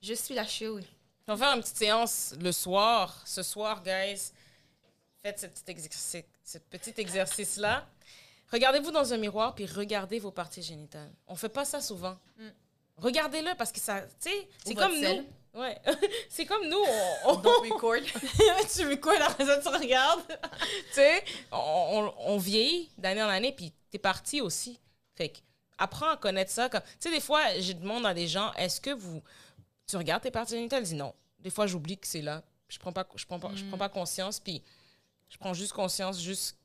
je 0.00 0.14
suis 0.14 0.34
la 0.34 0.44
oui. 0.44 0.86
On 1.26 1.34
va 1.34 1.46
faire 1.46 1.56
une 1.56 1.60
petite 1.60 1.76
séance 1.76 2.34
le 2.40 2.52
soir. 2.52 3.20
Ce 3.26 3.42
soir, 3.42 3.82
guys, 3.82 4.32
faites 5.20 5.40
ce 5.40 5.46
petit 5.46 5.64
exercice, 5.72 6.24
ce 6.42 6.58
petit 6.58 6.94
exercice-là. 6.96 7.86
Regardez-vous 8.52 8.90
dans 8.90 9.12
un 9.12 9.16
miroir, 9.18 9.54
puis 9.54 9.66
regardez 9.66 10.18
vos 10.18 10.30
parties 10.30 10.62
génitales. 10.62 11.12
On 11.26 11.36
fait 11.36 11.48
pas 11.48 11.64
ça 11.64 11.80
souvent. 11.80 12.16
Mm. 12.38 12.48
Regardez-le 12.96 13.54
parce 13.56 13.70
que 13.70 13.80
ça, 13.80 14.00
tu 14.00 14.30
sais, 14.30 14.48
c'est 14.64 14.74
comme 14.74 14.98
nous. 14.98 15.26
Ouais. 15.54 15.78
c'est 16.28 16.46
comme 16.46 16.68
nous, 16.68 16.78
on, 17.24 17.30
on... 17.30 17.36
record. 17.36 17.94
tu 18.74 18.88
recordes, 18.88 19.22
après 19.22 19.44
ça, 19.44 19.58
tu 19.58 19.68
regardes? 19.68 20.22
tu 20.28 20.94
sais, 20.94 21.24
on, 21.50 22.12
on, 22.18 22.38
vieillit 22.38 22.90
d'année 22.98 23.22
en 23.22 23.28
année, 23.28 23.52
puis 23.52 23.72
t'es 23.90 23.98
parti 23.98 24.40
aussi. 24.40 24.78
Fait 25.14 25.30
que, 25.30 25.38
apprends 25.78 26.10
à 26.10 26.16
connaître 26.16 26.50
ça. 26.50 26.68
Tu 26.68 26.78
sais, 26.98 27.10
des 27.10 27.20
fois, 27.20 27.58
je 27.58 27.72
demande 27.72 28.06
à 28.06 28.14
des 28.14 28.28
gens, 28.28 28.52
est-ce 28.54 28.80
que 28.80 28.90
vous... 28.90 29.22
Tu 29.86 29.96
regardes 29.96 30.22
tes 30.22 30.30
parties 30.30 30.54
génitales? 30.54 30.80
Ils 30.80 30.90
disent 30.90 30.94
non. 30.94 31.14
Des 31.38 31.50
fois, 31.50 31.66
j'oublie 31.66 31.96
que 31.96 32.06
c'est 32.06 32.22
là. 32.22 32.42
Je 32.68 32.78
prends 32.78 32.92
pas, 32.92 33.06
je 33.14 33.24
prends 33.24 33.40
pas, 33.40 33.50
je 33.54 33.64
prends 33.64 33.78
pas 33.78 33.88
conscience, 33.88 34.38
puis 34.38 34.62
je 35.30 35.38
prends 35.38 35.54
juste 35.54 35.72
conscience 35.72 36.20
juste 36.20 36.58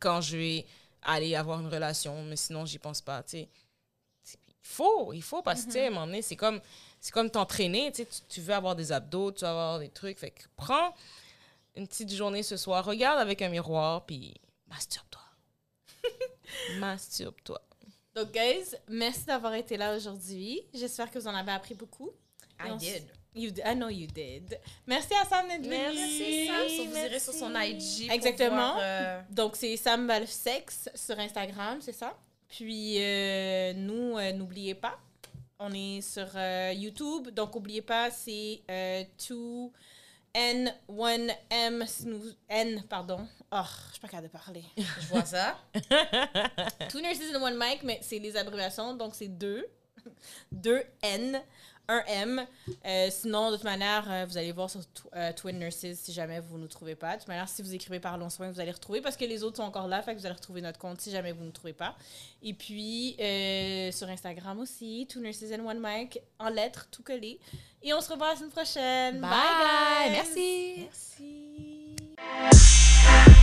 quand 0.00 0.20
je 0.20 0.36
vais 0.36 0.66
aller 1.02 1.34
avoir 1.34 1.60
une 1.60 1.68
relation, 1.68 2.22
mais 2.24 2.36
sinon, 2.36 2.64
j'y 2.64 2.78
pense 2.78 3.00
pas, 3.00 3.22
tu 3.22 3.30
sais. 3.30 3.48
Il 4.46 4.68
faut, 4.68 5.12
il 5.12 5.22
faut, 5.22 5.42
parce 5.42 5.62
que, 5.62 5.66
tu 5.66 5.72
sais, 5.72 5.84
à 5.84 5.86
un 5.88 5.90
moment 5.90 6.06
donné, 6.06 6.22
c'est 6.22 6.36
comme 6.36 6.60
c'est 7.00 7.10
comme 7.10 7.28
t'entraîner, 7.28 7.90
tu, 7.90 8.06
tu 8.28 8.40
veux 8.40 8.54
avoir 8.54 8.76
des 8.76 8.92
abdos, 8.92 9.32
tu 9.32 9.40
veux 9.40 9.50
avoir 9.50 9.80
des 9.80 9.88
trucs. 9.88 10.18
Fait 10.18 10.30
que 10.30 10.42
prends 10.54 10.94
une 11.74 11.88
petite 11.88 12.12
journée 12.12 12.44
ce 12.44 12.56
soir, 12.56 12.84
regarde 12.84 13.18
avec 13.18 13.42
un 13.42 13.48
miroir, 13.48 14.06
puis 14.06 14.34
masturbe-toi. 14.68 15.22
masturbe-toi. 16.78 17.60
Donc, 18.14 18.30
guys, 18.30 18.76
merci 18.88 19.24
d'avoir 19.24 19.54
été 19.54 19.76
là 19.76 19.96
aujourd'hui. 19.96 20.62
J'espère 20.72 21.10
que 21.10 21.18
vous 21.18 21.26
en 21.26 21.34
avez 21.34 21.52
appris 21.52 21.74
beaucoup. 21.74 22.10
I 22.60 22.76
did. 22.76 23.10
You, 23.34 23.50
I 23.64 23.74
know 23.74 23.88
you 23.88 24.06
did. 24.06 24.58
Merci 24.86 25.14
à 25.14 25.24
Sam 25.24 25.48
d'être 25.48 25.66
Merci 25.66 26.46
Sam. 26.46 26.86
Vous 26.86 26.96
irez 26.98 27.18
sur 27.18 27.32
son 27.32 27.54
IG. 27.54 28.10
Exactement. 28.10 28.76
Euh, 28.78 29.22
Donc, 29.30 29.56
c'est 29.56 29.74
Sam 29.78 30.06
Valsex 30.06 30.90
sur 30.94 31.18
Instagram, 31.18 31.78
c'est 31.80 31.94
ça? 31.94 32.14
Puis, 32.48 32.96
euh, 32.98 33.72
nous, 33.72 34.18
euh, 34.18 34.32
n'oubliez 34.32 34.74
pas, 34.74 34.98
on 35.58 35.72
est 35.72 36.02
sur 36.02 36.26
euh, 36.34 36.74
YouTube. 36.76 37.30
Donc, 37.30 37.54
n'oubliez 37.54 37.80
pas, 37.80 38.10
c'est 38.10 38.60
2N1M, 39.18 41.86
N, 42.50 42.82
pardon. 42.90 43.26
Oh, 43.50 43.62
je 43.86 43.92
suis 43.92 44.00
pas 44.00 44.08
capable 44.08 44.28
de 44.28 44.32
parler. 44.32 44.64
Je 44.76 45.06
vois 45.06 45.24
ça. 45.24 45.58
two 46.90 47.00
Nurses 47.00 47.34
and 47.34 47.42
One 47.42 47.56
Mic, 47.58 47.82
mais 47.82 47.98
c'est 48.02 48.18
les 48.18 48.36
abréviations, 48.36 48.94
donc 48.94 49.14
c'est 49.14 49.28
2. 49.28 49.66
2N 50.54 51.40
un 51.88 52.02
M. 52.06 52.46
Euh, 52.84 53.08
sinon, 53.10 53.50
de 53.50 53.56
toute 53.56 53.64
manière, 53.64 54.04
euh, 54.10 54.24
vous 54.28 54.38
allez 54.38 54.52
voir 54.52 54.70
sur 54.70 54.80
euh, 55.14 55.32
Twin 55.32 55.58
Nurses 55.58 55.94
si 55.94 56.12
jamais 56.12 56.40
vous 56.40 56.56
ne 56.56 56.62
nous 56.62 56.68
trouvez 56.68 56.94
pas. 56.94 57.14
De 57.14 57.18
toute 57.18 57.28
manière, 57.28 57.48
si 57.48 57.62
vous 57.62 57.74
écrivez 57.74 58.00
Parlons 58.00 58.30
Soin, 58.30 58.50
vous 58.50 58.60
allez 58.60 58.70
retrouver 58.70 59.00
parce 59.00 59.16
que 59.16 59.24
les 59.24 59.42
autres 59.42 59.56
sont 59.56 59.62
encore 59.62 59.88
là. 59.88 60.02
Fait 60.02 60.14
vous 60.14 60.26
allez 60.26 60.34
retrouver 60.34 60.60
notre 60.60 60.78
compte 60.78 61.00
si 61.00 61.10
jamais 61.10 61.32
vous 61.32 61.40
ne 61.40 61.46
nous 61.46 61.52
trouvez 61.52 61.72
pas. 61.72 61.96
Et 62.42 62.54
puis, 62.54 63.14
sur 63.92 64.08
Instagram 64.08 64.58
aussi, 64.60 65.06
Two 65.08 65.20
Nurses 65.20 65.52
and 65.52 65.66
One 65.66 65.80
Mic, 65.82 66.20
en 66.38 66.48
lettres, 66.48 66.88
tout 66.90 67.02
collé. 67.02 67.40
Et 67.82 67.92
on 67.92 68.00
se 68.00 68.12
revoit 68.12 68.30
la 68.30 68.36
semaine 68.36 68.50
prochaine. 68.50 69.20
Bye, 69.20 69.30
Bye! 69.30 70.10
Merci! 70.12 70.88
Merci! 72.28 73.41